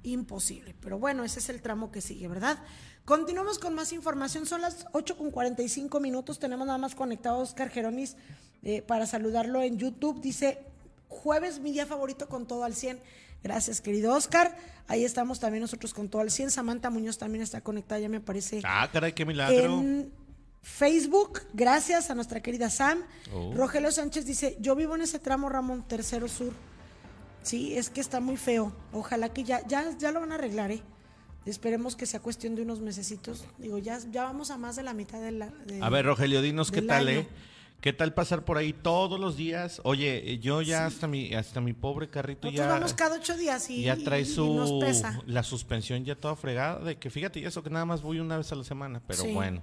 imposible. 0.04 0.76
Pero 0.82 1.00
bueno, 1.00 1.24
ese 1.24 1.40
es 1.40 1.50
el 1.50 1.62
tramo 1.62 1.92
que 1.92 2.02
sigue, 2.02 2.28
¿verdad? 2.28 2.60
Continuamos 3.06 3.60
con 3.60 3.74
más 3.76 3.92
información. 3.94 4.46
Son 4.46 4.62
las 4.62 4.86
8 4.94 5.18
con 5.18 5.32
45 5.32 6.00
minutos. 6.00 6.40
Tenemos 6.40 6.68
nada 6.68 6.80
más 6.80 6.96
conectado 6.96 7.38
a 7.38 7.40
Oscar 7.40 7.70
Geronis 7.70 8.16
eh, 8.64 8.82
para 8.82 9.06
saludarlo 9.06 9.62
en 9.62 9.78
YouTube. 9.78 10.22
Dice, 10.22 10.66
jueves 11.14 11.60
mi 11.60 11.72
día 11.72 11.86
favorito 11.86 12.28
con 12.28 12.46
todo 12.48 12.64
al 12.64 12.76
100. 12.76 13.00
Gracias, 13.44 13.82
querido 13.82 14.14
Oscar. 14.14 14.56
Ahí 14.88 15.04
estamos 15.04 15.40
también 15.40 15.62
nosotros 15.62 15.94
con 15.94 16.10
todo 16.10 16.22
al 16.22 16.32
100. 16.32 16.52
Samantha 16.52 16.90
Muñoz 16.90 17.18
también 17.18 17.42
está 17.44 17.62
conectada, 17.62 18.00
ya 18.00 18.10
me 18.10 18.20
parece. 18.22 18.62
Ah, 18.64 18.90
caray, 18.92 19.14
qué 19.14 19.26
milagro. 19.26 19.56
En 19.80 20.12
Facebook, 20.62 21.42
gracias 21.54 22.10
a 22.10 22.16
nuestra 22.16 22.42
querida 22.42 22.70
Sam. 22.70 23.00
Oh. 23.34 23.54
Rogelio 23.54 23.92
Sánchez 23.92 24.26
dice, 24.26 24.56
yo 24.62 24.76
vivo 24.76 24.96
en 24.96 25.02
ese 25.02 25.20
tramo, 25.20 25.50
Ramón, 25.50 25.86
tercero 25.88 26.28
sur. 26.30 26.54
Sí, 27.42 27.78
es 27.78 27.90
que 27.90 28.00
está 28.00 28.22
muy 28.22 28.38
feo. 28.38 28.74
Ojalá 28.94 29.34
que 29.34 29.44
ya, 29.44 29.66
ya, 29.68 29.86
ya 29.98 30.12
lo 30.14 30.22
van 30.22 30.32
a 30.32 30.36
arreglar, 30.36 30.72
¿eh? 30.72 30.82
Esperemos 31.46 31.98
que 31.98 32.06
sea 32.06 32.22
cuestión 32.22 32.56
de 32.56 32.62
unos 32.62 32.80
mesecitos. 32.80 33.44
Digo, 33.58 33.78
ya, 33.78 34.00
ya 34.10 34.24
vamos 34.24 34.50
a 34.50 34.58
más 34.58 34.78
de 34.78 34.84
la 34.84 34.94
mitad 34.94 35.20
de 35.20 35.32
la... 35.34 35.48
de- 35.66 35.82
A 35.82 35.90
ver, 35.90 36.06
Rogelio, 36.06 36.42
dinos 36.42 36.72
qué 36.72 36.82
tal, 36.82 37.10
año. 37.10 37.20
¿eh? 37.20 37.28
¿Qué 37.84 37.92
tal 37.92 38.14
pasar 38.14 38.46
por 38.46 38.58
ahí 38.58 38.72
todos 38.72 39.20
los 39.20 39.36
días? 39.36 39.82
Oye, 39.84 40.32
eh, 40.32 40.40
yo 40.40 40.62
ya 40.62 40.86
hasta 40.86 41.06
mi 41.06 41.34
hasta 41.34 41.60
mi 41.60 41.74
pobre 41.74 42.10
carrito 42.10 42.48
Nosotros 42.48 42.66
ya 42.66 42.74
vamos 42.74 42.94
cada 42.94 43.18
ocho 43.18 43.36
días 43.36 43.70
y, 43.70 43.84
ya 43.84 43.98
trae 43.98 44.22
y 44.22 44.26
su 44.26 44.54
nos 44.56 44.72
pesa. 44.82 45.20
la 45.26 45.44
suspensión 45.44 46.06
ya 46.06 46.16
toda 46.16 46.38
fregada 46.38 46.80
de 46.80 46.96
que 46.96 47.10
fíjate 47.10 47.42
y 47.42 47.46
eso 47.46 47.62
que 47.62 47.70
nada 47.70 47.84
más 47.84 48.02
voy 48.02 48.22
una 48.22 48.38
vez 48.38 48.50
a 48.54 48.56
la 48.56 48.64
semana, 48.64 49.02
pero 49.06 49.24
Sí. 49.24 49.34
bueno. 49.34 49.62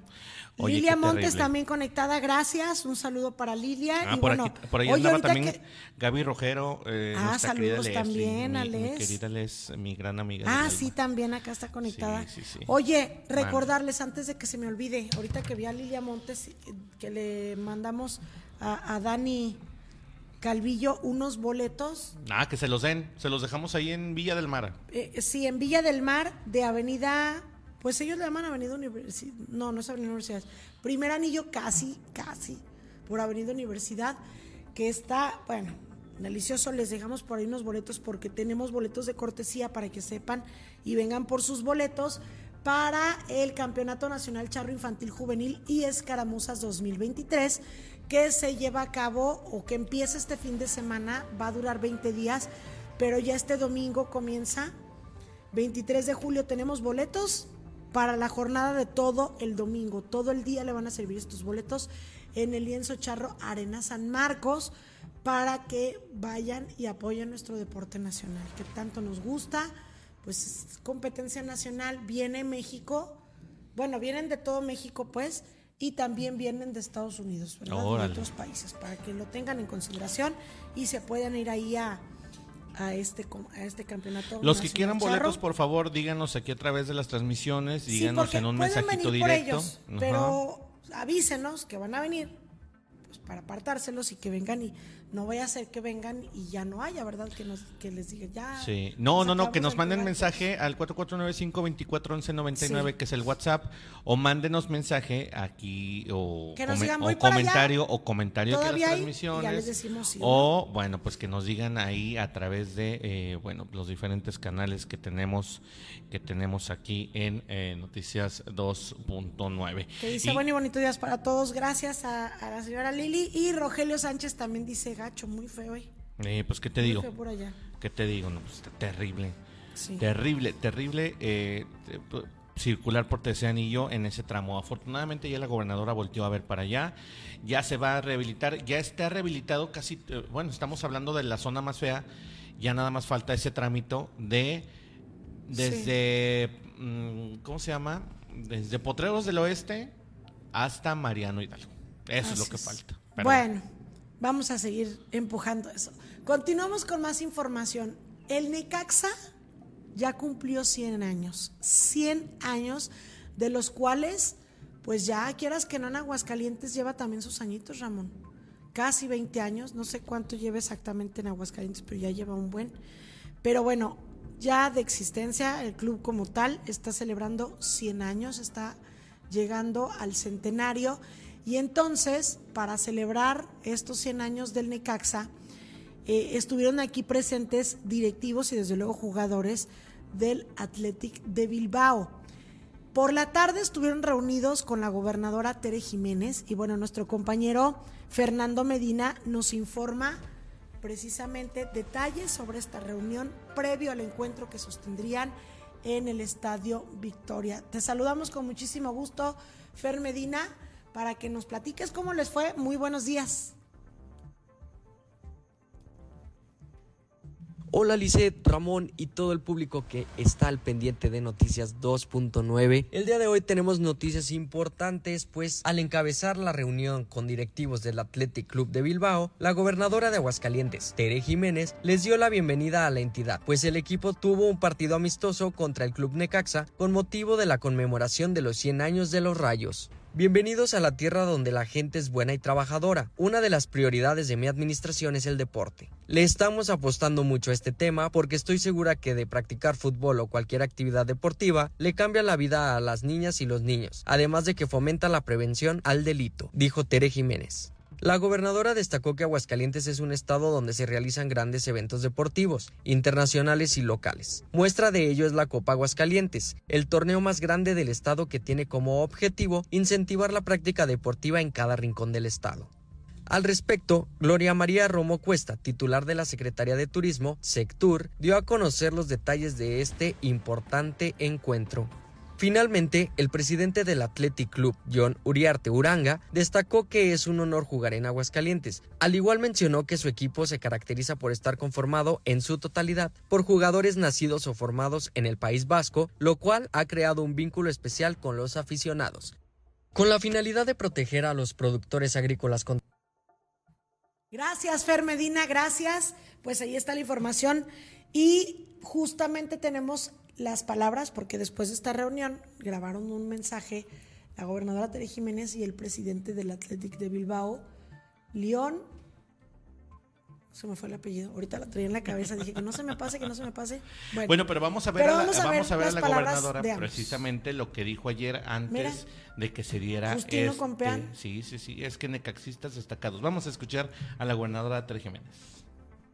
Oye, 0.64 0.74
Lilia 0.76 0.96
Montes 0.96 1.36
también 1.36 1.64
conectada, 1.64 2.20
gracias. 2.20 2.84
Un 2.84 2.96
saludo 2.96 3.32
para 3.32 3.54
Lilia. 3.56 3.96
Ah, 4.02 4.14
y 4.14 4.20
por, 4.20 4.30
bueno, 4.30 4.44
aquí, 4.46 4.66
por 4.70 4.80
ahí 4.80 4.88
andaba 4.90 5.18
también 5.20 5.52
que- 5.52 5.60
Gaby 5.98 6.22
Rojero, 6.22 6.82
eh, 6.86 7.14
Ah, 7.18 7.38
saludos 7.38 7.84
Les, 7.86 7.94
también 7.94 8.52
mi, 8.52 8.94
querida 8.98 9.28
Les, 9.28 9.72
mi 9.76 9.94
gran 9.94 10.18
amiga. 10.20 10.44
Ah, 10.48 10.58
alma. 10.60 10.70
sí, 10.70 10.90
también 10.90 11.34
acá 11.34 11.52
está 11.52 11.68
conectada. 11.72 12.26
Sí, 12.28 12.40
sí, 12.42 12.58
sí. 12.58 12.58
Oye, 12.66 13.22
recordarles 13.28 14.00
antes 14.00 14.26
de 14.26 14.36
que 14.36 14.46
se 14.46 14.58
me 14.58 14.66
olvide, 14.66 15.08
ahorita 15.16 15.42
que 15.42 15.54
vi 15.54 15.66
a 15.66 15.72
Lilia 15.72 16.00
Montes, 16.00 16.50
que 16.98 17.10
le 17.10 17.56
mandamos 17.56 18.20
a, 18.60 18.94
a 18.94 19.00
Dani 19.00 19.56
Calvillo 20.40 20.98
unos 21.02 21.36
boletos, 21.36 22.14
Ah, 22.30 22.48
que 22.48 22.56
se 22.56 22.66
los 22.66 22.80
den, 22.80 23.10
se 23.18 23.28
los 23.28 23.42
dejamos 23.42 23.74
ahí 23.74 23.90
en 23.92 24.14
Villa 24.14 24.34
del 24.34 24.48
Mar. 24.48 24.72
eh, 24.90 25.20
sí, 25.20 25.46
en 25.46 25.58
Villa 25.58 25.82
del 25.82 26.00
Mar, 26.00 26.32
de 26.46 26.64
Avenida, 26.64 27.42
pues 27.80 28.00
ellos 28.00 28.18
le 28.18 28.24
llaman 28.24 28.44
Avenida 28.44 28.74
Universidad, 28.74 29.32
no, 29.48 29.72
no 29.72 29.80
es 29.80 29.88
Avenida 29.88 30.08
Universidad, 30.08 30.42
primer 30.82 31.10
anillo 31.10 31.50
casi, 31.50 31.96
casi, 32.12 32.58
por 33.08 33.20
Avenida 33.20 33.52
Universidad, 33.52 34.16
que 34.74 34.88
está, 34.88 35.40
bueno, 35.46 35.72
delicioso, 36.18 36.72
les 36.72 36.90
dejamos 36.90 37.22
por 37.22 37.38
ahí 37.38 37.46
unos 37.46 37.64
boletos 37.64 37.98
porque 37.98 38.28
tenemos 38.28 38.72
boletos 38.72 39.06
de 39.06 39.14
cortesía 39.14 39.72
para 39.72 39.88
que 39.88 40.02
sepan 40.02 40.44
y 40.84 40.94
vengan 40.94 41.26
por 41.26 41.42
sus 41.42 41.62
boletos 41.62 42.20
para 42.62 43.18
el 43.28 43.54
Campeonato 43.54 44.08
Nacional 44.08 44.50
Charro 44.50 44.70
Infantil 44.70 45.10
Juvenil 45.10 45.62
y 45.66 45.84
Escaramuzas 45.84 46.60
2023 46.60 47.62
que 48.08 48.30
se 48.32 48.56
lleva 48.56 48.82
a 48.82 48.92
cabo 48.92 49.42
o 49.50 49.64
que 49.64 49.76
empieza 49.76 50.18
este 50.18 50.36
fin 50.36 50.58
de 50.58 50.66
semana, 50.66 51.24
va 51.40 51.46
a 51.46 51.52
durar 51.52 51.80
20 51.80 52.12
días, 52.12 52.48
pero 52.98 53.18
ya 53.18 53.36
este 53.36 53.56
domingo 53.56 54.10
comienza 54.10 54.72
23 55.52 56.06
de 56.06 56.14
julio 56.14 56.44
tenemos 56.44 56.80
boletos 56.80 57.48
para 57.92 58.16
la 58.16 58.28
jornada 58.28 58.74
de 58.74 58.86
todo 58.86 59.36
el 59.40 59.56
domingo. 59.56 60.02
Todo 60.02 60.30
el 60.30 60.44
día 60.44 60.64
le 60.64 60.72
van 60.72 60.86
a 60.86 60.90
servir 60.90 61.18
estos 61.18 61.42
boletos 61.42 61.90
en 62.34 62.54
el 62.54 62.64
lienzo 62.64 62.96
charro 62.96 63.36
Arena 63.40 63.82
San 63.82 64.08
Marcos 64.08 64.72
para 65.22 65.64
que 65.64 65.98
vayan 66.14 66.66
y 66.78 66.86
apoyen 66.86 67.30
nuestro 67.30 67.56
deporte 67.56 67.98
nacional, 67.98 68.46
que 68.56 68.64
tanto 68.64 69.00
nos 69.00 69.20
gusta. 69.20 69.64
Pues 70.24 70.46
es 70.46 70.78
competencia 70.78 71.42
nacional, 71.42 71.98
viene 72.06 72.44
México, 72.44 73.16
bueno, 73.74 73.98
vienen 73.98 74.28
de 74.28 74.36
todo 74.36 74.60
México, 74.60 75.10
pues, 75.10 75.44
y 75.78 75.92
también 75.92 76.36
vienen 76.36 76.74
de 76.74 76.80
Estados 76.80 77.20
Unidos, 77.20 77.58
¿verdad? 77.58 77.76
De 77.76 78.12
otros 78.12 78.30
países, 78.30 78.74
para 78.74 78.96
que 78.96 79.14
lo 79.14 79.24
tengan 79.24 79.60
en 79.60 79.66
consideración 79.66 80.34
y 80.74 80.86
se 80.86 81.00
puedan 81.00 81.34
ir 81.36 81.48
ahí 81.48 81.76
a, 81.76 82.00
a 82.80 82.94
este, 82.94 83.26
a 83.54 83.64
este 83.64 83.84
campeonato. 83.84 84.40
Los 84.42 84.60
que 84.60 84.70
quieran 84.70 84.98
charro. 84.98 85.10
boletos, 85.10 85.38
por 85.38 85.54
favor, 85.54 85.92
díganos 85.92 86.34
aquí 86.34 86.50
a 86.50 86.56
través 86.56 86.88
de 86.88 86.94
las 86.94 87.08
transmisiones, 87.08 87.84
díganos 87.86 88.34
en 88.34 88.46
un 88.46 88.56
mensajito 88.56 89.10
directo. 89.10 89.58
ellos, 89.58 89.80
pero 89.98 90.58
avísenos 90.94 91.66
que 91.66 91.76
van 91.76 91.94
a 91.94 92.00
venir 92.00 92.30
pues, 93.06 93.18
para 93.18 93.40
apartárselos 93.42 94.12
y 94.12 94.16
que 94.16 94.30
vengan 94.30 94.62
y 94.62 94.72
no 95.12 95.26
vaya 95.26 95.44
a 95.44 95.48
ser 95.48 95.66
que 95.68 95.80
vengan 95.80 96.24
y 96.34 96.48
ya 96.50 96.64
no 96.64 96.82
haya, 96.82 97.02
¿verdad? 97.04 97.28
Que, 97.28 97.44
nos, 97.44 97.60
que 97.80 97.90
les 97.90 98.10
diga 98.10 98.26
ya. 98.32 98.62
Sí, 98.64 98.94
no, 98.98 99.24
no, 99.24 99.34
no, 99.34 99.50
que 99.52 99.60
nos 99.60 99.76
manden 99.76 100.04
mensaje 100.04 100.56
al 100.56 100.76
4495-241199, 100.78 102.90
Sí. 102.92 102.96
que 102.96 103.04
es 103.04 103.12
el 103.12 103.22
WhatsApp, 103.22 103.64
o 104.04 104.16
mándenos 104.16 104.70
mensaje 104.70 105.30
aquí, 105.34 106.06
o, 106.12 106.54
Que 106.56 106.66
nos 106.66 106.74
come- 106.76 106.84
digan, 106.86 107.00
o 107.02 107.04
"Voy 107.04 107.16
para 107.16 107.34
allá". 107.36 107.44
comentario, 107.44 107.84
o 107.86 108.04
comentario 108.04 108.54
Todavía 108.56 108.72
las 108.72 108.78
y 108.78 108.80
ya 108.80 108.88
transmisiones. 108.96 109.52
les 109.52 109.66
decimos 109.66 110.08
sí 110.08 110.18
o 110.22 110.40
o, 110.40 110.66
bueno, 110.72 111.02
pues 111.02 111.16
que 111.16 111.28
nos 111.28 111.44
digan 111.44 111.76
ahí 111.78 112.16
a 112.16 112.32
través 112.32 112.74
de, 112.76 113.00
eh, 113.02 113.36
bueno, 113.42 113.66
los 113.72 113.88
diferentes 113.88 114.38
canales 114.38 114.86
que 114.86 114.96
tenemos, 114.96 115.60
que 116.10 116.18
tenemos 116.20 116.70
aquí 116.70 117.10
en 117.14 117.42
eh, 117.48 117.76
Noticias 117.78 118.42
2.9. 118.46 119.86
Que 120.00 120.10
dice 120.10 120.30
Y- 120.30 120.34
buen 120.34 120.48
y 120.48 120.52
bonito 120.52 120.78
días 120.78 120.98
para 120.98 121.22
todos. 121.22 121.52
Gracias 121.52 122.04
a, 122.04 122.26
a 122.26 122.50
la 122.50 122.62
señora 122.62 122.92
Lili. 122.92 123.30
Y 123.34 123.52
Rogelio 123.52 123.98
Sánchez 123.98 124.36
también 124.36 124.66
dice 124.66 124.94
gacho, 125.00 125.26
muy 125.26 125.48
feo, 125.48 125.74
¿eh? 125.76 125.88
eh, 126.24 126.44
pues, 126.46 126.60
¿qué 126.60 126.70
te 126.70 126.80
Muy 126.80 126.88
digo? 126.90 127.02
feo 127.02 127.12
por 127.12 127.28
allá. 127.28 127.52
¿Qué 127.80 127.90
te 127.90 128.06
digo? 128.06 128.30
No, 128.30 128.40
pues, 128.40 128.54
está 128.56 128.70
terrible. 128.70 129.32
Sí. 129.74 129.96
Terrible, 129.96 130.52
terrible 130.52 131.14
eh, 131.20 131.64
circular 132.56 133.08
por 133.08 133.22
Tercer 133.22 133.48
Anillo 133.48 133.90
en 133.90 134.04
ese 134.06 134.22
tramo. 134.22 134.58
Afortunadamente 134.58 135.30
ya 135.30 135.38
la 135.38 135.46
gobernadora 135.46 135.92
volteó 135.92 136.24
a 136.24 136.28
ver 136.28 136.42
para 136.44 136.62
allá, 136.62 136.94
ya 137.44 137.62
se 137.62 137.76
va 137.78 137.96
a 137.96 138.00
rehabilitar, 138.02 138.64
ya 138.64 138.78
está 138.78 139.08
rehabilitado 139.08 139.72
casi, 139.72 140.02
eh, 140.08 140.22
bueno, 140.30 140.50
estamos 140.50 140.84
hablando 140.84 141.14
de 141.14 141.22
la 141.22 141.38
zona 141.38 141.62
más 141.62 141.78
fea, 141.78 142.04
ya 142.58 142.74
nada 142.74 142.90
más 142.90 143.06
falta 143.06 143.32
ese 143.32 143.50
trámite 143.50 143.96
de 144.18 144.64
desde, 145.48 146.50
mm, 146.78 147.36
¿cómo 147.42 147.58
se 147.58 147.70
llama? 147.70 148.02
Desde 148.34 148.78
Potreros 148.78 149.24
del 149.24 149.38
Oeste 149.38 149.90
hasta 150.52 150.94
Mariano 150.94 151.40
Hidalgo. 151.42 151.72
Eso 152.08 152.34
es 152.34 152.38
lo 152.38 152.44
que 152.46 152.56
es. 152.56 152.64
falta. 152.64 152.98
Pero 153.16 153.24
Bueno, 153.24 153.62
vamos 154.20 154.50
a 154.50 154.58
seguir 154.58 155.04
empujando 155.10 155.70
eso. 155.70 155.92
Continuamos 156.24 156.84
con 156.84 157.00
más 157.00 157.22
información. 157.22 157.96
El 158.28 158.50
Necaxa 158.50 159.08
ya 159.96 160.12
cumplió 160.12 160.64
100 160.64 161.02
años. 161.02 161.52
100 161.60 162.30
años, 162.40 162.90
de 163.36 163.50
los 163.50 163.70
cuales, 163.70 164.36
pues 164.82 165.06
ya 165.06 165.32
quieras 165.36 165.66
que 165.66 165.78
no 165.78 165.88
en 165.88 165.96
Aguascalientes 165.96 166.74
lleva 166.74 166.96
también 166.96 167.22
sus 167.22 167.40
añitos, 167.40 167.80
Ramón. 167.80 168.10
Casi 168.72 169.08
20 169.08 169.40
años, 169.40 169.74
no 169.74 169.84
sé 169.84 170.00
cuánto 170.00 170.36
lleva 170.36 170.58
exactamente 170.58 171.22
en 171.22 171.26
Aguascalientes, 171.26 171.82
pero 171.82 172.00
ya 172.00 172.10
lleva 172.10 172.34
un 172.34 172.50
buen. 172.50 172.72
Pero 173.42 173.62
bueno, 173.62 173.96
ya 174.38 174.70
de 174.70 174.80
existencia, 174.80 175.64
el 175.64 175.74
club 175.74 176.02
como 176.02 176.26
tal 176.26 176.60
está 176.66 176.92
celebrando 176.92 177.56
100 177.60 178.02
años, 178.02 178.38
está 178.38 178.76
llegando 179.30 179.90
al 179.98 180.14
centenario. 180.14 181.00
Y 181.50 181.56
entonces, 181.56 182.38
para 182.54 182.78
celebrar 182.78 183.44
estos 183.64 183.98
100 183.98 184.20
años 184.20 184.54
del 184.54 184.68
Necaxa, 184.68 185.28
eh, 186.06 186.30
estuvieron 186.34 186.78
aquí 186.78 187.02
presentes 187.02 187.78
directivos 187.82 188.52
y 188.52 188.56
desde 188.56 188.76
luego 188.76 188.92
jugadores 188.92 189.66
del 190.12 190.46
Athletic 190.56 191.20
de 191.24 191.48
Bilbao. 191.48 192.08
Por 192.92 193.12
la 193.12 193.32
tarde 193.32 193.62
estuvieron 193.62 194.04
reunidos 194.04 194.62
con 194.62 194.80
la 194.80 194.90
gobernadora 194.90 195.60
Tere 195.60 195.80
Jiménez 195.80 196.44
y 196.46 196.54
bueno, 196.54 196.76
nuestro 196.76 197.08
compañero 197.08 197.74
Fernando 198.10 198.62
Medina 198.62 199.16
nos 199.24 199.52
informa 199.52 200.20
precisamente 200.80 201.66
detalles 201.74 202.30
sobre 202.30 202.60
esta 202.60 202.78
reunión 202.78 203.32
previo 203.56 203.90
al 203.90 203.98
encuentro 203.98 204.48
que 204.48 204.60
sostendrían 204.60 205.32
en 205.82 206.06
el 206.06 206.20
Estadio 206.20 206.86
Victoria. 207.00 207.60
Te 207.72 207.80
saludamos 207.80 208.30
con 208.30 208.46
muchísimo 208.46 208.92
gusto, 208.92 209.34
Fer 209.74 209.98
Medina, 210.00 210.48
para 210.92 211.14
que 211.14 211.28
nos 211.30 211.46
platiques 211.46 211.90
cómo 211.90 212.12
les 212.12 212.30
fue. 212.30 212.54
Muy 212.56 212.76
buenos 212.76 213.04
días. 213.04 213.54
Hola 217.72 217.96
Lisette, 217.96 218.44
Ramón 218.44 218.90
y 218.96 219.06
todo 219.06 219.30
el 219.30 219.38
público 219.38 219.84
que 219.86 220.04
está 220.16 220.48
al 220.48 220.58
pendiente 220.58 221.08
de 221.08 221.20
Noticias 221.20 221.76
2.9. 221.80 222.88
El 222.90 223.06
día 223.06 223.20
de 223.20 223.28
hoy 223.28 223.40
tenemos 223.40 223.78
noticias 223.78 224.32
importantes, 224.32 225.26
pues 225.26 225.60
al 225.62 225.78
encabezar 225.78 226.36
la 226.36 226.52
reunión 226.52 227.04
con 227.04 227.28
directivos 227.28 227.80
del 227.82 228.00
Athletic 228.00 228.48
Club 228.48 228.72
de 228.72 228.82
Bilbao, 228.82 229.30
la 229.38 229.52
gobernadora 229.52 230.10
de 230.10 230.16
Aguascalientes, 230.16 230.94
Tere 230.96 231.20
Jiménez, 231.20 231.76
les 231.84 232.02
dio 232.02 232.16
la 232.16 232.28
bienvenida 232.28 232.88
a 232.88 232.90
la 232.90 232.98
entidad, 232.98 233.40
pues 233.46 233.62
el 233.62 233.76
equipo 233.76 234.14
tuvo 234.14 234.48
un 234.48 234.58
partido 234.58 234.96
amistoso 234.96 235.52
contra 235.52 235.84
el 235.84 235.92
Club 235.92 236.10
Necaxa 236.14 236.66
con 236.76 236.90
motivo 236.90 237.36
de 237.36 237.46
la 237.46 237.58
conmemoración 237.58 238.34
de 238.34 238.42
los 238.42 238.56
100 238.56 238.80
años 238.80 239.12
de 239.12 239.20
los 239.20 239.38
Rayos. 239.38 239.92
Bienvenidos 240.12 240.74
a 240.74 240.80
la 240.80 240.96
tierra 240.96 241.24
donde 241.24 241.52
la 241.52 241.64
gente 241.64 242.00
es 242.00 242.10
buena 242.10 242.32
y 242.32 242.38
trabajadora. 242.38 243.12
Una 243.16 243.40
de 243.40 243.48
las 243.48 243.68
prioridades 243.68 244.26
de 244.26 244.36
mi 244.36 244.48
administración 244.48 245.14
es 245.14 245.24
el 245.24 245.36
deporte. 245.36 245.88
Le 246.08 246.24
estamos 246.24 246.68
apostando 246.68 247.22
mucho 247.22 247.52
a 247.52 247.54
este 247.54 247.70
tema 247.70 248.10
porque 248.10 248.34
estoy 248.34 248.58
segura 248.58 248.96
que 248.96 249.14
de 249.14 249.28
practicar 249.28 249.76
fútbol 249.76 250.18
o 250.18 250.26
cualquier 250.26 250.62
actividad 250.62 251.06
deportiva 251.06 251.70
le 251.78 251.94
cambia 251.94 252.24
la 252.24 252.34
vida 252.34 252.76
a 252.76 252.80
las 252.80 253.04
niñas 253.04 253.40
y 253.40 253.46
los 253.46 253.62
niños, 253.62 254.02
además 254.04 254.44
de 254.44 254.56
que 254.56 254.66
fomenta 254.66 255.08
la 255.08 255.20
prevención 255.20 255.80
al 255.84 256.02
delito, 256.02 256.50
dijo 256.52 256.82
Tere 256.82 257.08
Jiménez. 257.08 257.72
La 258.02 258.16
gobernadora 258.16 258.72
destacó 258.72 259.14
que 259.14 259.24
Aguascalientes 259.24 259.86
es 259.86 260.00
un 260.00 260.10
estado 260.10 260.50
donde 260.50 260.72
se 260.72 260.86
realizan 260.86 261.28
grandes 261.28 261.68
eventos 261.68 262.00
deportivos, 262.00 262.72
internacionales 262.82 263.76
y 263.76 263.82
locales. 263.82 264.44
Muestra 264.52 264.90
de 264.90 265.10
ello 265.10 265.26
es 265.26 265.32
la 265.32 265.44
Copa 265.44 265.72
Aguascalientes, 265.72 266.56
el 266.68 266.86
torneo 266.86 267.20
más 267.20 267.40
grande 267.40 267.74
del 267.74 267.90
estado 267.90 268.26
que 268.26 268.40
tiene 268.40 268.64
como 268.64 269.02
objetivo 269.02 269.66
incentivar 269.70 270.32
la 270.32 270.40
práctica 270.40 270.86
deportiva 270.86 271.42
en 271.42 271.50
cada 271.50 271.76
rincón 271.76 272.10
del 272.10 272.24
estado. 272.24 272.70
Al 273.26 273.44
respecto, 273.44 274.08
Gloria 274.18 274.54
María 274.54 274.88
Romo 274.88 275.18
Cuesta, 275.18 275.58
titular 275.58 276.06
de 276.06 276.14
la 276.14 276.24
Secretaría 276.24 276.76
de 276.76 276.86
Turismo, 276.86 277.36
SECTUR, 277.42 278.08
dio 278.18 278.38
a 278.38 278.42
conocer 278.42 278.94
los 278.94 279.08
detalles 279.08 279.58
de 279.58 279.82
este 279.82 280.16
importante 280.22 281.14
encuentro. 281.18 281.86
Finalmente, 282.40 283.12
el 283.18 283.28
presidente 283.28 283.84
del 283.84 284.00
Athletic 284.00 284.48
Club, 284.48 284.74
John 284.90 285.18
Uriarte 285.24 285.68
Uranga, 285.68 286.22
destacó 286.32 286.88
que 286.88 287.12
es 287.12 287.26
un 287.26 287.38
honor 287.38 287.66
jugar 287.66 287.92
en 287.92 288.06
Aguascalientes. 288.06 288.82
Al 288.98 289.14
igual 289.14 289.40
mencionó 289.40 289.84
que 289.84 289.98
su 289.98 290.08
equipo 290.08 290.46
se 290.46 290.58
caracteriza 290.58 291.16
por 291.16 291.32
estar 291.32 291.58
conformado 291.58 292.22
en 292.24 292.40
su 292.40 292.56
totalidad 292.56 293.12
por 293.28 293.44
jugadores 293.44 293.98
nacidos 293.98 294.46
o 294.46 294.54
formados 294.54 295.10
en 295.14 295.26
el 295.26 295.36
País 295.36 295.66
Vasco, 295.66 296.08
lo 296.18 296.36
cual 296.36 296.70
ha 296.72 296.86
creado 296.86 297.22
un 297.22 297.34
vínculo 297.34 297.68
especial 297.68 298.16
con 298.16 298.38
los 298.38 298.56
aficionados. 298.56 299.34
Con 299.92 300.08
la 300.08 300.18
finalidad 300.18 300.64
de 300.64 300.74
proteger 300.74 301.26
a 301.26 301.34
los 301.34 301.52
productores 301.52 302.16
agrícolas 302.16 302.64
Gracias, 304.30 304.86
Fer 304.86 305.02
Medina, 305.02 305.44
gracias. 305.44 306.14
Pues 306.40 306.62
ahí 306.62 306.74
está 306.74 306.94
la 306.94 307.00
información. 307.00 307.66
Y 308.14 308.70
justamente 308.80 309.58
tenemos 309.58 310.12
las 310.40 310.64
palabras, 310.64 311.10
porque 311.10 311.36
después 311.36 311.68
de 311.68 311.74
esta 311.74 311.92
reunión 311.92 312.40
grabaron 312.58 313.12
un 313.12 313.28
mensaje 313.28 313.86
la 314.36 314.44
gobernadora 314.44 314.90
Tere 314.90 315.06
Jiménez 315.06 315.54
y 315.54 315.64
el 315.64 315.74
presidente 315.74 316.32
del 316.32 316.50
Athletic 316.50 316.96
de 316.96 317.10
Bilbao, 317.10 317.60
León. 318.32 318.78
Se 320.50 320.66
me 320.66 320.76
fue 320.76 320.88
el 320.88 320.94
apellido. 320.94 321.30
Ahorita 321.32 321.58
la 321.58 321.66
traía 321.66 321.86
en 321.86 321.92
la 321.92 322.02
cabeza. 322.02 322.36
Dije 322.36 322.54
que 322.54 322.62
no 322.62 322.72
se 322.72 322.82
me 322.82 322.96
pase, 322.96 323.18
que 323.18 323.28
no 323.28 323.34
se 323.34 323.44
me 323.44 323.52
pase. 323.52 323.82
Bueno, 324.14 324.28
Bueno, 324.28 324.46
pero 324.46 324.60
vamos 324.60 324.86
a 324.86 324.92
ver 324.92 325.04
a 325.04 325.10
la, 325.10 325.18
vamos 325.18 325.38
a 325.38 325.44
vamos 325.44 325.68
ver 325.68 325.72
a, 325.72 325.76
ver 325.76 325.88
a 325.88 325.92
la 325.92 326.00
gobernadora 326.00 326.62
precisamente 326.76 327.52
lo 327.52 327.70
que 327.70 327.84
dijo 327.84 328.08
ayer 328.08 328.42
antes 328.46 328.72
Mira, 328.72 329.36
de 329.36 329.52
que 329.52 329.62
se 329.62 329.78
diera 329.78 330.14
Justino 330.14 330.52
este-. 330.52 331.08
Sí, 331.12 331.42
sí, 331.42 331.58
sí, 331.58 331.84
es 331.84 331.98
que 331.98 332.08
necaxistas 332.08 332.74
destacados. 332.76 333.20
Vamos 333.20 333.46
a 333.46 333.50
escuchar 333.50 333.90
a 334.18 334.24
la 334.24 334.32
gobernadora 334.32 334.86
Tere 334.86 335.00
Jiménez. 335.00 335.60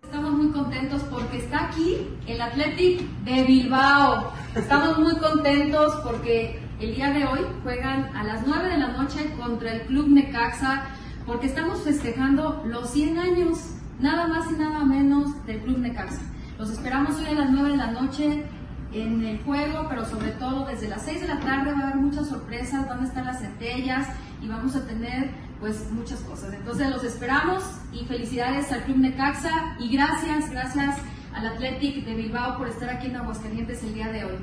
Estamos 0.07 0.33
muy 0.35 0.53
contentos 0.53 1.03
porque 1.11 1.39
está 1.39 1.67
aquí 1.67 2.07
el 2.29 2.41
Athletic 2.41 3.01
de 3.25 3.43
Bilbao. 3.43 4.33
Estamos 4.55 4.99
muy 5.01 5.17
contentos 5.17 5.97
porque 6.05 6.61
el 6.81 6.95
día 6.95 7.11
de 7.11 7.25
hoy 7.27 7.41
juegan 7.65 8.17
a 8.17 8.23
las 8.23 8.47
9 8.47 8.69
de 8.69 8.79
la 8.79 8.93
noche 8.93 9.35
contra 9.37 9.73
el 9.73 9.83
Club 9.83 10.09
Necaxa 10.09 10.85
porque 11.27 11.49
estamos 11.49 11.81
festejando 11.83 12.63
los 12.67 12.91
100 12.91 13.19
años, 13.19 13.59
nada 13.99 14.29
más 14.29 14.49
y 14.53 14.55
nada 14.55 14.85
menos, 14.85 15.45
del 15.45 15.61
Club 15.63 15.79
Necaxa. 15.79 16.21
Los 16.57 16.71
esperamos 16.71 17.17
hoy 17.17 17.27
a 17.27 17.41
las 17.41 17.51
9 17.51 17.71
de 17.71 17.77
la 17.77 17.91
noche 17.91 18.45
en 18.93 19.25
el 19.25 19.43
juego, 19.43 19.87
pero 19.89 20.07
sobre 20.07 20.31
todo 20.31 20.67
desde 20.67 20.89
las 20.89 21.03
6 21.03 21.23
de 21.23 21.29
la 21.29 21.41
tarde 21.41 21.73
va 21.73 21.81
a 21.81 21.83
haber 21.89 21.97
muchas 21.97 22.29
sorpresas, 22.29 22.89
van 22.89 23.01
a 23.01 23.09
estar 23.09 23.25
las 23.25 23.41
centellas 23.41 24.07
y 24.41 24.47
vamos 24.47 24.77
a 24.77 24.87
tener 24.87 25.31
pues 25.61 25.91
muchas 25.91 26.21
cosas. 26.21 26.53
Entonces 26.55 26.89
los 26.91 27.05
esperamos 27.05 27.63
y 27.93 28.05
felicidades 28.05 28.71
al 28.73 28.85
Club 28.85 28.99
Necaxa 28.99 29.77
y 29.79 29.93
gracias, 29.93 30.51
gracias 30.51 30.97
al 31.35 31.47
Athletic 31.47 32.05
de 32.05 32.15
Bilbao 32.15 32.59
por 32.59 32.69
estar 32.69 32.89
aquí 32.91 33.07
en 33.07 33.17
Aguascalientes 33.17 33.83
el 33.83 33.95
día 33.95 34.09
de 34.09 34.25
hoy. 34.25 34.39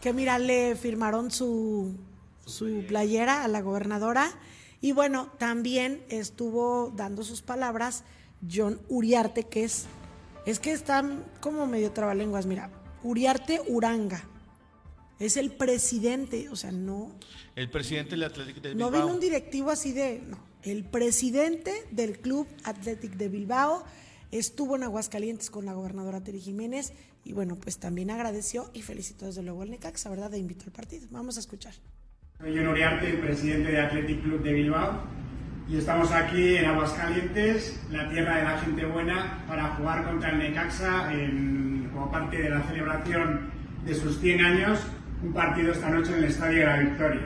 que 0.00 0.12
mira, 0.12 0.38
le 0.38 0.76
firmaron 0.76 1.30
su, 1.30 1.96
su 2.44 2.84
playera 2.86 3.44
a 3.44 3.48
la 3.48 3.60
gobernadora. 3.60 4.28
Y 4.80 4.92
bueno, 4.92 5.28
también 5.38 6.04
estuvo 6.08 6.92
dando 6.94 7.24
sus 7.24 7.42
palabras 7.42 8.04
John 8.48 8.80
Uriarte, 8.88 9.44
que 9.44 9.64
es, 9.64 9.86
es 10.44 10.60
que 10.60 10.72
están 10.72 11.24
como 11.40 11.66
medio 11.66 11.92
trabalenguas, 11.92 12.46
mira, 12.46 12.70
Uriarte 13.02 13.62
Uranga. 13.68 14.22
Es 15.18 15.36
el 15.36 15.50
presidente, 15.52 16.48
o 16.50 16.56
sea, 16.56 16.72
no. 16.72 17.10
El 17.54 17.70
presidente 17.70 18.10
del 18.10 18.24
Athletic 18.24 18.56
de 18.60 18.74
No 18.74 18.90
Bilbao. 18.90 19.02
vino 19.06 19.14
un 19.14 19.20
directivo 19.20 19.70
así 19.70 19.92
de. 19.92 20.22
No. 20.26 20.38
El 20.62 20.84
presidente 20.84 21.72
del 21.90 22.18
Club 22.18 22.46
Athletic 22.64 23.12
de 23.12 23.28
Bilbao 23.28 23.84
estuvo 24.32 24.76
en 24.76 24.82
Aguascalientes 24.82 25.48
con 25.50 25.64
la 25.64 25.72
gobernadora 25.72 26.20
Teri 26.22 26.40
Jiménez 26.40 26.92
y 27.24 27.32
bueno, 27.32 27.56
pues 27.56 27.78
también 27.78 28.10
agradeció 28.10 28.70
y 28.74 28.82
felicitó 28.82 29.26
desde 29.26 29.42
luego 29.42 29.62
al 29.62 29.70
Necaxa, 29.70 30.10
¿verdad? 30.10 30.30
De 30.30 30.38
invitó 30.38 30.64
al 30.66 30.72
partido. 30.72 31.06
Vamos 31.10 31.36
a 31.36 31.40
escuchar. 31.40 31.72
Soy 32.38 32.54
John 32.56 32.66
Uriarte, 32.66 33.08
el 33.08 33.20
presidente 33.20 33.70
de 33.70 33.80
Athletic 33.80 34.22
Club 34.22 34.42
de 34.42 34.52
Bilbao 34.52 35.02
y 35.68 35.76
estamos 35.78 36.10
aquí 36.12 36.56
en 36.56 36.66
Aguascalientes, 36.66 37.78
la 37.90 38.10
tierra 38.10 38.36
de 38.38 38.44
la 38.44 38.58
gente 38.58 38.84
buena, 38.84 39.44
para 39.48 39.76
jugar 39.76 40.04
contra 40.04 40.30
el 40.30 40.38
Necaxa 40.38 41.12
en- 41.12 41.88
como 41.92 42.10
parte 42.10 42.42
de 42.42 42.50
la 42.50 42.62
celebración 42.64 43.50
de 43.86 43.94
sus 43.94 44.18
100 44.20 44.44
años, 44.44 44.80
un 45.22 45.32
partido 45.32 45.72
esta 45.72 45.90
noche 45.90 46.12
en 46.12 46.18
el 46.18 46.24
Estadio 46.24 46.58
de 46.60 46.66
la 46.66 46.76
Victoria. 46.78 47.22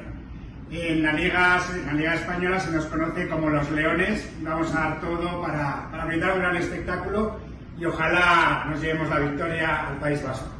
En 0.70 1.02
la 1.02 1.12
Liga, 1.12 1.58
en 1.74 1.86
la 1.86 1.92
Liga 1.94 2.14
Española 2.14 2.60
se 2.60 2.70
nos 2.70 2.86
conoce 2.86 3.28
como 3.28 3.50
los 3.50 3.68
Leones, 3.72 4.30
vamos 4.42 4.72
a 4.74 4.80
dar 4.80 5.00
todo 5.00 5.42
para, 5.42 5.90
para 5.90 6.04
brindar 6.04 6.32
un 6.34 6.38
gran 6.38 6.56
espectáculo 6.56 7.40
y 7.76 7.84
ojalá 7.84 8.66
nos 8.70 8.80
llevemos 8.80 9.08
la 9.08 9.18
victoria 9.18 9.88
al 9.88 9.96
País 9.96 10.22
Vasco. 10.22 10.59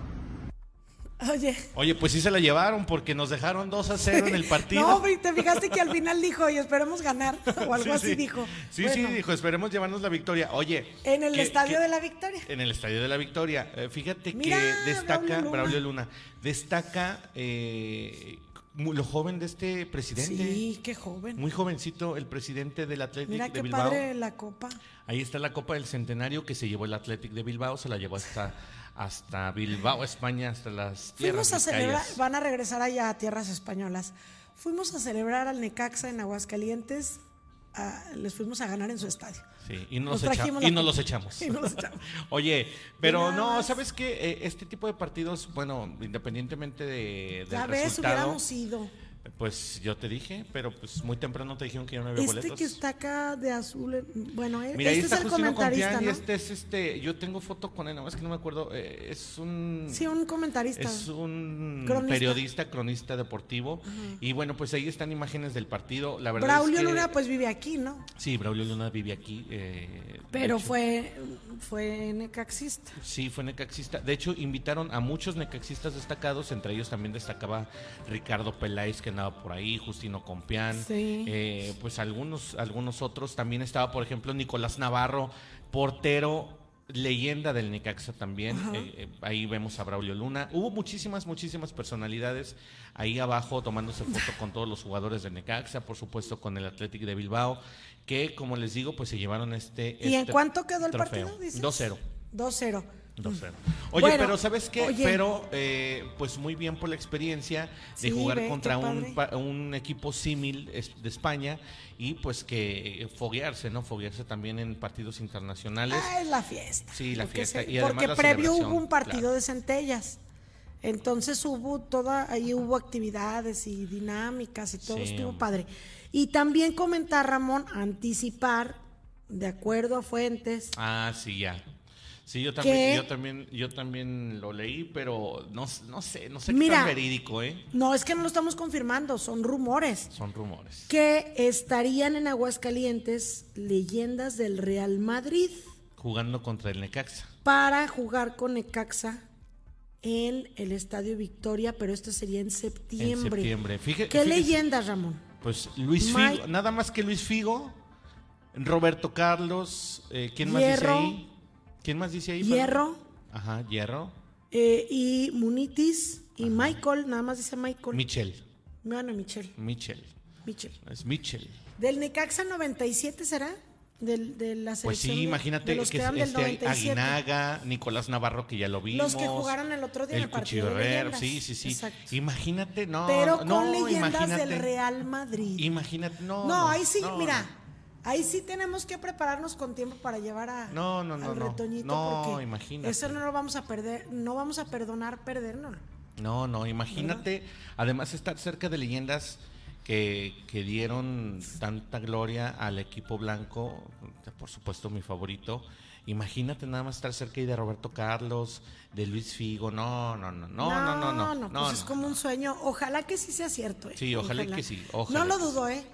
Oye. 1.30 1.56
Oye, 1.74 1.94
pues 1.94 2.12
sí 2.12 2.20
se 2.20 2.30
la 2.30 2.38
llevaron 2.38 2.86
porque 2.86 3.14
nos 3.14 3.28
dejaron 3.30 3.68
2 3.68 3.90
a 3.90 3.98
0 3.98 4.28
en 4.28 4.34
el 4.34 4.44
partido. 4.48 4.82
No, 4.82 5.02
te 5.02 5.32
fijaste 5.32 5.68
que 5.68 5.80
al 5.80 5.90
final 5.90 6.22
dijo, 6.22 6.48
y 6.48 6.56
esperemos 6.58 7.02
ganar, 7.02 7.36
o 7.66 7.74
algo 7.74 7.84
Sí, 7.84 7.90
así 7.90 8.06
sí. 8.08 8.14
dijo. 8.16 8.46
Sí, 8.70 8.82
Bueno, 8.84 9.08
sí, 9.08 9.14
dijo, 9.14 9.32
esperemos 9.32 9.70
llevarnos 9.70 10.00
la 10.00 10.08
victoria. 10.08 10.50
Oye. 10.52 10.86
En 11.04 11.22
el 11.22 11.34
¿qué- 11.34 11.42
Estadio 11.42 11.78
de 11.80 11.88
la 11.88 12.00
Victoria. 12.00 12.40
En 12.48 12.60
el 12.60 12.70
Estadio 12.70 13.02
de 13.02 13.08
la 13.08 13.16
Victoria. 13.16 13.70
Eh, 13.76 13.88
fíjate 13.90 14.32
Mira, 14.34 14.56
que 14.58 14.90
destaca, 14.90 15.18
Braulio 15.18 15.40
Luna. 15.40 15.50
Braulio 15.50 15.80
Luna, 15.80 16.08
destaca 16.42 17.20
eh, 17.34 18.38
lo 18.76 19.04
joven 19.04 19.38
de 19.38 19.46
este 19.46 19.84
presidente. 19.86 20.36
Sí, 20.36 20.80
qué 20.82 20.94
joven. 20.94 21.36
Muy 21.36 21.50
jovencito, 21.50 22.16
el 22.16 22.26
presidente 22.26 22.86
del 22.86 23.02
Athletic 23.02 23.28
Mira 23.30 23.46
de 23.46 23.52
qué 23.52 23.62
Bilbao. 23.62 23.90
padre 23.90 24.14
la 24.14 24.36
copa. 24.36 24.68
Ahí 25.06 25.20
está 25.20 25.38
la 25.40 25.52
Copa 25.52 25.74
del 25.74 25.86
Centenario 25.86 26.44
que 26.46 26.54
se 26.54 26.68
llevó 26.68 26.84
el 26.84 26.94
Athletic 26.94 27.32
de 27.32 27.42
Bilbao, 27.42 27.76
se 27.76 27.88
la 27.88 27.96
llevó 27.96 28.14
hasta, 28.16 28.54
hasta 29.04 29.50
Bilbao, 29.52 30.04
España, 30.04 30.50
hasta 30.50 30.68
las 30.68 31.14
tierras 31.14 31.48
Fuimos 31.48 31.52
a 31.54 31.58
celebrar, 31.72 32.02
van 32.18 32.34
a 32.34 32.40
regresar 32.40 32.82
allá 32.82 33.08
a 33.08 33.16
tierras 33.16 33.48
españolas. 33.48 34.12
Fuimos 34.54 34.94
a 34.94 34.98
celebrar 34.98 35.48
al 35.48 35.58
Necaxa 35.62 36.10
en 36.10 36.20
Aguascalientes. 36.20 37.20
ah, 37.74 38.02
les 38.14 38.34
fuimos 38.34 38.60
a 38.60 38.66
ganar 38.66 38.90
en 38.90 38.98
su 38.98 39.06
estadio. 39.06 39.40
Sí, 39.66 39.86
y 39.90 40.00
nos, 40.00 40.22
Nos 40.22 40.34
echa- 40.36 40.46
y 40.48 40.70
nos 40.70 40.84
los 40.84 40.98
echamos. 40.98 41.40
Y 41.40 41.48
nos 41.48 41.62
los 41.62 41.72
echamos. 41.72 41.98
Oye, 42.28 42.66
pero 43.00 43.32
no. 43.32 43.62
¿sabes 43.62 43.94
qué? 43.94 44.12
Eh, 44.32 44.38
este 44.42 44.66
tipo 44.66 44.86
de 44.86 44.92
partidos, 44.92 45.48
bueno, 45.54 45.96
independientemente 46.02 46.84
de, 46.84 47.46
del 47.48 47.48
Ya 47.48 47.66
ves, 47.66 47.84
resultado, 47.84 48.14
hubiéramos 48.16 48.52
ido. 48.52 48.90
Pues 49.36 49.80
yo 49.82 49.96
te 49.96 50.08
dije, 50.08 50.44
pero 50.52 50.70
pues 50.70 51.04
muy 51.04 51.16
temprano 51.16 51.56
te 51.56 51.64
dijeron 51.66 51.86
que 51.86 51.96
ya 51.96 52.02
no 52.02 52.08
había 52.08 52.22
Este 52.24 52.36
boletos. 52.36 52.58
que 52.58 52.64
está 52.64 52.88
acá 52.90 53.36
de 53.36 53.50
azul, 53.52 53.94
eh, 53.94 54.04
bueno, 54.34 54.62
eh, 54.62 54.74
Mira, 54.76 54.90
ahí 54.90 54.96
este 54.98 55.06
está 55.06 55.16
es 55.16 55.22
el 55.24 55.30
Justino 55.30 55.54
comentarista, 55.54 56.02
y 56.02 56.04
¿no? 56.06 56.10
este 56.10 56.34
es 56.34 56.50
este, 56.50 57.00
yo 57.00 57.16
tengo 57.16 57.40
foto 57.40 57.70
con 57.70 57.86
él, 57.88 57.94
nada 57.94 58.04
más 58.04 58.16
que 58.16 58.22
no 58.22 58.30
me 58.30 58.34
acuerdo, 58.36 58.70
eh, 58.74 59.08
es 59.10 59.36
un... 59.38 59.88
Sí, 59.90 60.06
un 60.06 60.24
comentarista. 60.24 60.82
Es 60.82 61.08
un 61.08 61.84
Cronista. 61.86 62.14
periodista, 62.14 62.70
cronista 62.70 63.16
deportivo. 63.16 63.82
Y 64.20 64.32
bueno, 64.32 64.56
pues 64.56 64.72
ahí 64.74 64.88
están 64.88 65.12
imágenes 65.12 65.52
del 65.54 65.66
partido. 65.66 66.18
La 66.18 66.32
verdad 66.32 66.48
Braulio 66.48 66.78
es 66.78 66.84
que, 66.84 66.90
Luna 66.90 67.12
pues 67.12 67.28
vive 67.28 67.46
aquí, 67.46 67.76
¿no? 67.78 68.04
Sí, 68.16 68.36
Braulio 68.36 68.64
Luna 68.64 68.88
vive 68.90 69.12
aquí. 69.12 69.46
eh, 69.50 70.20
Pero 70.30 70.58
fue, 70.58 71.12
fue 71.60 72.12
necaxista. 72.14 72.90
Sí, 73.02 73.28
fue 73.30 73.44
necaxista. 73.44 74.00
De 74.00 74.12
hecho, 74.12 74.32
invitaron 74.36 74.92
a 74.92 75.00
muchos 75.00 75.36
necaxistas 75.36 75.94
destacados, 75.94 76.52
entre 76.52 76.72
ellos 76.74 76.88
también 76.88 77.12
destacaba 77.12 77.68
Ricardo 78.08 78.58
Peláez, 78.58 79.00
que 79.02 79.09
andaba 79.10 79.42
por 79.42 79.52
ahí, 79.52 79.78
Justino 79.78 80.24
Compián, 80.24 80.74
Sí. 80.82 81.24
eh, 81.28 81.74
pues 81.80 81.98
algunos, 81.98 82.54
algunos 82.56 83.02
otros. 83.02 83.36
También 83.36 83.62
estaba, 83.62 83.92
por 83.92 84.02
ejemplo, 84.02 84.32
Nicolás 84.34 84.78
Navarro, 84.78 85.30
portero, 85.70 86.48
leyenda 86.88 87.52
del 87.52 87.70
Necaxa 87.70 88.12
también. 88.12 88.56
Eh, 88.74 88.94
eh, 88.96 89.08
ahí 89.20 89.46
vemos 89.46 89.78
a 89.78 89.84
Braulio 89.84 90.14
Luna. 90.14 90.48
Hubo 90.52 90.70
muchísimas, 90.70 91.26
muchísimas 91.26 91.72
personalidades 91.72 92.56
ahí 92.94 93.18
abajo 93.20 93.62
tomándose 93.62 94.02
foto 94.04 94.32
con 94.38 94.52
todos 94.52 94.68
los 94.68 94.82
jugadores 94.82 95.22
del 95.22 95.34
Necaxa, 95.34 95.82
por 95.82 95.96
supuesto 95.96 96.40
con 96.40 96.56
el 96.58 96.66
Athletic 96.66 97.02
de 97.02 97.14
Bilbao, 97.14 97.60
que 98.06 98.34
como 98.34 98.56
les 98.56 98.74
digo, 98.74 98.96
pues 98.96 99.08
se 99.08 99.18
llevaron 99.18 99.52
este... 99.54 99.96
¿Y 100.00 100.14
en 100.14 100.20
este 100.22 100.32
cuánto 100.32 100.66
quedó 100.66 100.86
el 100.86 100.92
trofeo. 100.92 101.26
partido? 101.28 101.38
dices? 101.38 101.62
2-0. 101.62 102.84
2-0. 103.16 103.22
2-0. 103.22 103.52
Oye, 103.92 104.00
Bueno, 104.02 104.16
pero 104.18 104.36
¿sabes 104.38 104.70
qué? 104.70 104.82
oye. 104.82 105.04
Pero, 105.04 105.48
eh, 105.52 106.04
pues 106.18 106.38
muy 106.38 106.54
bien 106.54 106.76
por 106.76 106.88
la 106.88 106.94
experiencia 106.94 107.66
de 108.00 108.08
Sí, 108.08 108.10
jugar 108.10 108.38
ve, 108.38 108.48
contra 108.48 108.78
un, 108.78 109.74
equipo 109.74 110.12
símil 110.12 110.66
de 110.66 111.08
España 111.08 111.58
y 111.98 112.14
pues 112.14 112.44
que 112.44 113.08
foguearse, 113.16 113.68
¿no? 113.70 113.82
Foguearse 113.82 114.24
también 114.24 114.58
en 114.58 114.74
partidos 114.74 115.20
internacionales. 115.20 115.98
Ah, 116.02 116.20
es 116.22 116.28
la 116.28 116.42
fiesta. 116.42 116.92
Sí, 116.94 117.14
la 117.14 117.24
Porque 117.24 117.38
fiesta 117.38 117.62
se- 117.62 117.70
y 117.70 117.78
además 117.78 117.92
porque 117.94 118.06
la 118.08 118.16
previo 118.16 118.54
hubo 118.54 118.74
un 118.74 118.88
partido 118.88 119.18
claro. 119.20 119.34
de 119.34 119.40
centellas. 119.40 120.18
Entonces 120.82 121.44
hubo 121.44 121.78
toda, 121.80 122.30
ahí 122.32 122.54
hubo 122.54 122.74
actividades 122.74 123.66
y 123.66 123.84
dinámicas 123.84 124.72
y 124.72 124.78
todo 124.78 124.96
Sí, 124.96 125.02
estuvo 125.02 125.36
padre. 125.36 125.66
Y 126.10 126.28
también 126.28 126.72
comentar, 126.72 127.28
Ramón, 127.28 127.66
anticipar, 127.74 128.76
de 129.28 129.46
acuerdo 129.46 129.96
a 129.98 130.02
fuentes, 130.02 130.70
Ah, 130.78 131.12
sí, 131.14 131.38
ya. 131.38 131.62
Sí, 132.30 132.42
yo 132.42 132.54
también, 132.54 132.76
¿Qué? 132.76 132.94
yo 132.94 133.06
también, 133.08 133.46
yo 133.50 133.68
también 133.70 134.40
lo 134.40 134.52
leí, 134.52 134.84
pero 134.84 135.48
no, 135.50 135.66
no 135.88 136.00
sé, 136.00 136.28
no 136.28 136.38
sé 136.38 136.52
qué 136.52 136.58
Mira. 136.60 136.76
tan 136.76 136.86
verídico, 136.86 137.42
¿eh? 137.42 137.60
no 137.72 137.92
es 137.92 138.04
que 138.04 138.14
no 138.14 138.20
lo 138.20 138.28
estamos 138.28 138.54
confirmando, 138.54 139.18
son 139.18 139.42
rumores, 139.42 140.06
Son 140.12 140.32
rumores. 140.32 140.84
que 140.88 141.34
estarían 141.36 142.14
en 142.14 142.28
Aguascalientes 142.28 143.46
leyendas 143.56 144.36
del 144.36 144.58
Real 144.58 145.00
Madrid 145.00 145.50
Jugando 145.96 146.40
contra 146.44 146.70
el 146.70 146.78
Necaxa. 146.80 147.26
para 147.42 147.88
jugar 147.88 148.36
con 148.36 148.54
Necaxa 148.54 149.24
en 150.02 150.50
el 150.54 150.70
Estadio 150.70 151.16
Victoria, 151.16 151.76
pero 151.76 151.92
esto 151.92 152.12
sería 152.12 152.38
en 152.38 152.46
En 152.46 152.50
septiembre. 152.52 153.30
septiembre. 153.40 153.78
Fíjate, 153.80 154.08
¿Qué 154.08 154.24
leyendas, 154.24 154.86
Ramón? 154.86 155.20
Pues 155.42 155.68
Luis 155.76 156.14
Mike- 156.14 156.34
Figo, 156.36 156.46
nada 156.46 156.70
más 156.70 156.92
que 156.92 157.02
Luis 157.02 157.22
Figo, 157.22 157.72
Roberto 158.54 159.12
Carlos, 159.12 160.04
eh, 160.10 160.30
¿quién 160.36 160.52
más 160.52 160.62
dice 160.62 160.86
ahí? 160.86 161.26
¿Quién 161.82 161.98
más 161.98 162.12
dice 162.12 162.32
ahí? 162.32 162.42
Hierro 162.42 162.96
Ajá, 163.32 163.64
Hierro. 163.68 164.10
eh, 164.50 164.86
y 164.90 165.30
Munitis 165.34 166.22
y 166.36 166.46
Michael, 166.50 167.08
nada 167.08 167.22
más 167.22 167.38
dice 167.38 167.56
Michael. 167.56 167.96
Michel, 167.96 168.34
Bueno, 168.82 169.12
Michel, 169.12 169.52
Michel, 169.56 170.02
Michel. 170.46 170.72
es 170.90 171.04
Michel. 171.04 171.48
¿Del 171.78 171.98
Necaxa 172.00 172.44
97 172.44 173.24
será? 173.24 173.50
Del, 174.00 174.38
de 174.38 174.54
la 174.54 174.70
Pues 174.82 174.98
selección 174.98 175.12
sí, 175.14 175.20
de- 175.20 175.28
imagínate 175.28 175.70
de 175.72 175.76
los 175.76 175.90
que 175.90 175.98
este 175.98 176.10
97. 176.10 176.66
Aguinaga, 176.66 177.60
Nicolás 177.66 178.08
Navarro 178.08 178.46
que 178.46 178.56
ya 178.56 178.66
lo 178.66 178.80
vimos. 178.80 179.12
Los 179.12 179.22
que 179.22 179.28
jugaron 179.28 179.72
el 179.72 179.84
otro 179.84 180.06
día 180.06 180.16
en 180.16 180.22
el 180.22 180.28
el 180.28 180.30
partido 180.30 180.74
de 180.74 181.12
sí, 181.18 181.42
sí, 181.42 181.54
sí. 181.54 181.68
Exacto. 181.68 182.14
Imagínate, 182.16 182.86
no, 182.86 183.06
Pero 183.06 183.44
no, 183.44 183.56
con 183.56 183.70
leyendas 183.72 184.26
del 184.38 184.58
Real 184.58 185.04
Madrid. 185.04 185.56
Imagínate, 185.58 186.22
no. 186.24 186.46
No, 186.48 186.66
ahí 186.68 186.86
sí, 186.86 187.02
no, 187.02 187.18
mira, 187.18 187.46
Ahí 188.04 188.24
sí 188.24 188.40
tenemos 188.40 188.86
que 188.86 188.96
prepararnos 188.96 189.56
con 189.56 189.74
tiempo 189.74 189.96
para 189.96 190.18
llevar 190.18 190.48
a, 190.48 190.68
no, 190.68 191.04
no, 191.04 191.18
no, 191.18 191.30
al 191.30 191.36
retoñito. 191.36 191.86
No, 191.86 192.22
porque 192.26 192.44
imagínate. 192.44 192.90
Eso 192.90 193.08
no 193.08 193.20
lo 193.20 193.30
vamos 193.30 193.56
a 193.56 193.66
perder, 193.66 194.10
no 194.10 194.34
vamos 194.34 194.58
a 194.58 194.64
perdonar 194.64 195.22
perdernos. 195.22 195.76
No, 196.20 196.46
no, 196.46 196.66
imagínate, 196.66 197.40
¿verdad? 197.40 197.74
además 197.76 198.14
estar 198.14 198.38
cerca 198.38 198.68
de 198.68 198.78
leyendas 198.78 199.38
que, 199.84 200.34
que, 200.46 200.62
dieron 200.62 201.40
tanta 201.58 201.98
gloria 201.98 202.48
al 202.48 202.78
equipo 202.78 203.18
blanco, 203.18 203.82
por 204.38 204.48
supuesto 204.48 204.88
mi 204.88 205.02
favorito. 205.02 205.62
Imagínate 206.06 206.66
nada 206.66 206.82
más 206.82 206.96
estar 206.96 207.12
cerca 207.12 207.40
de 207.42 207.54
Roberto 207.54 207.90
Carlos, 207.90 208.62
de 208.94 209.06
Luis 209.06 209.34
Figo, 209.34 209.70
no, 209.70 210.16
no, 210.16 210.32
no, 210.32 210.48
no, 210.48 210.70
no, 210.70 210.96
no, 210.96 210.96
no. 210.96 211.12
no, 211.12 211.34
no, 211.34 211.40
pues 211.40 211.52
no 211.52 211.64
pues 211.64 211.78
es 211.78 211.84
como 211.84 212.06
un 212.06 212.16
sueño, 212.16 212.56
ojalá 212.62 213.02
que 213.02 213.18
sí 213.18 213.30
sea 213.30 213.50
cierto. 213.50 213.90
Eh. 213.90 213.94
Sí, 213.96 214.14
ojalá, 214.14 214.42
ojalá, 214.42 214.56
que 214.56 214.62
sí. 214.62 214.86
Ojalá. 214.92 215.18
No 215.18 215.24
lo 215.26 215.38
dudo, 215.38 215.68
¿eh? 215.68 215.84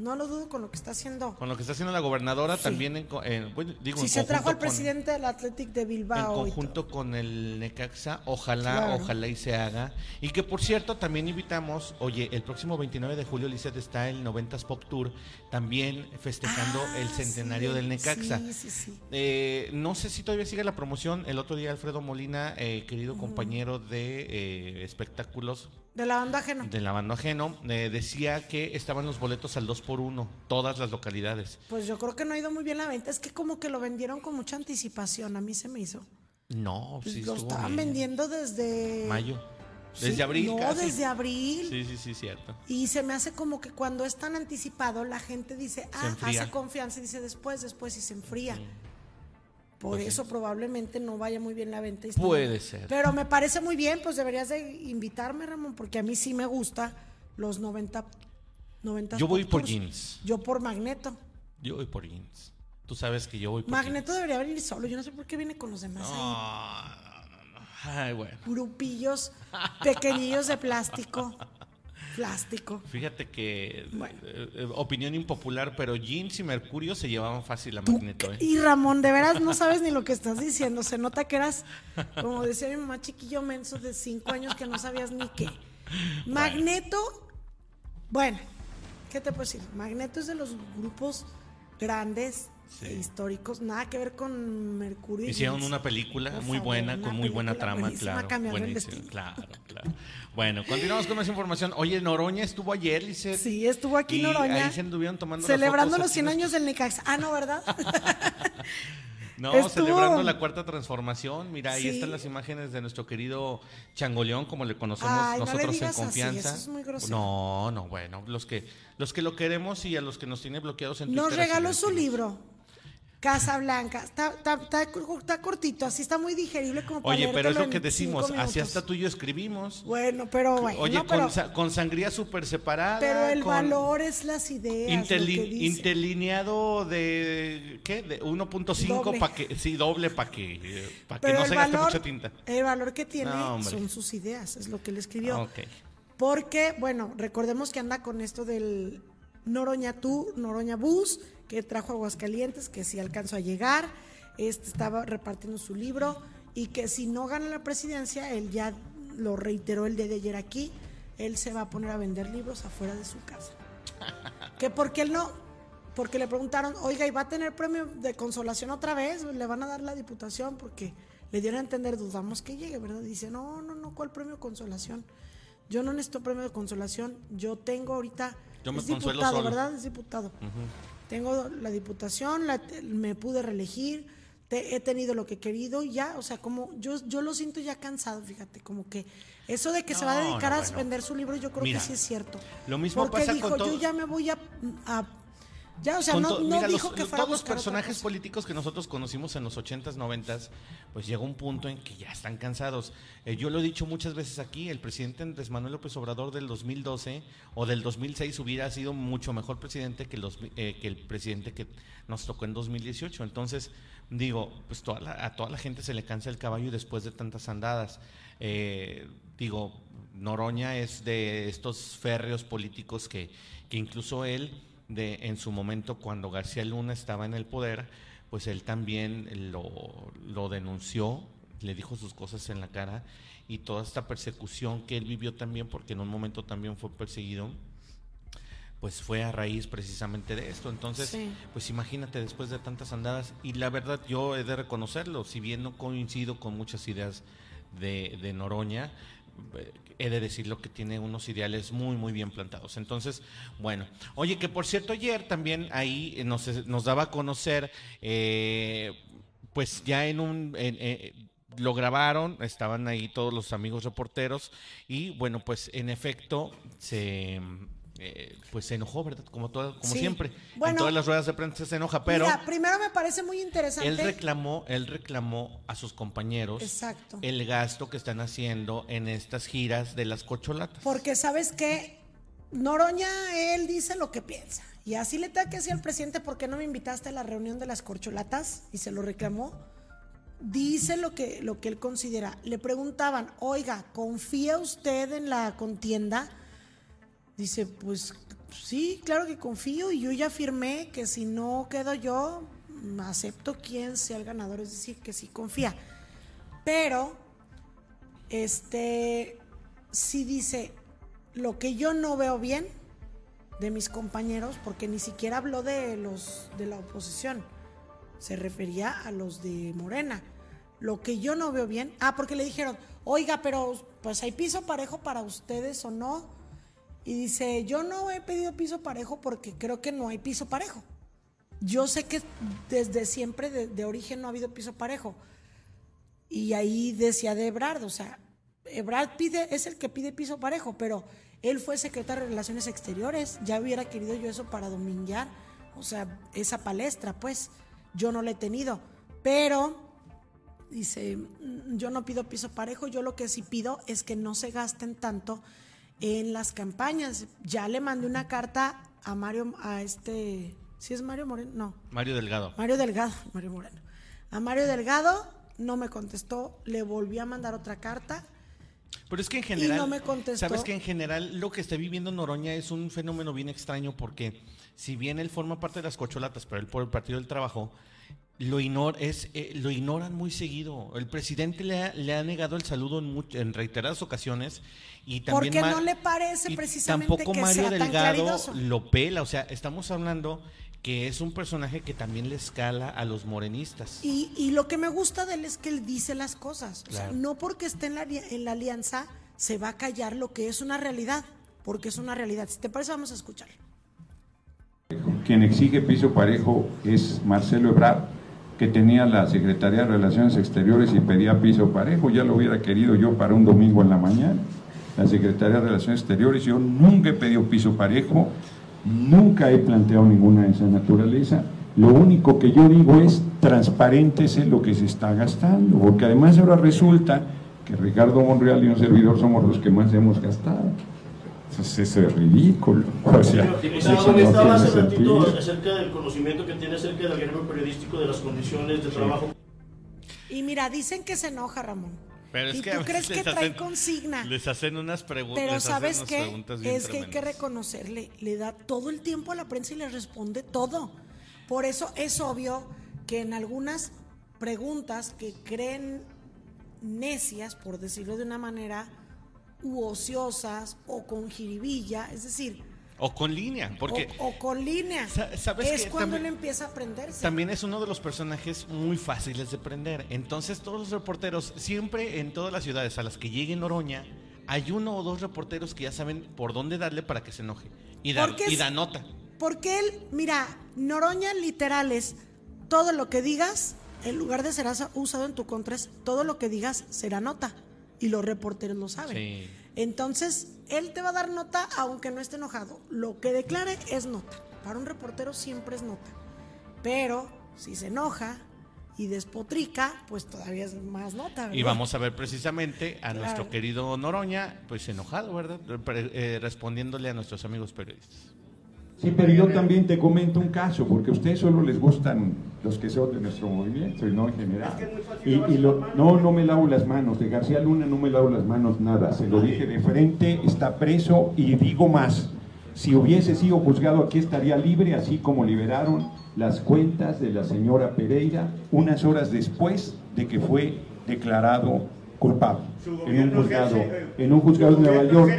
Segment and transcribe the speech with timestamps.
[0.00, 1.34] No lo dudo con lo que está haciendo.
[1.36, 2.62] Con lo que está haciendo la gobernadora Sí.
[2.62, 5.88] también, en, en- bueno, digo, Si en se trajo al presidente del Athletic de En
[5.88, 6.32] Bilbao.
[6.46, 8.94] y conjunto con el Necaxa, ojalá, Claro.
[9.02, 9.92] ojalá y se haga.
[10.20, 14.24] Y que por cierto, también invitamos, oye, el próximo 29 de julio, Lizeth, está el
[14.24, 15.12] 90s Pop Tour,
[15.50, 18.38] también festejando Ah, el centenario sí, del Necaxa.
[18.38, 18.98] Sí, sí, sí.
[19.10, 21.24] Eh, no sé si todavía sigue la promoción.
[21.26, 25.68] El otro día Alfredo Molina, eh, querido compañero de eh, espectáculos
[26.00, 26.64] De la banda ajena.
[26.64, 30.78] de la banda ajeno, eh, decía que estaban los boletos al 2 por 1 todas
[30.78, 31.58] las localidades.
[31.68, 33.10] Pues yo creo que no ha ido muy bien la venta.
[33.10, 35.36] Es que como que lo vendieron con mucha anticipación.
[35.36, 36.04] A mí se me hizo.
[36.48, 37.76] No, Pues sí, lo estaban bien.
[37.76, 39.06] vendiendo desde.
[39.08, 39.38] Mayo.
[39.92, 40.86] Desde Sí, abril No, casi.
[40.86, 41.66] desde abril.
[41.68, 42.56] Sí, sí, sí, cierto.
[42.68, 46.48] Y se me hace como que cuando es tan anticipado, la gente dice, ah, hace
[46.50, 48.56] confianza y dice después, después y se enfría.
[49.80, 52.06] Por Pues eso probablemente no vaya muy bien la venta.
[52.14, 52.86] Puede ser.
[52.86, 56.44] Pero me parece muy bien, pues deberías de invitarme, Ramón, porque a mí sí me
[56.44, 56.94] gusta
[57.38, 58.04] los 90.
[58.82, 60.20] 90 Yo voy por jeans.
[60.22, 61.16] Yo por Magneto.
[61.62, 62.52] Yo voy por jeans.
[62.84, 64.86] Tú sabes que yo voy por Magneto debería venir solo.
[64.86, 66.18] Yo no sé por qué viene con los demás ahí.
[66.18, 67.66] No, no, no.
[67.84, 68.36] Ay, bueno.
[68.44, 69.32] Grupillos
[69.82, 71.34] pequeñillos de plástico.
[72.20, 72.82] Plástico.
[72.90, 74.18] Fíjate que, Bueno.
[74.24, 78.36] eh, eh, opinión impopular, pero Jeans y Mercurio se llevaban fácil a Magneto, ¿eh?
[78.40, 80.82] Y Ramón, de veras no sabes ni lo que estás diciendo.
[80.82, 81.64] Se nota que eras,
[82.20, 85.48] como decía mi mamá, chiquillo menso de cinco años que no sabías ni qué.
[86.26, 86.98] Magneto,
[88.10, 88.38] bueno,
[89.10, 89.62] ¿qué te puedo decir?
[89.74, 91.24] Magneto es de los grupos
[91.80, 92.86] grandes Sí.
[92.86, 95.28] históricos, nada que ver con Mercurio.
[95.28, 98.28] Hicieron una película Por muy favor, buena, con muy buena trama, claro.
[98.50, 99.90] buenísimo, claro, claro.
[100.36, 101.72] Bueno, continuamos con más información.
[101.76, 103.36] Oye, Noroña estuvo ayer, Lice.
[103.36, 104.66] Sí, estuvo aquí y Noroña.
[104.66, 107.02] Ahí se anduvieron tomando Celebrando los aquí 100 en años del Necaxa.
[107.04, 107.62] Ah, no, ¿verdad?
[109.36, 111.50] No, Estuvo- celebrando la cuarta transformación.
[111.50, 113.62] Mira, ahí están las imágenes de nuestro querido
[113.94, 116.48] Changoleón, como le conocemos Ay, no le nosotros en así, confianza.
[116.50, 117.16] eso es muy grosero.
[117.16, 118.68] no, no, bueno, los que
[118.98, 121.48] los que lo queremos y a los que nos tiene bloqueados en Nos Twitter, así
[121.48, 122.38] regaló su libro.
[123.20, 124.02] Casa Blanca.
[124.02, 127.68] Está, está, está, está cortito, así está muy digerible como para Oye, pero es lo
[127.68, 129.84] que decimos, así hasta tú y yo escribimos.
[129.84, 132.98] Bueno, pero bueno, Oye, no, pero, con, sa- con sangría súper separada.
[132.98, 134.90] pero el con valor es las ideas.
[134.90, 138.02] interli- interlineado de ¿qué?
[138.02, 139.18] De 1.5 Doble.
[139.20, 142.32] para que sí, doble para que para que Pero no se gaste mucha tinta.
[142.46, 145.42] el valor que tiene No, son sus ideas, es lo que él escribió.
[145.42, 145.58] Ok.
[146.16, 149.02] Porque, bueno, recordemos que anda con esto del
[149.44, 153.88] Noroña Tour, Noroña Bus, que trajo Aguascalientes, que si alcanzó a llegar,
[154.38, 156.16] este estaba repartiendo su libro
[156.54, 158.72] y que si no gana la presidencia, él ya
[159.16, 160.70] lo reiteró el día de ayer aquí,
[161.18, 163.50] él se va a poner a vender libros afuera de su casa.
[164.60, 165.28] Que porque él no,
[165.96, 169.24] porque le preguntaron, oiga, ¿y va a tener premio de consolación otra vez?
[169.24, 170.56] ¿Le van a dar la diputación?
[170.56, 170.94] Porque
[171.32, 173.00] le dieron a entender, dudamos que llegue, ¿verdad?
[173.00, 175.04] Dice, no, no, no, ¿cuál premio de consolación?
[175.68, 179.42] Yo no necesito premio de consolación, yo tengo ahorita, Yo me es diputado, solo.
[179.42, 179.74] ¿verdad?
[179.74, 180.30] Es diputado.
[181.10, 184.06] Tengo la diputación, la- me pude reelegir,
[184.48, 187.34] te- he tenido lo que he querido y ya, o sea, como yo, yo lo
[187.34, 189.04] siento ya cansado, fíjate, como que
[189.48, 190.76] eso de que se va a dedicar no, a bueno.
[190.76, 192.38] vender su libro, yo creo Mira, que sí es cierto.
[192.68, 194.38] lo mismo Porque pasa dijo, con yo ya me voy a,
[194.86, 195.06] a-
[195.82, 198.44] ya, o sea, no, to- no mira, dijo los- que fuera todos los personajes políticos
[198.46, 200.50] que nosotros conocimos en los 80s, 90s,
[200.92, 202.92] pues llega un punto en que ya están cansados.
[203.24, 206.46] Eh, yo lo he dicho muchas veces aquí, el presidente Andrés Manuel López Obrador del
[206.46, 207.22] 2012
[207.54, 211.66] o del 2006 hubiera sido mucho mejor presidente que, los, eh, que el presidente que
[212.08, 213.24] nos tocó en 2018.
[213.24, 213.70] Entonces,
[214.10, 217.12] digo, pues toda la- a toda la gente se le cansa el caballo después de
[217.12, 218.00] tantas andadas.
[218.40, 219.06] Eh,
[219.38, 219.72] digo,
[220.14, 223.30] Noroña es de estos férreos políticos que,
[223.68, 224.50] que incluso él,
[224.90, 227.88] de, en su momento cuando García Luna estaba en el poder,
[228.28, 231.22] pues él también lo, lo denunció,
[231.62, 233.02] le dijo sus cosas en la cara
[233.48, 237.50] y toda esta persecución que él vivió también, porque en un momento también fue perseguido,
[238.80, 240.70] pues fue a raíz precisamente de esto.
[240.70, 241.30] Entonces, Sí.
[241.52, 245.62] pues imagínate después de tantas andadas, y la verdad yo he de reconocerlo, si bien
[245.62, 247.22] no coincido con muchas ideas
[247.78, 248.90] de, de Noroña,
[250.00, 252.76] he de decirlo que tiene unos ideales muy, muy bien plantados.
[252.76, 253.22] Entonces,
[253.58, 257.70] bueno, oye, que por cierto ayer también ahí nos, nos daba a conocer,
[258.02, 258.92] eh,
[259.52, 260.54] pues ya en un...
[260.56, 261.12] eh,
[261.56, 264.52] lo grabaron, estaban ahí todos los amigos reporteros
[264.88, 267.40] y bueno, pues en efecto se
[268.02, 269.24] eh, pues se enojó, ¿verdad?
[269.30, 269.98] Como todo, como Sí.
[270.00, 270.32] siempre.
[270.66, 273.86] en todas las ruedas de prensa se enoja, pero Mira, primero me parece muy interesante.
[273.88, 277.18] él reclamó, él reclamó a sus compañeros Exacto.
[277.20, 280.82] el gasto que están haciendo en estas giras de las cocholatas.
[280.82, 282.00] Porque sabes que
[282.52, 283.08] Noroña,
[283.54, 284.62] él dice lo que piensa.
[284.84, 287.58] Y así le que decir al presidente, ¿por qué no me invitaste a la reunión
[287.58, 288.62] de las corcholatas?
[288.72, 289.52] Y se lo reclamó.
[290.40, 292.38] Dice lo que, lo que él considera.
[292.44, 296.30] Le preguntaban, oiga, ¿confía usted en la contienda?
[297.40, 298.12] Dice, pues
[298.52, 302.42] sí, claro que confío y yo ya firmé que si no quedo yo,
[303.02, 305.74] acepto quien sea el ganador, es decir, que sí confía.
[306.66, 307.16] Pero,
[308.28, 309.38] este,
[309.90, 310.74] sí dice,
[311.32, 312.68] lo que yo no veo bien
[313.58, 317.42] de mis compañeros, porque ni siquiera habló de los de la oposición,
[318.18, 320.22] se refería a los de Morena.
[320.78, 324.60] Lo que yo no veo bien, ah, porque le dijeron, oiga, pero pues hay piso
[324.60, 326.38] parejo para ustedes o no.
[327.04, 330.82] Y dice, yo no he pedido piso parejo porque creo que no hay piso parejo.
[331.60, 332.22] Yo sé que
[332.68, 335.14] desde siempre, de, origen, no ha habido piso parejo.
[336.28, 338.18] Y ahí decía de Ebrard, o sea,
[338.84, 341.04] Brad pide, es el que pide piso parejo, pero
[341.42, 343.38] él fue secretario de Relaciones Exteriores.
[343.44, 345.28] Ya hubiera querido yo eso para dominguear.
[345.76, 347.50] O sea, esa palestra, pues,
[347.94, 348.80] yo no la he tenido.
[349.22, 349.76] Pero,
[350.70, 354.34] dice, "Mm, yo no pido piso parejo, yo lo que sí pido es que no
[354.34, 355.42] se gasten tanto
[356.00, 357.26] en las campañas.
[357.44, 361.50] Ya le mandé una carta a Mario, a este, ¿sí es Mario Moreno?
[361.54, 362.54] No, Mario Delgado.
[362.56, 363.80] Mario Delgado, Mario Moreno.
[364.30, 365.26] A Mario Delgado
[365.58, 368.26] no me contestó, le volví a mandar otra carta.
[369.08, 370.38] Pero es que en general, no me contestó.
[370.38, 374.40] sabes que en general lo que está viviendo Noroña es un fenómeno bien extraño porque
[374.76, 377.72] si bien él forma parte de las cocholatas, pero él por el Partido del Trabajo
[378.40, 380.90] lo, ignor, es, eh, lo ignoran muy seguido.
[380.96, 384.62] El presidente le ha, le ha negado el saludo en, much- en reiteradas ocasiones
[385.06, 388.54] y también Porque no le parece precisamente tampoco que Mario sea tan Delgado claridoso.
[388.54, 390.42] lo pela, o sea, estamos hablando
[390.82, 394.00] que es un personaje que también le escala a los morenistas.
[394.02, 396.84] Y, y lo que me gusta de él es que él dice las cosas.
[396.88, 397.18] O sea, Claro.
[397.18, 400.62] no porque esté en la, en la alianza se va a callar lo que es
[400.62, 401.24] una realidad,
[401.64, 402.48] porque es una realidad.
[402.48, 403.48] Si te parece, vamos a escuchar.
[405.26, 408.04] Quien exige piso parejo es Marcelo Ebrard,
[408.60, 412.10] que tenía la Secretaría de Relaciones Exteriores y pedía piso parejo.
[412.10, 414.36] Ya lo hubiera querido yo para un domingo en la mañana.
[414.98, 418.28] La Secretaría de Relaciones Exteriores, yo nunca he pedido piso parejo,
[418.84, 421.42] nunca he planteado ninguna de esa naturaleza.
[421.74, 426.56] Lo único que yo digo es transparéntese lo que se está gastando, porque además ahora
[426.56, 427.22] resulta
[427.64, 430.64] que Ricardo Monreal y un servidor somos los que más hemos gastado.
[431.50, 432.84] Entonces eso es ridículo.
[433.04, 435.38] O sea, Diputado, eso no comentaba hace tiene ratito sentido.
[435.38, 439.34] acerca del conocimiento que tiene acerca del gremio periodístico de las condiciones de trabajo.
[440.28, 441.90] Y mira, dicen que se enoja Ramón.
[442.32, 444.24] Pero es ¿Y que tú crees que trae hacen- consigna?
[444.24, 445.44] Les hacen unas preguntas.
[445.44, 446.44] Pero ¿sabes qué?
[446.62, 446.76] qué?
[446.76, 449.88] Es que hay que reconocerle, le da todo el tiempo a la prensa y le
[449.88, 450.92] responde todo.
[451.48, 452.62] Por eso es obvio
[453.08, 453.90] que en algunas
[454.38, 456.02] preguntas que creen
[456.80, 458.86] necias, por decirlo de una manera,
[459.62, 462.62] u ociosas o con jiribilla, es decir,
[463.02, 466.66] O con línea, porque o, o con línea, Sa- ¿sabes es cuando También- él empieza
[466.66, 467.22] a aprenderse.
[467.22, 470.04] también es uno de los personajes muy fáciles de prender.
[470.10, 474.04] Entonces todos los reporteros, siempre en todas las ciudades a las que llegue Noroña,
[474.46, 477.70] hay uno o dos reporteros que ya saben por dónde darle para que se enoje.
[478.02, 479.02] Y da, Porque y da nota.
[479.38, 480.46] Porque él, mira,
[480.76, 482.16] Noroña literal es
[482.68, 486.38] todo lo que digas, en lugar de ser usado en tu contra, es todo lo
[486.38, 487.54] que digas será nota.
[488.00, 489.16] Y los reporteros lo saben.
[489.16, 489.48] Sí.
[489.76, 492.80] Entonces, él te va a dar nota aunque no esté enojado.
[492.90, 494.42] Lo que declare es nota.
[494.64, 496.10] Para un reportero siempre es nota.
[496.82, 498.38] Pero si se enoja
[498.98, 501.50] y despotrica, pues todavía es más nota.
[501.54, 503.20] Y vamos a ver precisamente a Claro.
[503.20, 505.60] nuestro querido Noroña, pues enojado, ¿verdad?
[505.88, 508.34] Eh, respondiéndole a nuestros amigos periodistas.
[509.00, 512.32] Sí, pero yo también te comento un caso, porque a ustedes solo les gustan
[512.62, 514.72] los que son de nuestro movimiento y no en general.
[515.24, 518.28] Y, y lo- no, no me lavo las manos, de García Luna no me lavo
[518.28, 522.28] las manos nada, se lo dije de frente, está preso y digo más,
[522.74, 527.96] si hubiese sido juzgado aquí estaría libre, así como liberaron las cuentas de la señora
[527.96, 530.74] Pereira unas horas después de que fue
[531.06, 531.86] declarado
[532.18, 532.64] culpable
[533.06, 533.76] en un juzgado,
[534.18, 535.30] en un juzgado de Nueva York.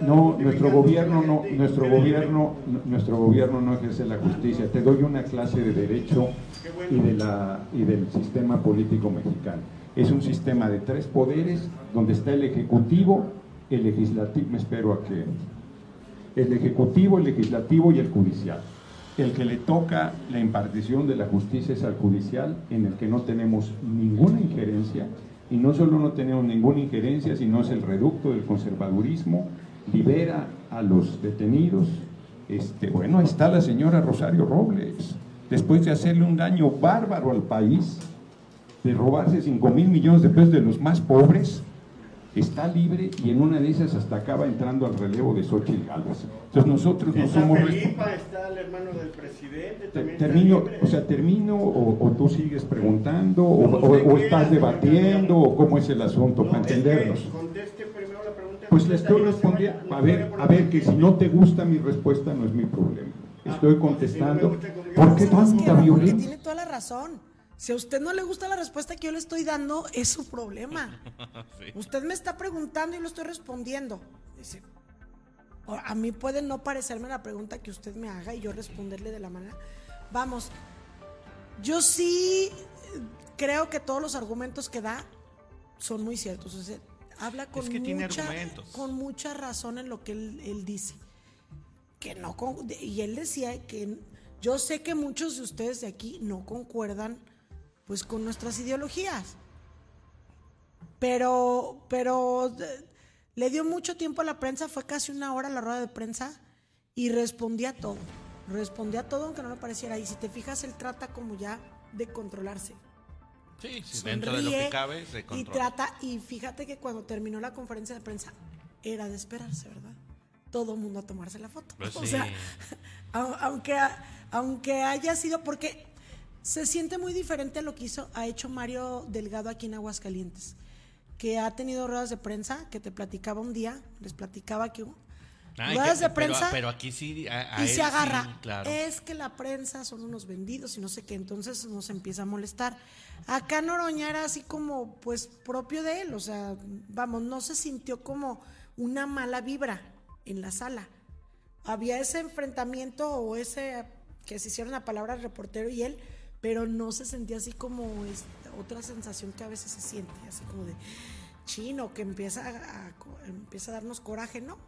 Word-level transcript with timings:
No, 0.00 0.36
nuestro 0.38 0.70
gobierno 0.70 1.22
no, 1.22 1.42
nuestro 1.56 1.88
gobierno, 1.88 2.54
nuestro 2.84 3.16
gobierno 3.16 3.60
no 3.60 3.74
ejerce 3.74 4.04
la 4.04 4.18
justicia. 4.18 4.70
Te 4.70 4.82
doy 4.82 5.02
una 5.02 5.22
clase 5.22 5.60
de 5.60 5.72
derecho 5.72 6.28
y 6.90 6.96
de 6.96 7.12
la 7.12 7.60
y 7.72 7.84
del 7.84 8.10
sistema 8.10 8.60
político 8.62 9.10
mexicano. 9.10 9.62
Es 9.94 10.10
un 10.10 10.22
sistema 10.22 10.68
de 10.68 10.80
tres 10.80 11.06
poderes 11.06 11.68
donde 11.92 12.14
está 12.14 12.32
el 12.32 12.42
ejecutivo, 12.42 13.26
el 13.70 13.84
legislativo, 13.84 14.46
me 14.50 14.58
espero 14.58 14.92
a 14.92 15.04
que 15.04 15.24
el 16.40 16.52
ejecutivo, 16.52 17.18
el 17.18 17.24
legislativo 17.24 17.92
y 17.92 18.00
el 18.00 18.10
judicial. 18.10 18.60
El 19.16 19.32
que 19.32 19.44
le 19.44 19.58
toca 19.58 20.14
la 20.32 20.40
impartición 20.40 21.06
de 21.06 21.14
la 21.14 21.26
justicia 21.26 21.74
es 21.74 21.84
al 21.84 21.94
judicial, 21.94 22.56
en 22.70 22.86
el 22.86 22.94
que 22.94 23.06
no 23.06 23.20
tenemos 23.22 23.70
ninguna 23.82 24.40
injerencia, 24.40 25.06
y 25.50 25.56
no 25.56 25.74
solo 25.74 25.98
no 25.98 26.12
tenemos 26.12 26.44
ninguna 26.44 26.80
injerencia, 26.80 27.36
sino 27.36 27.60
es 27.60 27.70
el 27.70 27.82
reducto 27.82 28.30
del 28.30 28.44
conservadurismo, 28.44 29.48
libera 29.92 30.46
a 30.70 30.82
los 30.82 31.22
detenidos. 31.22 31.88
Este, 32.48 32.90
bueno, 32.90 33.18
ahí 33.18 33.24
está 33.24 33.48
la 33.48 33.60
señora 33.60 34.00
Rosario 34.00 34.44
Robles, 34.44 35.14
después 35.50 35.84
de 35.84 35.92
hacerle 35.92 36.24
un 36.24 36.36
daño 36.36 36.70
bárbaro 36.70 37.30
al 37.30 37.42
país, 37.42 38.00
de 38.82 38.92
robarse 38.92 39.40
5 39.40 39.70
mil 39.70 39.88
millones 39.88 40.22
de 40.22 40.28
pesos 40.28 40.52
de 40.52 40.60
los 40.60 40.80
más 40.80 41.00
pobres, 41.00 41.62
está 42.40 42.66
libre 42.68 43.10
y 43.24 43.30
en 43.30 43.40
una 43.40 43.60
de 43.60 43.70
esas 43.70 43.94
hasta 43.94 44.16
acaba 44.16 44.46
entrando 44.46 44.86
al 44.86 44.94
relevo 44.98 45.34
de 45.34 45.44
Xochitl 45.44 45.86
Gálvez. 45.86 46.24
Entonces 46.46 46.66
nosotros 46.70 47.14
no 47.14 47.26
somos... 47.28 47.58
Felipa, 47.60 48.12
está 48.14 48.48
el 48.48 48.58
hermano 48.58 48.90
del 48.92 49.08
presidente, 49.08 49.86
está 49.86 50.00
Termino, 50.18 50.60
libre. 50.60 50.78
o 50.82 50.86
sea, 50.86 51.06
termino 51.06 51.56
o, 51.56 51.96
o 52.06 52.10
tú 52.12 52.28
sigues 52.28 52.64
preguntando 52.64 53.44
o, 53.44 53.90
quiera, 53.90 54.24
estás 54.24 54.50
debatiendo 54.50 55.36
o 55.38 55.56
cómo 55.56 55.78
es 55.78 55.88
el 55.88 56.02
asunto 56.02 56.44
No, 56.44 56.50
para 56.50 56.60
es 56.62 56.66
que 56.66 56.74
entendernos. 56.74 57.20
conteste 57.32 57.86
primero 57.86 58.18
la 58.24 58.30
pregunta. 58.34 58.66
Pues 58.70 58.88
le 58.88 58.94
estoy 58.96 59.22
respondiendo. 59.22 59.94
A 59.94 60.00
ver, 60.00 60.32
a 60.38 60.46
ver, 60.46 60.68
que 60.70 60.80
si 60.80 60.92
no 60.94 61.14
te 61.14 61.28
gusta 61.28 61.64
mi 61.64 61.78
respuesta 61.78 62.34
no 62.34 62.44
es 62.46 62.52
mi 62.52 62.64
problema. 62.64 63.08
Estoy 63.44 63.76
contestando. 63.76 64.52
yo. 64.52 64.94
¿Por 64.96 65.16
qué 65.16 65.26
¿Sabes 65.26 65.52
qué, 65.52 65.56
tanta 65.64 65.74
violencia? 65.82 66.16
tiene 66.28 66.38
toda 66.42 66.54
la 66.56 66.64
razón. 66.64 67.12
Si 67.56 67.72
a 67.72 67.76
usted 67.76 68.00
no 68.00 68.12
le 68.12 68.22
gusta 68.22 68.48
la 68.48 68.56
respuesta 68.56 68.96
que 68.96 69.06
yo 69.06 69.12
le 69.12 69.18
estoy 69.18 69.44
dando, 69.44 69.86
es 69.92 70.08
su 70.08 70.28
problema. 70.28 71.00
Usted 71.74 72.02
me 72.02 72.12
está 72.14 72.36
preguntando 72.36 72.96
y 72.96 73.00
lo 73.00 73.06
estoy 73.08 73.24
respondiendo. 73.24 74.00
Dice, 74.36 74.60
a 75.66 75.94
mí 75.94 76.12
puede 76.12 76.42
no 76.42 76.62
parecerme 76.62 77.08
la 77.08 77.22
pregunta 77.22 77.62
que 77.62 77.70
usted 77.70 77.94
me 77.94 78.08
haga 78.08 78.34
y 78.34 78.40
yo 78.40 78.52
responderle 78.52 79.10
de 79.12 79.20
la 79.20 79.30
manera. 79.30 79.56
Vamos, 80.10 80.50
yo 81.62 81.80
sí 81.80 82.50
eh, 82.52 83.00
creo 83.36 83.70
que 83.70 83.80
todos 83.80 84.02
los 84.02 84.14
argumentos 84.14 84.68
que 84.68 84.80
da 84.82 85.04
son 85.78 86.02
muy 86.02 86.16
ciertos. 86.16 86.54
O 86.54 86.62
sea, 86.62 86.78
habla 87.20 87.46
con, 87.50 87.62
Es 87.64 87.70
que 87.70 87.80
tiene 87.80 88.02
mucha, 88.08 88.22
argumentos. 88.24 88.68
con 88.70 88.92
mucha 88.94 89.32
razón 89.32 89.78
en 89.78 89.88
lo 89.88 90.02
que 90.02 90.12
él, 90.12 90.40
él 90.44 90.64
dice. 90.64 90.94
Que 92.00 92.14
no 92.16 92.36
con- 92.36 92.66
y 92.80 93.00
él 93.00 93.14
decía 93.14 93.64
que 93.66 93.96
yo 94.42 94.58
sé 94.58 94.82
que 94.82 94.94
muchos 94.94 95.36
de 95.36 95.42
ustedes 95.44 95.80
de 95.80 95.86
aquí 95.86 96.18
no 96.20 96.44
concuerdan 96.44 97.18
pues 97.86 98.04
con 98.04 98.24
nuestras 98.24 98.58
ideologías. 98.58 99.36
Pero, 100.98 101.84
pero 101.88 102.54
le 103.34 103.50
dio 103.50 103.64
mucho 103.64 103.96
tiempo 103.96 104.22
a 104.22 104.24
la 104.24 104.38
prensa, 104.40 104.68
fue 104.68 104.84
casi 104.84 105.12
una 105.12 105.34
hora 105.34 105.48
la 105.48 105.60
rueda 105.60 105.80
de 105.80 105.88
prensa 105.88 106.40
y 106.94 107.10
respondía 107.10 107.74
todo. 107.74 107.98
Respondía 108.48 109.08
todo 109.08 109.26
aunque 109.26 109.42
no 109.42 109.50
le 109.50 109.56
pareciera. 109.56 109.98
Y 109.98 110.06
si 110.06 110.14
te 110.16 110.28
fijas, 110.28 110.64
él 110.64 110.74
trata 110.74 111.08
como 111.08 111.36
ya 111.36 111.58
de 111.92 112.06
controlarse. 112.06 112.74
Sí, 113.60 113.82
sí 113.84 114.02
dentro 114.04 114.36
de 114.36 114.42
lo 114.42 114.50
que 114.50 114.68
cabe 114.70 115.06
se 115.06 115.24
controla. 115.24 115.40
Y 115.40 115.44
trata, 115.44 115.94
y 116.00 116.18
fíjate 116.18 116.66
que 116.66 116.76
cuando 116.78 117.04
terminó 117.04 117.40
la 117.40 117.54
conferencia 117.54 117.94
de 117.94 118.00
prensa, 118.00 118.32
era 118.82 119.08
de 119.08 119.16
esperarse, 119.16 119.68
¿verdad? 119.68 119.92
Todo 120.50 120.74
el 120.74 120.80
mundo 120.80 121.00
a 121.00 121.02
tomarse 121.02 121.38
la 121.38 121.48
foto. 121.48 121.74
Pues 121.78 121.96
o 121.96 122.00
sí. 122.00 122.08
sea, 122.08 122.26
aunque, 123.12 123.76
aunque 124.30 124.82
haya 124.82 125.16
sido, 125.16 125.42
porque 125.42 125.86
se 126.44 126.66
siente 126.66 126.98
muy 126.98 127.14
diferente 127.14 127.60
a 127.60 127.62
lo 127.62 127.74
que 127.74 127.84
hizo, 127.84 128.10
ha 128.12 128.26
hecho 128.26 128.50
Mario 128.50 129.06
Delgado 129.08 129.48
aquí 129.48 129.64
en 129.64 129.72
Aguascalientes, 129.74 130.56
que 131.16 131.38
ha 131.38 131.56
tenido 131.56 131.86
ruedas 131.88 132.10
de 132.10 132.18
prensa, 132.18 132.68
que 132.70 132.80
te 132.80 132.90
platicaba 132.92 133.40
un 133.40 133.54
día, 133.54 133.80
les 134.00 134.12
platicaba 134.12 134.70
que 134.70 134.84
Ay, 135.56 135.74
ruedas 135.78 136.00
que- 136.00 136.04
de 136.04 136.10
prensa 136.10 136.38
Pero, 136.40 136.50
pero 136.50 136.68
aquí 136.68 136.92
sí. 136.92 137.26
A, 137.28 137.56
a 137.56 137.64
y 137.64 137.68
se 137.68 137.80
agarra. 137.80 138.24
sí, 138.24 138.30
claro. 138.42 138.68
Es 138.68 139.00
que 139.00 139.14
la 139.14 139.36
prensa 139.36 139.86
son 139.86 140.02
unos 140.04 140.26
vendidos 140.26 140.76
y 140.76 140.80
no 140.82 140.88
sé 140.90 141.02
qué, 141.02 141.14
entonces 141.14 141.64
nos 141.64 141.88
empieza 141.88 142.22
a 142.22 142.26
molestar. 142.26 142.76
Acá 143.26 143.62
Noroña 143.62 144.10
era 144.10 144.24
así 144.24 144.42
como, 144.42 144.96
pues, 145.00 145.28
propio 145.46 145.82
de 145.82 146.02
él, 146.02 146.12
o 146.12 146.20
sea, 146.20 146.56
vamos, 146.88 147.22
no 147.22 147.40
se 147.40 147.54
sintió 147.54 148.02
como 148.04 148.42
una 148.76 149.06
mala 149.06 149.40
vibra 149.40 149.80
en 150.26 150.42
la 150.42 150.50
sala. 150.50 150.88
Había 151.64 151.98
ese 152.00 152.18
enfrentamiento 152.18 153.08
o 153.14 153.36
ese 153.36 153.86
que 154.26 154.38
se 154.38 154.48
hicieron 154.48 154.72
la 154.72 154.84
palabra 154.84 155.14
el 155.14 155.22
reportero 155.22 155.70
y 155.70 155.82
él, 155.84 155.96
pero 156.44 156.66
no 156.66 156.92
se 156.92 157.06
sentía 157.06 157.38
así 157.38 157.54
como 157.54 157.90
otra 158.60 158.82
sensación 158.82 159.32
que 159.32 159.44
a 159.44 159.48
veces 159.48 159.70
se 159.70 159.80
siente, 159.80 160.12
así 160.28 160.44
como 160.44 160.66
de 160.66 160.74
chino, 161.46 161.94
que 161.94 162.02
empieza 162.02 162.46
a- 162.46 162.92
empieza 163.26 163.70
a 163.70 163.74
darnos 163.76 164.00
coraje, 164.00 164.42
¿no? 164.42 164.58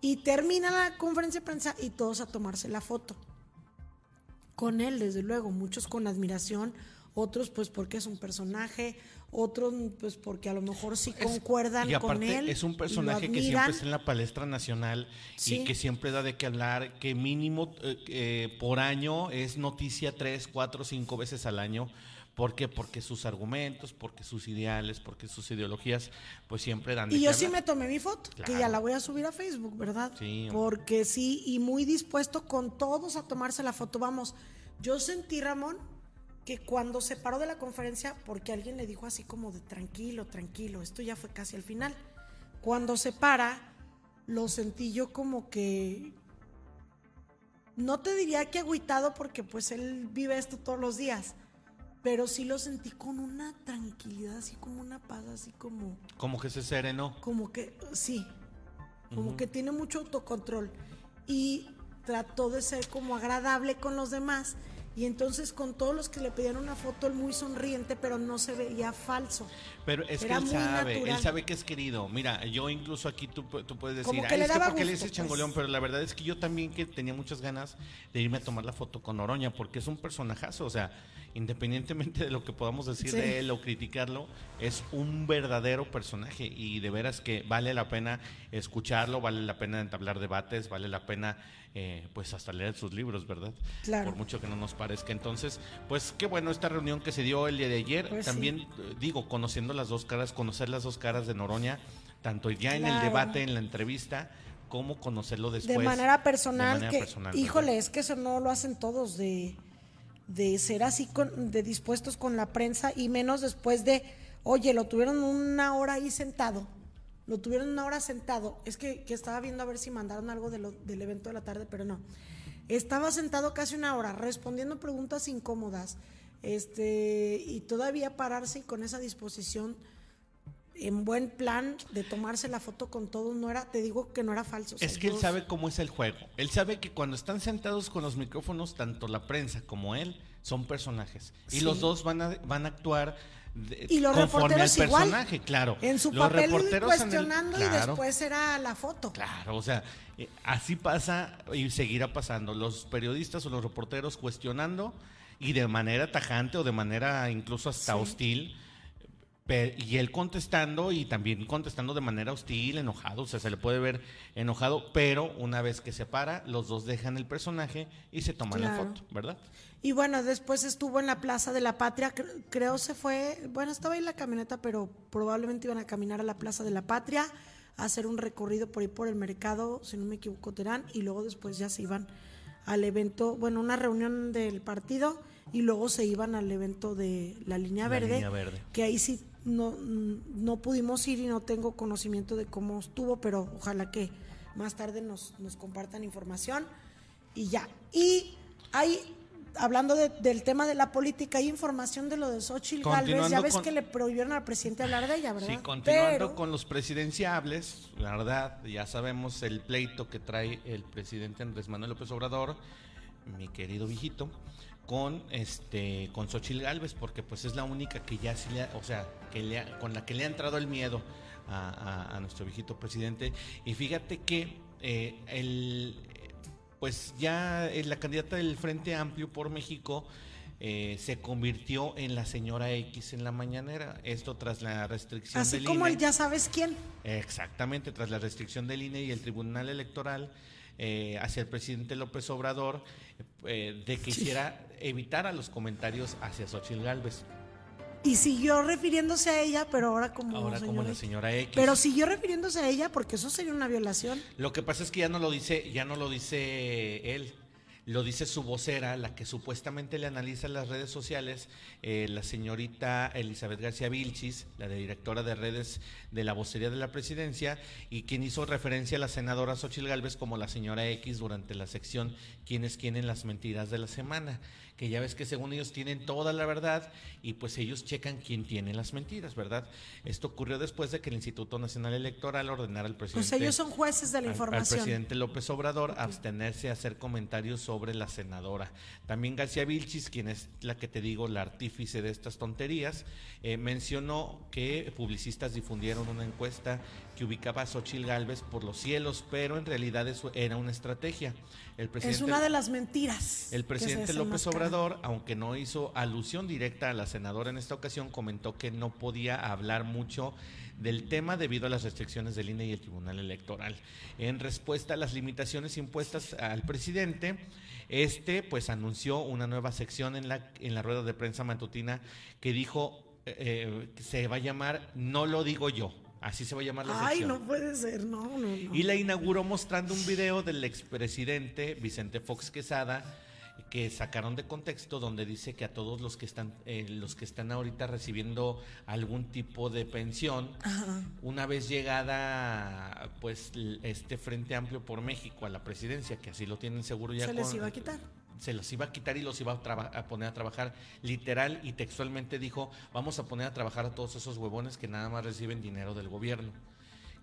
Y 0.00 0.16
termina 0.24 0.72
la 0.72 0.98
conferencia 0.98 1.38
de 1.40 1.44
prensa 1.46 1.76
y 1.80 1.90
todos 1.90 2.20
a 2.20 2.26
tomarse 2.26 2.66
la 2.66 2.80
foto. 2.80 3.14
Con 4.56 4.80
él, 4.80 4.98
desde 4.98 5.22
luego, 5.22 5.52
muchos 5.52 5.86
con 5.86 6.08
admiración, 6.08 6.74
otros 7.14 7.48
pues 7.48 7.68
porque 7.70 7.98
es 7.98 8.06
un 8.06 8.18
personaje, 8.18 8.96
otros 9.34 9.74
pues 10.00 10.16
porque 10.16 10.48
a 10.48 10.54
lo 10.54 10.62
mejor 10.62 10.96
sí 10.96 11.12
concuerdan 11.12 11.90
y 11.90 11.94
con 11.94 12.12
aparte 12.12 12.38
él. 12.38 12.48
es 12.48 12.62
un 12.62 12.76
personaje 12.76 13.30
que 13.30 13.42
siempre 13.42 13.72
está 13.72 13.84
en 13.84 13.90
la 13.90 14.04
palestra 14.04 14.46
nacional 14.46 15.08
Sí. 15.36 15.56
y 15.56 15.64
que 15.64 15.74
siempre 15.74 16.10
da 16.10 16.22
de 16.22 16.36
qué 16.36 16.46
hablar, 16.46 16.98
que 17.00 17.14
mínimo 17.14 17.74
eh, 17.82 17.98
eh, 18.08 18.56
por 18.60 18.78
año 18.78 19.30
es 19.30 19.58
noticia 19.58 20.14
tres, 20.14 20.48
cuatro, 20.48 20.84
cinco 20.84 21.16
veces 21.16 21.46
al 21.46 21.58
año. 21.58 21.88
¿Por 22.34 22.56
qué? 22.56 22.66
Porque 22.66 23.00
sus 23.00 23.26
argumentos, 23.26 23.92
porque 23.92 24.24
sus 24.24 24.48
ideales, 24.48 24.98
porque 24.98 25.28
sus 25.28 25.48
ideologías, 25.52 26.10
pues 26.48 26.62
siempre 26.62 26.96
dan 26.96 27.08
de 27.08 27.16
Y 27.16 27.20
yo 27.20 27.32
sí 27.32 27.46
me 27.46 27.62
tomé 27.62 27.86
mi 27.86 28.00
foto, 28.00 28.30
que 28.44 28.58
ya 28.58 28.68
la 28.68 28.80
voy 28.80 28.90
a 28.92 28.98
subir 28.98 29.24
a 29.24 29.30
Facebook, 29.30 29.76
¿verdad? 29.76 30.10
Sí. 30.18 30.48
Porque 30.50 31.04
sí, 31.04 31.44
y 31.46 31.60
muy 31.60 31.84
dispuesto 31.84 32.44
con 32.44 32.76
todos 32.76 33.14
a 33.14 33.22
tomarse 33.22 33.62
la 33.62 33.72
foto. 33.72 34.00
Vamos, 34.00 34.34
yo 34.80 34.98
sentí, 34.98 35.40
Ramón, 35.40 35.76
que 36.44 36.58
cuando 36.58 37.00
se 37.00 37.16
paró 37.16 37.38
de 37.38 37.46
la 37.46 37.56
conferencia, 37.58 38.14
porque 38.26 38.52
alguien 38.52 38.76
le 38.76 38.86
dijo 38.86 39.06
así 39.06 39.24
como 39.24 39.50
de 39.50 39.60
tranquilo, 39.60 40.26
tranquilo, 40.26 40.82
esto 40.82 41.00
ya 41.02 41.16
fue 41.16 41.30
casi 41.30 41.56
al 41.56 41.62
final. 41.62 41.94
Cuando 42.60 42.96
se 42.96 43.12
para, 43.12 43.58
lo 44.26 44.48
sentí 44.48 44.92
yo 44.92 45.12
como 45.12 45.48
que... 45.50 46.12
No 47.76 48.00
te 48.00 48.14
diría 48.14 48.50
que 48.50 48.60
agüitado 48.60 49.14
porque 49.14 49.42
pues 49.42 49.72
él 49.72 50.08
vive 50.12 50.38
esto 50.38 50.58
todos 50.58 50.78
los 50.78 50.96
días, 50.96 51.34
pero 52.02 52.28
sí 52.28 52.44
lo 52.44 52.58
sentí 52.58 52.90
con 52.90 53.18
una 53.18 53.52
tranquilidad, 53.64 54.36
así 54.36 54.54
como 54.56 54.80
una 54.80 55.00
paz, 55.00 55.24
así 55.26 55.50
como 55.52 55.96
Como 56.16 56.38
que 56.38 56.50
se 56.50 56.62
serenó. 56.62 57.20
como 57.20 57.50
que 57.50 57.76
sí, 57.92 58.24
como 59.08 59.28
Ujú. 59.30 59.36
que 59.36 59.46
tiene 59.48 59.72
mucho 59.72 60.00
autocontrol 60.00 60.70
y 61.26 61.68
trató 62.04 62.48
de 62.50 62.62
ser 62.62 62.86
como 62.88 63.16
agradable 63.16 63.74
con 63.76 63.96
los 63.96 64.10
demás 64.10 64.54
y 64.96 65.06
entonces 65.06 65.52
con 65.52 65.74
todos 65.74 65.94
los 65.94 66.08
que 66.08 66.20
le 66.20 66.30
pedían 66.30 66.56
una 66.56 66.76
foto 66.76 67.06
él 67.06 67.14
muy 67.14 67.32
sonriente 67.32 67.96
pero 67.96 68.18
no 68.18 68.38
se 68.38 68.54
veía 68.54 68.92
falso. 68.92 69.46
Pero 69.86 70.02
es 70.08 70.22
Era 70.22 70.38
que 70.38 70.44
él 70.44 70.48
sabe, 70.50 70.94
natural. 70.94 71.16
él 71.16 71.22
sabe 71.22 71.42
que 71.42 71.52
es 71.52 71.62
querido. 71.64 72.08
Mira, 72.08 72.44
yo 72.46 72.70
incluso 72.70 73.08
aquí 73.08 73.26
tú, 73.28 73.42
tú 73.42 73.76
puedes 73.76 73.96
decir, 73.98 74.08
Como 74.08 74.22
que 74.22 74.28
"Ay, 74.34 74.38
le 74.38 74.44
es 74.46 74.50
que 74.52 74.58
porque 74.58 74.84
le 74.84 74.92
gusto, 74.92 75.04
dices 75.06 75.12
changoleón, 75.12 75.50
pues. 75.50 75.56
pero 75.62 75.68
la 75.68 75.80
verdad 75.80 76.02
es 76.02 76.14
que 76.14 76.24
yo 76.24 76.38
también 76.38 76.70
que 76.70 76.86
tenía 76.86 77.12
muchas 77.12 77.40
ganas 77.40 77.76
de 78.12 78.20
irme 78.22 78.38
a 78.38 78.40
tomar 78.40 78.64
la 78.64 78.72
foto 78.72 79.02
con 79.02 79.20
Oroña, 79.20 79.50
porque 79.50 79.80
es 79.80 79.86
un 79.86 79.96
personajazo, 79.98 80.64
o 80.64 80.70
sea, 80.70 80.90
independientemente 81.34 82.24
de 82.24 82.30
lo 82.30 82.44
que 82.44 82.52
podamos 82.52 82.86
decir 82.86 83.10
Sí. 83.10 83.16
de 83.16 83.40
él 83.40 83.50
o 83.50 83.60
criticarlo, 83.60 84.26
es 84.60 84.84
un 84.92 85.26
verdadero 85.26 85.84
personaje 85.90 86.44
y 86.46 86.80
de 86.80 86.90
veras 86.90 87.20
que 87.20 87.42
vale 87.46 87.74
la 87.74 87.88
pena 87.88 88.20
escucharlo, 88.52 89.20
vale 89.20 89.42
la 89.42 89.58
pena 89.58 89.80
entablar 89.80 90.18
debates, 90.20 90.68
vale 90.68 90.88
la 90.88 91.04
pena 91.06 91.36
eh, 91.76 92.06
pues 92.12 92.32
hasta 92.34 92.52
leer 92.52 92.76
sus 92.76 92.92
libros, 92.92 93.26
¿verdad? 93.26 93.52
Claro. 93.82 94.10
Por 94.10 94.14
mucho 94.16 94.40
que 94.40 94.46
no 94.46 94.54
nos 94.54 94.74
parezca. 94.74 95.10
Entonces, 95.10 95.58
pues 95.88 96.14
qué 96.16 96.26
bueno 96.26 96.52
esta 96.52 96.68
reunión 96.68 97.00
que 97.00 97.10
se 97.10 97.24
dio 97.24 97.48
el 97.48 97.58
día 97.58 97.66
de 97.68 97.78
ayer, 97.78 98.08
Pues 98.08 98.26
también 98.26 98.64
digo, 99.00 99.28
conociendo 99.28 99.73
las 99.74 99.88
dos 99.88 100.04
caras, 100.04 100.32
conocer 100.32 100.68
las 100.68 100.82
dos 100.84 100.98
caras 100.98 101.26
de 101.26 101.34
Noroña, 101.34 101.78
tanto 102.22 102.50
ya 102.50 102.76
en 102.76 102.86
el 102.86 103.00
debate, 103.00 103.42
en 103.42 103.52
la 103.54 103.60
entrevista, 103.60 104.30
como 104.68 104.98
conocerlo 104.98 105.50
después. 105.50 105.76
de 105.78 105.84
manera 105.84 106.22
personal, 106.22 106.68
de 106.80 106.86
manera 106.86 106.90
que, 106.90 106.98
personal, 106.98 107.36
híjole, 107.36 107.66
¿verdad? 107.66 107.78
es 107.78 107.90
que 107.90 108.00
eso 108.00 108.16
no 108.16 108.40
lo 108.40 108.50
hacen 108.50 108.76
todos 108.76 109.16
de, 109.16 109.56
de 110.26 110.58
ser 110.58 110.82
así 110.82 111.06
con, 111.06 111.50
de 111.50 111.62
dispuestos 111.62 112.16
con 112.16 112.36
la 112.36 112.46
prensa 112.52 112.92
y 112.96 113.08
menos 113.08 113.40
después 113.42 113.84
de, 113.84 114.02
oye, 114.42 114.72
lo 114.74 114.86
tuvieron 114.86 115.22
una 115.22 115.76
hora 115.76 115.94
ahí 115.94 116.10
sentado, 116.10 116.66
lo 117.26 117.38
tuvieron 117.38 117.68
una 117.68 117.84
hora 117.84 118.00
sentado, 118.00 118.58
es 118.64 118.76
que, 118.76 119.04
que 119.04 119.14
estaba 119.14 119.38
viendo 119.40 119.62
a 119.62 119.66
ver 119.66 119.78
si 119.78 119.90
mandaron 119.90 120.28
algo 120.30 120.50
de 120.50 120.58
lo- 120.58 120.72
del 120.72 121.02
evento 121.02 121.28
de 121.30 121.34
la 121.34 121.42
tarde, 121.42 121.66
pero 121.70 121.84
no, 121.84 122.00
estaba 122.68 123.10
sentado 123.12 123.52
casi 123.54 123.74
una 123.76 123.94
hora 123.96 124.12
respondiendo 124.12 124.80
preguntas 124.80 125.28
incómodas, 125.28 125.98
este, 126.44 127.42
y 127.46 127.60
todavía 127.62 128.16
pararse 128.16 128.60
y 128.60 128.62
con 128.62 128.82
esa 128.82 128.98
disposición 128.98 129.76
en 130.76 131.04
buen 131.04 131.30
plan 131.30 131.76
de 131.92 132.02
tomarse 132.02 132.48
la 132.48 132.58
foto 132.58 132.88
con 132.90 133.06
todos, 133.08 133.34
no 133.36 133.48
era, 133.50 133.70
te 133.70 133.80
digo 133.80 134.12
que 134.12 134.22
no 134.24 134.32
era 134.32 134.42
falso. 134.42 134.74
o 134.74 134.78
sea, 134.78 134.88
Es 134.88 134.98
que 134.98 135.06
él 135.06 135.16
sabe 135.18 135.46
cómo 135.46 135.68
es 135.68 135.78
el 135.78 135.88
juego. 135.88 136.18
Él 136.36 136.50
sabe 136.50 136.80
que 136.80 136.90
cuando 136.90 137.14
están 137.14 137.40
sentados 137.40 137.90
con 137.90 138.02
los 138.02 138.16
micrófonos, 138.16 138.74
tanto 138.74 139.06
la 139.06 139.26
prensa 139.26 139.60
como 139.62 139.94
él 139.94 140.20
son 140.42 140.66
personajes. 140.66 141.32
Y 141.50 141.58
Sí. 141.58 141.60
los 141.60 141.78
dos 141.80 142.02
van 142.02 142.20
a, 142.22 142.28
van 142.44 142.66
a 142.66 142.70
actuar 142.70 143.16
de- 143.54 143.86
Y 143.88 144.00
los 144.00 144.16
conforme 144.16 144.54
al 144.54 144.60
reporteros 144.62 144.78
igual. 144.78 145.02
personaje, 145.04 145.38
claro. 145.38 145.78
En 145.80 146.00
su 146.00 146.10
los 146.12 146.26
papel 146.28 146.50
reporteros 146.50 146.92
en 146.92 146.92
el- 146.92 146.98
cuestionando 147.08 147.58
y 147.64 147.68
después 147.68 148.20
era 148.20 148.58
la 148.58 148.74
foto. 148.74 149.12
Claro, 149.12 149.56
o 149.56 149.62
sea, 149.62 149.84
eh, 150.18 150.28
así 150.42 150.74
pasa 150.74 151.38
y 151.52 151.70
seguirá 151.70 152.12
pasando. 152.12 152.52
Los 152.52 152.84
periodistas 152.86 153.46
o 153.46 153.50
los 153.50 153.62
reporteros 153.62 154.16
cuestionando 154.16 154.92
y 155.44 155.52
de 155.52 155.68
manera 155.68 156.10
tajante 156.10 156.58
o 156.58 156.64
de 156.64 156.72
manera 156.72 157.30
incluso 157.30 157.68
hasta 157.68 157.92
Sí. 157.94 157.98
hostil. 158.00 158.56
pe- 159.46 159.76
Y 159.78 159.98
él 159.98 160.10
contestando 160.10 160.90
y 160.90 161.04
también 161.04 161.44
contestando 161.44 161.92
de 161.92 162.00
manera 162.00 162.32
hostil, 162.32 162.78
enojado, 162.78 163.22
o 163.22 163.26
sea, 163.26 163.38
se 163.38 163.50
le 163.50 163.58
puede 163.58 163.78
ver 163.78 164.00
enojado, 164.34 164.90
pero 164.94 165.34
una 165.36 165.60
vez 165.60 165.82
que 165.82 165.92
se 165.92 166.06
para, 166.06 166.42
los 166.46 166.66
dos 166.66 166.86
dejan 166.86 167.18
el 167.18 167.26
personaje 167.26 167.86
y 168.10 168.22
se 168.22 168.32
toman 168.32 168.62
la 168.62 168.70
foto, 168.70 169.02
¿verdad? 169.10 169.36
Y 169.82 169.92
bueno, 169.92 170.22
después 170.22 170.64
estuvo 170.64 170.98
en 170.98 171.04
la 171.06 171.20
Plaza 171.20 171.52
de 171.52 171.60
la 171.60 171.76
Patria, 171.76 172.14
cre- 172.14 172.42
creo 172.48 172.78
se 172.78 172.94
fue, 172.94 173.38
bueno, 173.52 173.70
estaba 173.70 173.92
ahí 173.92 173.98
en 173.98 174.06
la 174.06 174.14
camioneta, 174.14 174.62
pero 174.62 174.88
probablemente 175.10 175.66
iban 175.66 175.76
a 175.76 175.86
caminar 175.86 176.20
a 176.20 176.24
la 176.24 176.38
Plaza 176.38 176.64
de 176.64 176.70
la 176.70 176.80
Patria, 176.86 177.26
a 177.76 177.84
hacer 177.84 178.06
un 178.06 178.16
recorrido 178.16 178.72
por 178.72 178.80
ahí 178.80 178.88
por 178.88 179.08
el 179.08 179.14
mercado, 179.14 179.82
si 179.84 179.98
no 179.98 180.06
me 180.06 180.14
equivoco, 180.14 180.54
Terán, 180.54 180.86
y 180.94 181.02
luego 181.02 181.22
después 181.22 181.58
ya 181.58 181.68
se 181.68 181.82
iban 181.82 182.08
al 182.64 182.82
evento, 182.82 183.36
bueno, 183.36 183.60
una 183.60 183.76
reunión 183.76 184.32
del 184.32 184.62
partido, 184.62 185.20
y 185.52 185.62
luego 185.62 185.88
se 185.88 186.04
iban 186.04 186.34
al 186.34 186.50
evento 186.50 186.94
de 186.94 187.36
la 187.46 187.58
línea 187.58 187.84
La 187.84 187.88
verde, 187.90 188.14
línea 188.14 188.30
verde. 188.30 188.60
que 188.72 188.82
ahí 188.82 188.98
sí 188.98 189.20
no, 189.44 189.72
no 189.78 190.56
pudimos 190.56 191.06
ir 191.06 191.18
y 191.20 191.26
no 191.26 191.40
tengo 191.40 191.72
conocimiento 191.72 192.34
de 192.36 192.46
cómo 192.46 192.78
estuvo, 192.80 193.16
pero 193.20 193.48
ojalá 193.56 193.90
que 193.90 194.10
más 194.56 194.74
tarde 194.74 195.00
nos, 195.02 195.34
nos 195.38 195.56
compartan 195.56 196.02
información 196.04 196.64
y 197.34 197.48
ya. 197.48 197.68
Y 197.92 198.34
hay, 198.72 198.98
hablando 199.56 199.94
de- 199.94 200.08
del 200.08 200.42
tema 200.42 200.66
de 200.66 200.74
la 200.74 200.90
política, 200.92 201.38
hay 201.38 201.48
información 201.48 202.08
de 202.08 202.16
lo 202.16 202.30
de 202.30 202.40
Xochitl 202.40 202.88
Galvez. 202.88 203.28
Ya 203.30 203.40
ves 203.40 203.54
con- 203.54 203.62
que 203.62 203.70
le 203.72 203.82
prohibieron 203.82 204.32
al 204.32 204.44
presidente 204.44 204.82
hablar 204.84 205.06
de 205.06 205.16
ella, 205.16 205.32
¿verdad? 205.34 205.48
Sí, 205.48 205.56
continuando 205.58 206.10
Pero- 206.12 206.34
con 206.34 206.50
los 206.50 206.64
presidenciables, 206.64 207.90
la 207.98 208.16
verdad, 208.16 208.64
ya 208.64 208.86
sabemos 208.86 209.42
el 209.42 209.60
pleito 209.60 210.08
que 210.08 210.18
trae 210.20 210.60
el 210.64 210.82
presidente 210.84 211.42
Andrés 211.42 211.68
Manuel 211.68 211.90
López 211.90 212.10
Obrador, 212.12 212.56
mi 213.36 213.48
querido 213.48 213.86
viejito, 213.86 214.28
con 214.86 215.22
este 215.30 216.10
con 216.12 216.28
Xochitl 216.28 216.60
Galvez, 216.62 216.94
porque 216.94 217.22
pues 217.22 217.44
es 217.44 217.54
la 217.56 217.64
única 217.64 218.04
que 218.04 218.18
ya 218.18 218.36
sí 218.36 218.50
le 218.52 218.62
ha- 218.62 218.70
o 218.74 218.82
sea, 218.82 219.06
que 219.32 219.42
le 219.42 219.58
ha- 219.60 219.78
con 219.78 219.94
la 219.94 220.04
que 220.04 220.14
le 220.14 220.24
ha 220.24 220.26
entrado 220.26 220.56
el 220.58 220.66
miedo 220.66 221.02
a, 221.48 221.68
a- 222.10 222.16
a 222.16 222.20
nuestro 222.20 222.44
viejito 222.44 222.78
presidente. 222.78 223.32
Y 223.64 223.74
fíjate 223.74 224.18
que 224.18 224.56
eh, 224.80 225.14
el 225.28 225.96
pues 226.80 227.14
ya 227.18 227.70
eh, 227.70 227.82
la 227.84 227.96
candidata 227.96 228.36
del 228.36 228.56
Frente 228.58 228.94
Amplio 228.94 229.32
por 229.32 229.48
México 229.48 230.04
eh, 230.60 230.96
se 231.00 231.18
convirtió 231.18 231.96
en 231.96 232.14
la 232.14 232.26
señora 232.26 232.70
X 232.72 233.14
en 233.14 233.24
la 233.24 233.32
mañanera. 233.32 234.00
Esto 234.04 234.36
tras 234.36 234.60
la 234.62 234.86
restricción 234.86 235.40
Así 235.42 235.56
del 235.56 235.64
como 235.66 235.86
INE. 235.86 235.94
el 235.94 235.98
ya 235.98 236.12
sabes 236.12 236.50
quién. 236.52 236.76
Exactamente, 237.04 237.90
tras 237.92 238.10
la 238.10 238.18
restricción 238.18 238.66
del 238.66 238.82
INE 238.82 239.02
y 239.02 239.10
el 239.10 239.20
Tribunal 239.20 239.68
Electoral 239.70 240.30
eh, 240.78 241.18
hacia 241.22 241.40
el 241.42 241.46
presidente 241.48 241.96
López 241.96 242.28
Obrador 242.30 242.82
eh, 243.46 243.82
de 243.86 243.96
que 243.98 244.10
hiciera 244.10 244.66
evitar 244.80 245.26
a 245.26 245.32
los 245.32 245.48
comentarios 245.48 246.16
hacia 246.20 246.46
Xochitl 246.46 246.82
Gálvez. 246.82 247.24
Y 248.02 248.16
siguió 248.16 248.60
refiriéndose 248.60 249.30
a 249.30 249.40
ella, 249.40 249.66
pero 249.70 249.88
ahora 249.88 250.12
como 250.12 250.36
Ahora 250.36 250.60
como 250.60 250.82
la 250.82 250.94
señora 250.94 251.34
X. 251.34 251.52
Pero 251.54 251.74
siguió 251.74 252.04
refiriéndose 252.04 252.60
a 252.60 252.68
ella 252.68 252.90
porque 252.90 253.16
eso 253.16 253.30
sería 253.30 253.54
una 253.54 253.66
violación. 253.66 254.20
Lo 254.36 254.52
que 254.52 254.62
pasa 254.62 254.82
es 254.82 254.90
que 254.90 255.00
ya 255.00 255.08
no 255.08 255.18
lo 255.18 255.30
dice, 255.30 255.70
ya 255.72 255.86
no 255.86 255.96
lo 255.96 256.10
dice 256.10 257.14
él. 257.14 257.32
Lo 257.86 258.02
dice 258.02 258.24
su 258.24 258.42
vocera, 258.42 258.96
la 258.96 259.14
que 259.14 259.26
supuestamente 259.26 259.98
le 259.98 260.06
analiza 260.06 260.48
las 260.48 260.68
redes 260.68 260.90
sociales, 260.90 261.50
eh, 261.82 262.06
la 262.08 262.22
señorita 262.22 263.08
Elizabeth 263.14 263.60
García 263.60 263.90
Vilchis, 263.90 264.46
la 264.56 264.68
directora 264.68 265.22
de 265.22 265.34
redes 265.34 265.82
de 266.10 266.24
la 266.24 266.32
vocería 266.32 266.70
de 266.70 266.76
la 266.76 266.92
presidencia, 266.92 267.58
y 267.90 268.04
quien 268.04 268.22
hizo 268.22 268.46
referencia 268.46 268.96
a 268.96 269.00
la 269.00 269.08
senadora 269.08 269.54
Xochil 269.54 269.86
Gálvez 269.86 270.16
como 270.16 270.38
la 270.38 270.48
señora 270.48 270.88
X 270.88 271.18
durante 271.18 271.54
la 271.54 271.66
sección 271.66 272.16
¿Quiénes 272.46 272.78
quieren 272.78 273.06
las 273.06 273.26
mentiras 273.26 273.70
de 273.70 273.78
la 273.78 273.86
semana? 273.86 274.40
Que 274.76 274.88
ya 274.88 274.98
ves 275.00 275.14
que 275.14 275.24
según 275.24 275.52
ellos 275.52 275.72
tienen 275.72 276.04
toda 276.04 276.32
la 276.32 276.46
verdad 276.46 276.92
y 277.22 277.34
pues 277.34 277.56
ellos 277.58 277.84
checan 277.84 278.16
quién 278.18 278.44
tiene 278.44 278.74
las 278.74 278.92
mentiras, 278.92 279.36
¿verdad? 279.36 279.68
Esto 280.04 280.26
ocurrió 280.26 280.58
después 280.58 280.90
de 280.90 281.00
que 281.00 281.10
el 281.10 281.14
Instituto 281.14 281.60
Nacional 281.60 281.94
Electoral 281.94 282.50
ordenara 282.50 282.88
al 282.88 282.96
presidente. 282.96 283.28
Pues 283.28 283.40
ellos 283.40 283.54
son 283.54 283.70
jueces 283.70 284.10
de 284.10 284.20
la 284.20 284.26
al- 284.26 284.30
al 284.30 284.34
información. 284.34 284.78
presidente 284.80 285.14
López 285.14 285.48
Obrador 285.48 285.94
abstenerse 285.96 286.70
a 286.70 286.72
hacer 286.72 286.98
comentarios 286.98 287.60
sobre 287.60 287.94
la 287.94 288.08
senadora. 288.08 288.72
También 289.06 289.36
García 289.36 289.64
Vilchis, 289.64 290.10
quien 290.10 290.26
es 290.26 290.48
la 290.60 290.76
que 290.76 290.88
te 290.88 291.00
digo, 291.00 291.28
la 291.28 291.42
artífice 291.42 292.02
de 292.02 292.10
estas 292.10 292.38
tonterías, 292.38 293.04
eh, 293.44 293.56
mencionó 293.56 294.40
que 294.50 294.92
publicistas 294.96 295.54
difundieron 295.54 296.08
una 296.08 296.24
encuesta 296.24 296.80
que 297.14 297.24
ubicaba 297.24 297.62
a 297.62 297.66
Xochil 297.66 298.06
Gálvez 298.06 298.42
por 298.42 298.64
los 298.64 298.76
cielos, 298.76 299.24
pero 299.30 299.58
en 299.58 299.66
realidad 299.66 300.06
eso 300.08 300.30
era 300.34 300.56
una 300.56 300.70
estrategia. 300.70 301.34
El 301.76 301.90
Es 302.02 302.20
una 302.20 302.40
de 302.40 302.50
las 302.50 302.68
mentiras. 302.68 303.52
el 303.52 303.64
presidente 303.64 304.12
López. 304.12 304.46
Obrador, 304.46 304.98
aunque 305.02 305.34
no 305.34 305.56
hizo 305.56 305.92
alusión 305.94 306.46
directa 306.46 306.90
a 306.90 306.92
la 306.92 307.06
senadora 307.06 307.50
en 307.50 307.58
esta 307.58 307.74
ocasión, 307.74 308.10
comentó 308.10 308.56
que 308.56 308.70
no 308.70 308.90
podía 308.90 309.36
hablar 309.36 309.84
mucho 309.84 310.34
del 310.78 311.08
tema 311.08 311.36
debido 311.36 311.66
a 311.66 311.70
las 311.70 311.82
restricciones 311.82 312.34
del 312.34 312.50
INE 312.50 312.66
y 312.66 312.72
el 312.72 312.80
Tribunal 312.80 313.18
Electoral. 313.18 313.76
En 314.18 314.40
respuesta 314.40 314.94
a 314.94 314.96
las 314.96 315.14
limitaciones 315.14 315.76
impuestas 315.78 316.34
al 316.34 316.62
presidente, 316.62 317.38
este 317.88 318.42
pues 318.42 318.70
anunció 318.70 319.20
una 319.20 319.46
nueva 319.46 319.72
sección 319.72 320.16
en 320.16 320.28
la, 320.28 320.50
en 320.60 320.74
la 320.74 320.82
rueda 320.82 321.02
de 321.02 321.14
prensa 321.14 321.44
matutina 321.44 322.00
que 322.40 322.52
dijo 322.52 323.04
eh, 323.26 323.88
que 323.96 324.02
se 324.02 324.28
va 324.28 324.36
a 324.36 324.40
llamar 324.40 324.90
No 324.94 325.26
lo 325.26 325.44
digo 325.44 325.70
yo. 325.70 325.94
Así 326.24 326.46
se 326.46 326.54
va 326.54 326.62
a 326.62 326.64
llamar 326.64 326.86
la 326.86 327.06
Ay, 327.06 327.18
sección. 327.18 327.28
no 327.28 327.46
puede 327.46 327.76
ser, 327.76 328.02
no, 328.04 328.24
no, 328.26 328.38
no. 328.38 328.74
Y 328.74 328.82
la 328.82 328.94
inauguró 328.94 329.44
mostrando 329.44 329.92
un 329.92 330.06
video 330.06 330.42
del 330.42 330.64
expresidente 330.64 331.74
Vicente 331.74 332.18
Fox 332.18 332.50
Quesada 332.50 333.04
que 333.68 333.90
sacaron 333.90 334.34
de 334.34 334.44
contexto 334.46 335.00
donde 335.00 335.26
dice 335.26 335.54
que 335.54 335.64
a 335.66 335.72
todos 335.74 336.00
los 336.00 336.16
que 336.16 336.24
están 336.24 336.54
eh, 336.64 336.86
los 336.88 337.14
que 337.14 337.24
están 337.26 337.52
ahorita 337.52 337.86
recibiendo 337.86 338.60
algún 338.86 339.30
tipo 339.32 339.68
de 339.68 339.84
pensión 339.84 340.50
Ajá. 340.62 341.02
una 341.22 341.44
vez 341.46 341.68
llegada 341.68 343.10
pues 343.20 343.52
este 343.82 344.16
Frente 344.16 344.54
Amplio 344.54 344.84
por 344.84 345.02
México 345.02 345.44
a 345.44 345.48
la 345.50 345.62
presidencia 345.62 346.16
que 346.16 346.30
así 346.30 346.46
lo 346.46 346.56
tienen 346.58 346.82
seguro 346.84 347.12
ya 347.14 347.26
Se 347.26 347.34
les 347.34 347.52
iba 347.54 347.66
a 347.66 347.70
quitar. 347.70 347.98
Se 348.38 348.52
los 348.52 348.72
iba 348.72 348.86
a 348.86 348.92
quitar 348.92 349.16
y 349.16 349.22
los 349.22 349.40
iba 349.40 349.52
a, 349.52 350.04
poner 350.08 350.28
a 350.28 350.34
trabajar. 350.34 350.74
Literal 351.02 351.60
y 351.62 351.72
textualmente 351.72 352.38
dijo, 352.38 352.70
vamos 352.92 353.18
a 353.18 353.26
poner 353.26 353.46
a 353.46 353.54
trabajar 353.54 353.86
a 353.86 353.94
todos 353.94 354.16
esos 354.16 354.36
huevones 354.36 354.78
que 354.78 354.88
nada 354.88 355.08
más 355.08 355.24
reciben 355.24 355.60
dinero 355.60 355.94
del 355.94 356.08
gobierno. 356.08 356.52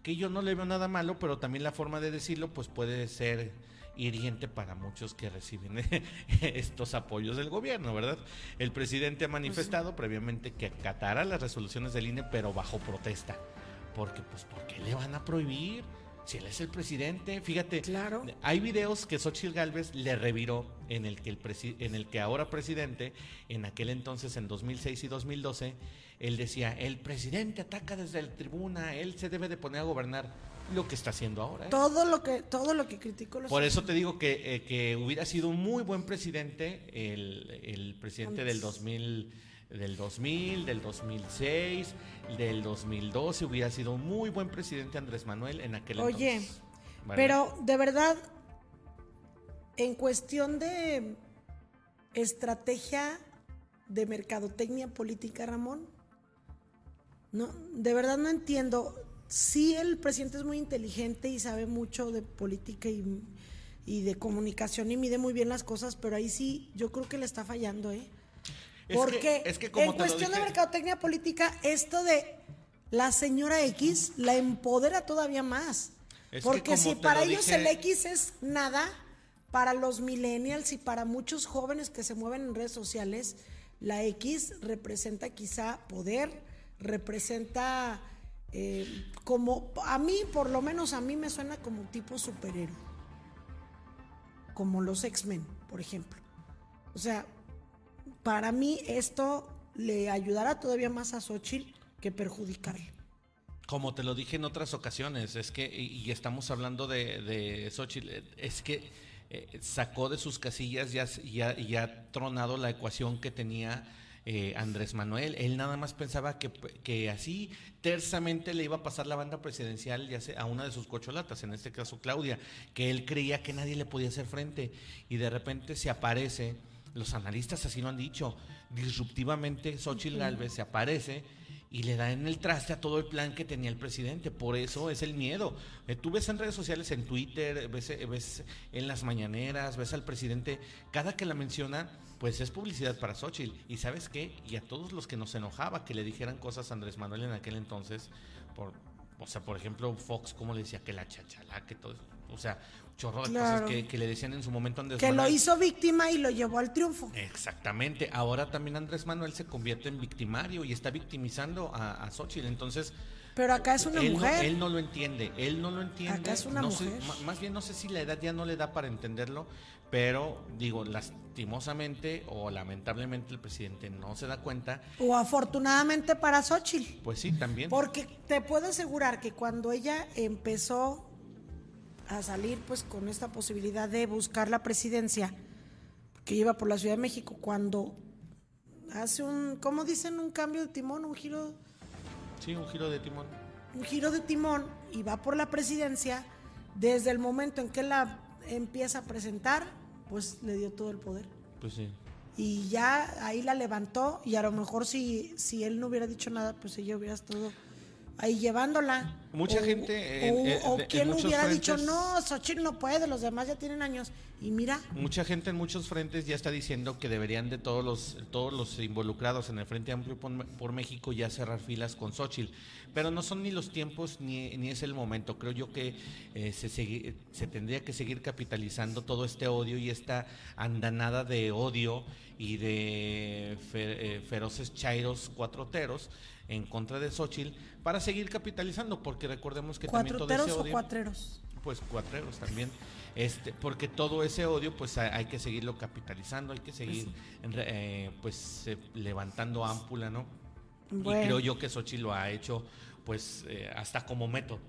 Que 0.03 0.15
yo 0.15 0.29
no 0.29 0.41
le 0.41 0.55
veo 0.55 0.65
nada 0.65 0.87
malo, 0.87 1.19
pero 1.19 1.37
también 1.37 1.63
la 1.63 1.71
forma 1.71 1.99
de 1.99 2.11
decirlo 2.11 2.53
pues 2.53 2.67
puede 2.67 3.07
ser 3.07 3.51
hiriente 3.95 4.47
para 4.47 4.73
muchos 4.73 5.13
que 5.13 5.29
reciben 5.29 5.77
estos 6.41 6.93
apoyos 6.95 7.37
del 7.37 7.49
gobierno, 7.49 7.93
¿verdad? 7.93 8.17
El 8.57 8.71
presidente 8.71 9.25
ha 9.25 9.27
manifestado 9.27 9.95
previamente 9.95 10.53
que 10.53 10.67
acatará 10.67 11.23
las 11.25 11.41
resoluciones 11.41 11.93
del 11.93 12.07
INE, 12.07 12.23
pero 12.23 12.53
bajo 12.53 12.79
protesta. 12.79 13.37
Porque, 13.95 14.21
pues, 14.21 14.45
¿por 14.45 14.65
qué 14.67 14.79
le 14.79 14.95
van 14.95 15.13
a 15.15 15.25
prohibir? 15.25 15.83
Si 16.25 16.37
él 16.37 16.45
es 16.45 16.61
el 16.61 16.69
presidente, 16.69 17.41
fíjate, 17.41 17.81
Claro. 17.81 18.23
hay 18.41 18.59
videos 18.59 19.05
que 19.05 19.19
Xochitl 19.19 19.53
Galvez 19.53 19.93
le 19.95 20.15
reviró 20.15 20.65
en 20.87 21.05
el 21.05 21.21
que 21.21 21.29
el 21.29 21.41
presi- 21.41 21.75
en 21.79 21.93
el 21.95 22.05
que 22.07 22.19
ahora 22.19 22.49
presidente, 22.49 23.11
en 23.49 23.65
aquel 23.65 23.89
entonces 23.89 24.37
en 24.37 24.47
2006 24.47 25.03
y 25.03 25.07
2012, 25.07 25.73
él 26.19 26.37
decía, 26.37 26.71
el 26.77 26.97
presidente 26.99 27.61
ataca 27.61 27.95
desde 27.95 28.21
la 28.21 28.35
tribuna, 28.35 28.95
él 28.95 29.17
se 29.17 29.29
debe 29.29 29.49
de 29.49 29.57
poner 29.57 29.81
a 29.81 29.83
gobernar 29.83 30.31
lo 30.73 30.87
que 30.87 30.95
está 30.95 31.09
haciendo 31.09 31.41
ahora. 31.41 31.65
¿eh? 31.65 31.69
Todo 31.69 32.05
lo 32.05 32.23
que, 32.23 32.43
todo 32.43 32.73
lo 32.75 32.87
que 32.87 32.97
criticó 32.99 33.39
los 33.41 33.49
Por 33.49 33.63
eso 33.63 33.83
te 33.83 33.91
digo 33.93 34.17
que, 34.17 34.55
eh, 34.55 34.61
que 34.63 34.95
hubiera 34.95 35.25
sido 35.25 35.49
un 35.49 35.57
muy 35.57 35.83
buen 35.83 36.03
presidente 36.03 36.83
el, 36.93 37.59
el 37.63 37.95
presidente 37.95 38.45
del 38.45 38.61
2000, 38.61 39.31
del 39.71 39.95
2000, 39.95 40.65
del 40.65 40.81
2006, 40.81 41.93
del 42.37 42.61
2012, 42.61 43.45
hubiera 43.45 43.71
sido 43.71 43.93
un 43.93 44.05
muy 44.05 44.29
buen 44.29 44.49
presidente 44.49 44.97
Andrés 44.97 45.25
Manuel 45.25 45.61
en 45.61 45.75
aquel 45.75 45.99
Oye, 45.99 46.33
entonces. 46.33 46.61
¿vale? 47.05 47.21
pero 47.21 47.57
de 47.63 47.77
verdad, 47.77 48.17
en 49.77 49.95
cuestión 49.95 50.59
de 50.59 51.15
estrategia 52.13 53.19
de 53.87 54.05
mercadotecnia 54.05 54.87
política, 54.87 55.45
Ramón, 55.45 55.87
no, 57.31 57.47
de 57.73 57.93
verdad 57.93 58.17
no 58.17 58.29
entiendo. 58.29 58.95
Sí, 59.27 59.75
el 59.75 59.97
presidente 59.97 60.37
es 60.37 60.43
muy 60.43 60.57
inteligente 60.57 61.29
y 61.29 61.39
sabe 61.39 61.65
mucho 61.65 62.11
de 62.11 62.21
política 62.21 62.89
y, 62.89 63.21
y 63.85 64.01
de 64.01 64.15
comunicación 64.15 64.91
y 64.91 64.97
mide 64.97 65.17
muy 65.17 65.31
bien 65.31 65.47
las 65.47 65.63
cosas, 65.63 65.95
pero 65.95 66.17
ahí 66.17 66.27
sí 66.27 66.69
yo 66.75 66.91
creo 66.91 67.07
que 67.07 67.17
le 67.17 67.23
está 67.23 67.45
fallando, 67.45 67.93
¿eh? 67.93 68.09
Es 68.91 68.97
Porque 68.97 69.19
que- 69.19 69.43
es 69.49 69.57
que 69.57 69.71
como 69.71 69.91
en 69.91 69.97
cuestión 69.97 70.31
de 70.31 70.39
mercadotecnia 70.39 70.99
política, 70.99 71.57
esto 71.63 72.03
de 72.03 72.35
la 72.91 73.11
señora 73.11 73.61
X 73.65 74.13
la 74.17 74.35
empodera 74.35 75.05
todavía 75.05 75.43
más. 75.43 75.91
Es 76.31 76.43
Porque 76.43 76.77
si 76.77 76.95
para 76.95 77.21
lo 77.25 77.31
ellos 77.31 77.45
dije- 77.45 77.57
el 77.59 77.67
X 77.67 78.05
es 78.05 78.33
nada, 78.41 78.85
para 79.51 79.73
los 79.73 79.99
millennials 80.01 80.71
y 80.71 80.77
para 80.77 81.03
muchos 81.05 81.45
jóvenes 81.45 81.89
que 81.89 82.03
se 82.03 82.15
mueven 82.15 82.41
en 82.43 82.55
redes 82.55 82.71
sociales, 82.71 83.35
la 83.79 84.03
X 84.03 84.53
representa 84.61 85.29
quizá 85.29 85.79
poder, 85.87 86.41
representa 86.79 88.01
eh, 88.53 89.05
como, 89.23 89.71
a 89.85 89.97
mí, 89.97 90.19
por 90.33 90.49
lo 90.49 90.61
menos 90.61 90.91
a 90.93 90.99
mí 91.01 91.15
me 91.15 91.29
suena 91.29 91.55
como 91.57 91.83
tipo 91.83 92.17
superhéroe. 92.19 92.75
Como 94.53 94.81
los 94.81 95.03
X-Men, 95.03 95.45
por 95.69 95.79
ejemplo. 95.79 96.19
O 96.93 96.99
sea, 96.99 97.25
para 98.23 98.51
mí 98.51 98.79
esto 98.87 99.47
le 99.75 100.09
ayudará 100.09 100.59
todavía 100.59 100.89
más 100.89 101.13
a 101.13 101.21
Xochitl 101.21 101.71
que 101.99 102.11
perjudicarle. 102.11 102.91
Como 103.67 103.93
te 103.93 104.03
lo 104.03 104.15
dije 104.15 104.35
en 104.35 104.43
otras 104.45 104.73
ocasiones, 104.73 105.35
es 105.35 105.51
que, 105.51 105.65
y, 105.73 106.11
estamos 106.11 106.51
hablando 106.51 106.87
de, 106.87 107.21
de 107.21 107.71
Xochitl, 107.71 108.09
eh, 108.09 108.23
es 108.37 108.61
que 108.61 108.91
eh, 109.29 109.47
sacó 109.61 110.09
de 110.09 110.17
sus 110.17 110.39
casillas 110.39 110.93
y 110.93 110.99
ha, 110.99 111.07
y 111.23 111.41
ha- 111.41 111.57
y 111.59 111.75
ha 111.77 112.11
tronado 112.11 112.57
la 112.57 112.69
ecuación 112.69 113.21
que 113.21 113.31
tenía 113.31 113.85
eh, 114.25 114.53
Andrés 114.57 114.93
Manuel. 114.93 115.35
Él 115.35 115.55
nada 115.57 115.77
más 115.77 115.93
pensaba 115.93 116.37
que, 116.37 116.51
que 116.51 117.09
así 117.09 117.49
tersamente 117.79 118.53
le 118.53 118.63
iba 118.65 118.75
a 118.77 118.83
pasar 118.83 119.07
la 119.07 119.15
banda 119.15 119.41
presidencial 119.41 120.09
ya 120.09 120.19
a 120.37 120.45
una 120.45 120.65
de 120.65 120.71
sus 120.71 120.85
cocholatas, 120.85 121.43
en 121.43 121.53
este 121.53 121.71
caso 121.71 121.99
Claudia, 122.01 122.37
que 122.73 122.91
él 122.91 123.05
creía 123.05 123.41
que 123.41 123.53
nadie 123.53 123.75
le 123.75 123.85
podía 123.85 124.09
hacer 124.09 124.25
frente 124.25 124.71
y 125.09 125.15
de 125.17 125.29
repente 125.29 125.75
se 125.75 125.89
aparece, 125.89 126.55
los 126.93 127.13
analistas 127.13 127.65
así 127.65 127.81
lo 127.81 127.89
han 127.89 127.97
dicho, 127.97 128.35
disruptivamente 128.69 129.77
Xochitl 129.77 130.17
Galvez 130.17 130.53
se 130.53 130.61
aparece 130.61 131.23
y 131.73 131.83
le 131.83 131.95
da 131.95 132.11
en 132.11 132.27
el 132.27 132.37
traste 132.37 132.73
a 132.73 132.81
todo 132.81 132.99
el 132.99 133.05
plan 133.05 133.33
que 133.33 133.45
tenía 133.45 133.69
el 133.69 133.77
presidente. 133.77 134.29
Por 134.29 134.57
eso 134.57 134.89
es 134.89 135.01
el 135.03 135.13
miedo. 135.13 135.55
Eh, 135.87 135.95
tú 135.95 136.11
ves 136.11 136.27
en 136.27 136.37
redes 136.37 136.53
sociales, 136.53 136.91
en 136.91 137.05
Twitter, 137.05 137.69
ves, 137.69 137.89
eh, 137.91 138.05
ves 138.05 138.43
en 138.73 138.87
las 138.89 139.03
mañaneras, 139.03 139.77
ves 139.77 139.93
al 139.93 140.03
presidente, 140.03 140.59
cada 140.91 141.15
que 141.15 141.25
la 141.25 141.33
menciona, 141.33 141.89
pues 142.19 142.41
es 142.41 142.51
publicidad 142.51 142.99
para 142.99 143.15
Xochitl. 143.15 143.55
Y 143.69 143.77
sabes 143.77 144.09
qué, 144.09 144.35
y 144.45 144.57
a 144.57 144.61
todos 144.61 144.91
los 144.91 145.07
que 145.07 145.15
nos 145.15 145.33
enojaba 145.33 145.85
que 145.85 145.93
le 145.93 146.03
dijeran 146.03 146.37
cosas 146.37 146.69
a 146.71 146.73
Andrés 146.73 146.97
Manuel 146.97 147.23
en 147.23 147.31
aquel 147.31 147.55
entonces, 147.55 148.09
por, 148.53 148.73
o 149.17 149.25
sea, 149.25 149.41
por 149.41 149.55
ejemplo, 149.55 149.95
Fox, 149.95 150.33
como 150.33 150.53
le 150.53 150.63
decía 150.63 150.83
que 150.83 150.91
la 150.91 151.07
chachala, 151.07 151.65
que 151.65 151.75
todo, 151.75 151.95
o 152.29 152.37
sea, 152.37 152.59
chorro 153.01 153.23
de 153.23 153.29
Claro. 153.31 153.61
cosas 153.63 153.69
que, 153.69 153.87
que 153.87 153.97
le 153.97 154.07
decían 154.07 154.33
en 154.33 154.43
su 154.43 154.51
momento 154.51 154.81
Andrés 154.81 154.99
Que 154.99 155.07
lo 155.09 155.15
Manuel. 155.15 155.33
hizo 155.33 155.57
víctima 155.57 156.11
y 156.11 156.17
lo 156.19 156.29
llevó 156.29 156.59
al 156.59 156.71
triunfo. 156.73 157.11
Exactamente. 157.15 158.09
Ahora 158.13 158.51
también 158.51 158.75
Andrés 158.77 159.05
Manuel 159.05 159.33
se 159.33 159.45
convierte 159.45 159.89
en 159.89 159.99
victimario 159.99 160.63
y 160.63 160.71
está 160.71 160.91
victimizando 160.91 161.71
a, 161.73 162.03
a 162.03 162.11
Xochitl. 162.11 162.45
Entonces, 162.47 162.93
Pero 163.35 163.53
acá 163.53 163.73
es 163.75 163.85
una 163.85 164.01
él 164.01 164.11
mujer. 164.13 164.33
No, 164.35 164.41
él 164.49 164.59
no 164.59 164.69
lo 164.69 164.77
entiende, 164.79 165.31
él 165.37 165.61
no 165.61 165.71
lo 165.71 165.81
entiende. 165.81 166.19
Acá 166.19 166.33
es 166.33 166.45
una 166.45 166.61
no 166.61 166.69
mujer. 166.69 166.91
más 167.25 167.39
bien 167.39 167.53
no 167.53 167.61
sé 167.61 167.73
si 167.73 167.87
la 167.87 168.01
edad 168.01 168.19
ya 168.21 168.33
no 168.33 168.45
le 168.45 168.55
da 168.57 168.71
para 168.71 168.87
entenderlo, 168.87 169.47
pero 169.89 170.45
digo, 170.57 170.83
lastimosamente 170.85 172.23
o 172.27 172.49
lamentablemente 172.51 173.33
el 173.33 173.39
presidente 173.39 173.89
no 173.89 174.15
se 174.15 174.27
da 174.27 174.37
cuenta, 174.41 174.81
O 174.99 175.15
afortunadamente 175.15 176.15
para 176.15 176.41
Xochitl. 176.43 177.01
pues 177.03 177.19
sí, 177.19 177.31
también. 177.31 177.69
Porque 177.69 178.05
te 178.27 178.41
puedo 178.41 178.67
asegurar 178.67 179.19
que 179.19 179.31
cuando 179.31 179.71
ella 179.71 180.07
empezó 180.15 181.07
a 182.17 182.21
salir 182.23 182.59
pues 182.67 182.83
con 182.83 183.07
esta 183.07 183.29
posibilidad 183.31 183.87
de 183.89 184.05
buscar 184.05 184.49
la 184.49 184.63
presidencia, 184.63 185.33
que 186.25 186.35
iba 186.35 186.57
por 186.57 186.67
la 186.67 186.77
Ciudad 186.77 186.95
de 186.95 187.01
México, 187.01 187.37
cuando 187.39 187.95
hace 188.93 189.23
un, 189.23 189.57
¿cómo 189.61 189.85
dicen? 189.85 190.19
Un 190.19 190.31
cambio 190.31 190.61
de 190.61 190.67
timón, 190.67 191.05
un 191.05 191.15
giro, 191.15 191.53
Sí, 192.39 192.55
un 192.55 192.67
giro 192.67 192.89
de 192.89 192.99
timón. 192.99 193.27
un 193.75 193.83
giro 193.83 194.11
de 194.11 194.19
timón 194.19 194.65
y 194.91 195.03
va 195.03 195.21
por 195.21 195.35
la 195.37 195.49
presidencia, 195.49 196.25
desde 196.75 197.11
el 197.11 197.19
momento 197.19 197.61
en 197.61 197.69
que 197.69 197.83
la 197.83 198.19
empieza 198.47 198.99
a 198.99 199.01
presentar, 199.03 199.65
pues 200.09 200.41
le 200.43 200.55
dio 200.57 200.71
todo 200.71 200.89
el 200.91 200.97
poder. 200.97 201.25
Pues 201.59 201.73
sí. 201.75 201.87
Y 202.37 202.67
ya 202.69 203.25
ahí 203.25 203.41
la 203.41 203.53
levantó 203.53 204.21
y 204.25 204.35
a 204.35 204.41
lo 204.41 204.51
mejor 204.51 204.85
si, 204.85 205.33
si 205.37 205.63
él 205.63 205.79
no 205.79 205.87
hubiera 205.87 206.07
dicho 206.07 206.29
nada, 206.29 206.53
pues 206.53 206.77
ella 206.77 206.97
hubiera 206.97 207.13
estado 207.13 207.51
ahí 208.21 208.39
llevándola. 208.39 209.15
Mucha 209.33 209.59
O- 209.59 209.63
gente 209.63 210.27
en- 210.27 210.35
o, 210.35 210.39
en- 210.39 210.59
o 210.65 210.77
de- 210.77 210.83
en 210.83 210.89
quien 210.89 211.07
muchos 211.07 211.25
hubiera 211.25 211.47
dicho, 211.47 211.77
no, 211.77 212.21
Xochitl 212.21 212.61
no 212.63 212.77
puede, 212.79 213.07
los 213.07 213.21
demás 213.21 213.47
ya 213.47 213.55
tienen 213.55 213.81
años. 213.81 214.11
Y 214.41 214.51
mira, 214.51 214.79
Mucha 214.93 215.23
gente 215.23 215.49
en 215.51 215.55
muchos 215.55 215.87
frentes 215.87 216.25
ya 216.25 216.35
está 216.35 216.49
diciendo 216.51 216.97
que 216.99 217.07
deberían 217.09 217.49
de 217.49 217.57
todos 217.59 217.83
los 217.85 218.17
todos 218.31 218.51
los 218.51 218.79
involucrados 218.79 219.49
en 219.49 219.59
el 219.59 219.65
Frente 219.65 219.91
Amplio 219.91 220.17
por, 220.19 220.45
por 220.57 220.71
México 220.71 221.11
ya 221.13 221.29
cerrar 221.29 221.59
filas 221.59 221.95
con 221.95 222.11
Xochitl. 222.13 222.51
Pero 222.93 223.09
no 223.09 223.21
son 223.23 223.41
ni 223.43 223.51
los 223.51 223.71
tiempos 223.71 224.17
ni, 224.19 224.57
ni 224.57 224.69
es 224.69 224.83
el 224.83 224.93
momento. 224.93 225.39
Creo 225.39 225.53
yo 225.53 225.71
que 225.71 225.95
eh, 226.35 226.51
se, 226.51 226.67
segui- 226.67 227.13
se 227.31 227.47
tendría 227.47 227.81
que 227.85 227.93
seguir 227.93 228.21
capitalizando 228.21 229.03
todo 229.03 229.23
este 229.23 229.47
odio 229.47 229.77
y 229.77 229.89
esta 229.89 230.27
andanada 230.57 231.23
de 231.23 231.51
odio 231.53 232.03
y 232.37 232.57
de 232.57 233.57
eh, 233.73 234.21
feroces 234.27 234.73
chairos 234.73 235.29
cuatroteros 235.35 236.09
en 236.51 236.65
contra 236.65 236.99
de 236.99 237.09
Xochitl 237.11 237.51
para 237.83 237.99
seguir 237.99 238.29
capitalizando, 238.29 239.01
porque 239.01 239.27
recordemos 239.27 239.79
que 239.79 239.87
también 239.87 240.17
todo 240.17 240.31
ese 240.33 240.51
o 240.51 240.61
odio 240.61 240.71
cuatreros. 240.71 241.41
pues 241.63 241.79
cuatreros 241.89 242.37
también 242.37 242.69
este 243.15 243.53
porque 243.53 243.87
todo 243.87 244.23
ese 244.23 244.45
odio 244.45 244.75
pues 244.75 244.97
hay, 244.97 245.25
que 245.25 245.37
seguirlo 245.39 245.77
capitalizando 245.77 246.53
hay 246.53 246.59
que 246.59 246.71
seguir 246.71 247.07
re- 247.43 247.65
eh, 248.05 248.11
pues 248.21 248.63
eh, 248.67 248.77
levantando 248.95 249.65
ámpula 249.65 250.09
no 250.09 250.25
Bueno. 250.89 251.21
y 251.21 251.25
creo 251.25 251.39
yo 251.39 251.57
que 251.59 251.67
Xochitl 251.69 252.03
lo 252.03 252.13
ha 252.13 252.29
hecho 252.29 252.63
pues 253.05 253.45
eh, 253.47 253.69
hasta 253.75 254.05
como 254.05 254.27
método 254.27 254.59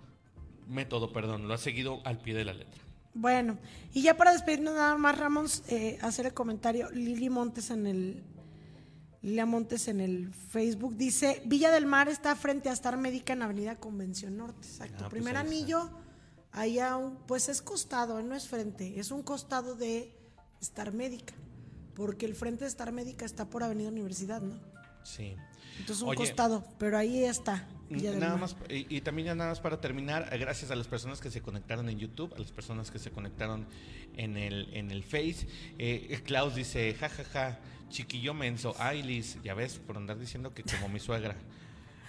método 0.68 1.12
perdón 1.12 1.46
lo 1.48 1.54
ha 1.54 1.58
seguido 1.58 2.00
al 2.04 2.18
pie 2.18 2.34
de 2.34 2.44
la 2.44 2.52
letra 2.54 2.80
Bueno, 3.14 3.58
y 3.92 4.02
ya 4.02 4.16
para 4.16 4.32
despedirnos 4.32 4.74
nada 4.74 4.96
más, 4.96 5.62
eh, 5.68 5.98
hacer 6.02 6.26
el 6.26 6.32
comentario, 6.34 6.90
Lili 6.90 7.28
Montes 7.28 7.70
en 7.70 7.86
el 7.86 8.22
Lilia 9.22 9.46
Montes 9.46 9.86
en 9.88 10.00
el 10.00 10.32
Facebook 10.32 10.96
dice, 10.96 11.42
Villa 11.46 11.70
del 11.70 11.86
Mar 11.86 12.08
está 12.08 12.34
frente 12.34 12.68
a 12.68 12.72
Star 12.72 12.96
Médica 12.96 13.32
en 13.32 13.42
Avenida 13.42 13.76
Convención 13.76 14.36
Norte. 14.36 14.66
Exacto. 14.66 14.96
Ah, 14.98 15.08
pues 15.08 15.10
Primer 15.10 15.36
ahí 15.36 15.46
anillo, 15.46 15.90
allá 16.50 16.96
un, 16.96 17.16
pues 17.26 17.48
es 17.48 17.62
costado, 17.62 18.18
eh, 18.18 18.22
no 18.24 18.34
es 18.34 18.48
frente, 18.48 18.98
es 18.98 19.10
un 19.12 19.22
costado 19.22 19.76
de 19.76 20.12
Star 20.60 20.92
Médica, 20.92 21.34
porque 21.94 22.26
el 22.26 22.34
frente 22.34 22.64
de 22.64 22.68
Star 22.68 22.90
Médica 22.92 23.24
está 23.24 23.48
por 23.48 23.62
Avenida 23.62 23.88
Universidad, 23.88 24.42
¿no? 24.42 24.58
sí 25.04 25.36
Entonces 25.78 26.02
un 26.02 26.10
Oye, 26.10 26.18
costado, 26.18 26.64
pero 26.78 26.98
ahí 26.98 27.24
está. 27.24 27.68
Villa 27.90 28.10
del 28.10 28.20
Nada 28.20 28.36
Mar. 28.36 28.40
más, 28.40 28.56
y, 28.70 28.96
y 28.96 29.00
también 29.02 29.26
ya 29.26 29.34
nada 29.34 29.50
más 29.50 29.60
para 29.60 29.80
terminar, 29.80 30.28
eh, 30.32 30.38
gracias 30.38 30.70
a 30.70 30.76
las 30.76 30.88
personas 30.88 31.20
que 31.20 31.30
se 31.30 31.42
conectaron 31.42 31.88
en 31.88 31.98
YouTube, 31.98 32.32
a 32.34 32.38
las 32.38 32.50
personas 32.50 32.90
que 32.90 32.98
se 32.98 33.10
conectaron 33.10 33.66
en 34.16 34.36
el, 34.36 34.68
en 34.74 34.90
el 34.90 35.02
Face. 35.02 35.46
Eh, 35.78 36.20
Klaus 36.24 36.54
dice, 36.54 36.94
jajaja, 36.94 37.58
chiquillo 37.92 38.34
menso, 38.34 38.74
ay 38.78 39.02
Liz, 39.02 39.38
ya 39.44 39.54
ves, 39.54 39.78
por 39.78 39.96
andar 39.96 40.18
diciendo 40.18 40.52
que 40.52 40.64
como 40.64 40.88
mi 40.88 40.98
suegra. 40.98 41.36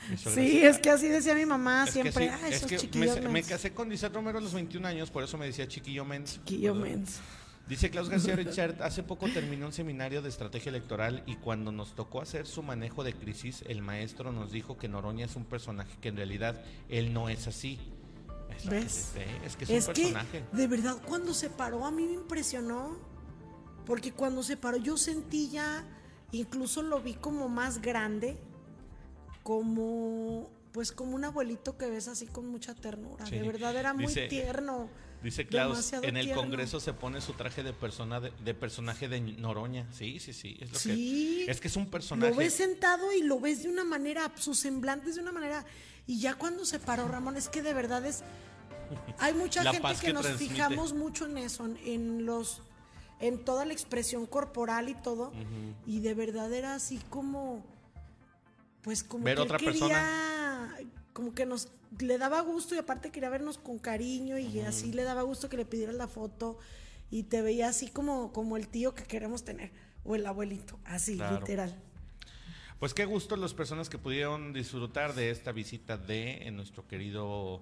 Mi 0.09 0.17
suegra 0.17 0.41
Sí, 0.43 0.59
es 0.65 0.79
que 0.79 0.89
así 0.89 1.07
decía 1.07 1.35
mi 1.35 1.45
mamá 1.45 1.83
Es 1.83 1.93
que 1.93 2.01
siempre. 2.01 2.27
sí, 2.27 2.33
"Ah, 2.41 2.49
es 2.49 2.65
que 2.65 2.75
me, 2.75 2.81
chiquillos 2.81 3.21
me 3.21 3.29
mensos". 3.29 3.51
casé 3.51 3.71
con 3.73 3.89
Lizeth 3.89 4.13
Romero 4.13 4.39
a 4.39 4.41
los 4.41 4.53
21 4.53 4.85
años, 4.87 5.11
por 5.11 5.23
eso 5.23 5.37
me 5.37 5.45
decía 5.45 5.67
chiquillo 5.67 6.03
menso. 6.05 6.39
Chiquillo 6.45 6.73
¿verdad? 6.73 6.89
menso. 6.97 7.21
Dice 7.67 7.89
Klaus 7.89 8.09
García 8.09 8.35
Richard, 8.35 8.81
hace 8.83 9.03
poco 9.03 9.29
terminó 9.29 9.67
un 9.67 9.71
seminario 9.73 10.21
de 10.21 10.27
estrategia 10.27 10.69
electoral 10.69 11.23
y 11.25 11.35
cuando 11.37 11.71
nos 11.71 11.95
tocó 11.95 12.21
hacer 12.21 12.45
su 12.47 12.61
manejo 12.63 13.05
de 13.05 13.13
crisis, 13.13 13.63
el 13.67 13.81
maestro 13.81 14.33
nos 14.33 14.51
dijo 14.51 14.77
que 14.77 14.89
Noroña 14.89 15.25
es 15.25 15.35
un 15.37 15.45
personaje 15.45 15.95
que 16.01 16.09
en 16.09 16.17
realidad 16.17 16.61
él 16.89 17.13
no 17.13 17.29
es 17.29 17.47
así. 17.47 17.79
Es, 18.57 18.65
lo 18.65 18.71
que 18.71 18.75
¿Ves? 18.79 19.13
dice, 19.15 19.25
es 19.45 19.55
que 19.55 19.63
es, 19.63 19.69
Es 19.69 19.87
un 19.87 19.93
que, 19.93 20.01
personaje. 20.01 20.43
de 20.51 20.67
verdad, 20.67 20.97
cuando 21.07 21.33
se 21.33 21.49
paró 21.49 21.85
a 21.85 21.91
mí 21.91 22.05
me 22.05 22.13
impresionó. 22.15 23.12
Porque 23.85 24.11
cuando 24.13 24.43
se 24.43 24.55
paró 24.57 24.77
yo 24.77 24.97
sentí 24.97 25.49
ya, 25.49 25.83
incluso 26.31 26.81
lo 26.81 27.01
vi 27.01 27.13
como 27.15 27.49
más 27.49 27.81
grande, 27.81 28.37
como, 29.43 30.49
pues 30.71 30.91
como 30.91 31.15
un 31.15 31.23
abuelito 31.25 31.77
que 31.77 31.89
ves 31.89 32.07
así 32.07 32.25
con 32.27 32.47
mucha 32.47 32.73
ternura. 32.75 33.25
Sí. 33.25 33.35
De 33.37 33.43
verdad 33.43 33.75
era 33.75 33.93
muy 33.93 34.07
Dice- 34.07 34.27
tierno. 34.27 34.89
Dice 35.21 35.47
Klaus, 35.47 35.93
en 35.93 36.17
el 36.17 36.25
tierno. 36.25 36.41
Congreso 36.41 36.81
se 36.81 36.91
pone 36.91 37.21
su 37.21 37.31
traje 37.31 37.63
de 37.63 37.71
persona 37.71 38.19
de, 38.19 38.31
de 38.43 38.53
personaje 38.53 39.07
de 39.07 39.21
Noroña. 39.21 39.87
Sí, 39.93 40.19
sí, 40.19 40.33
sí. 40.33 40.57
Es 40.59 40.73
lo 40.73 40.77
Sí. 40.79 41.43
que 41.45 41.51
es 41.51 41.61
que 41.61 41.69
es 41.69 41.77
un 41.77 41.85
personaje. 41.89 42.31
Lo 42.31 42.35
ves 42.37 42.53
sentado 42.55 43.09
y 43.13 43.21
lo 43.23 43.39
ves 43.39 43.63
de 43.63 43.69
una 43.69 43.85
manera, 43.85 44.29
su 44.35 44.53
semblante 44.53 45.09
es 45.11 45.15
de 45.15 45.21
una 45.21 45.31
manera. 45.31 45.65
Y 46.07 46.19
ya 46.19 46.33
cuando 46.35 46.65
se 46.65 46.77
paró 46.79 47.07
Ramón, 47.07 47.37
es 47.37 47.47
que 47.47 47.61
de 47.61 47.73
verdad 47.73 48.05
es. 48.05 48.21
Hay 49.19 49.33
mucha 49.33 49.63
gente 49.63 49.87
que, 50.01 50.07
que 50.07 50.13
nos 50.13 50.23
transmite. 50.23 50.53
fijamos 50.55 50.93
mucho 50.93 51.25
en 51.25 51.37
eso, 51.37 51.65
en, 51.67 51.77
en 51.85 52.25
los. 52.25 52.61
En 53.23 53.43
toda 53.45 53.63
la 53.65 53.73
expresión 53.73 54.25
corporal 54.25 54.89
y 54.89 54.95
todo. 54.95 55.31
Y 55.87 56.01
de 56.01 56.13
verdad 56.13 56.51
era 56.53 56.75
así 56.75 56.99
como. 57.09 57.63
Pues 58.81 59.03
como 59.03 59.23
Ver 59.23 59.35
que 59.37 59.41
él 59.41 59.45
otra 59.47 59.57
quería. 59.59 60.69
Como 61.13 61.33
que 61.33 61.45
nos 61.45 61.69
le 61.99 62.17
daba 62.17 62.41
gusto 62.41 62.75
y 62.75 62.79
aparte 62.79 63.11
quería 63.11 63.29
vernos 63.29 63.57
con 63.57 63.77
cariño 63.79 64.37
y 64.39 64.59
así 64.61 64.91
le 64.91 65.03
daba 65.03 65.21
gusto 65.21 65.47
que 65.47 65.57
le 65.57 65.65
pidieras 65.65 65.95
la 65.95 66.07
foto 66.07 66.57
y 67.11 67.23
te 67.23 67.43
veía 67.43 67.69
así 67.69 67.87
como, 67.87 68.33
como 68.33 68.57
el 68.57 68.67
tío 68.67 68.95
que 68.95 69.03
queremos 69.03 69.43
tener 69.43 69.71
o 70.03 70.15
el 70.15 70.25
abuelito, 70.25 70.79
así, 70.83 71.15
Claro. 71.17 71.39
literal. 71.39 71.75
Pues 72.79 72.95
qué 72.95 73.05
gusto 73.05 73.35
las 73.37 73.53
personas 73.53 73.87
que 73.89 73.99
pudieron 73.99 74.51
disfrutar 74.51 75.13
de 75.13 75.29
esta 75.29 75.51
visita 75.51 75.97
de 75.97 76.47
eh, 76.47 76.51
nuestro 76.51 76.87
querido 76.87 77.61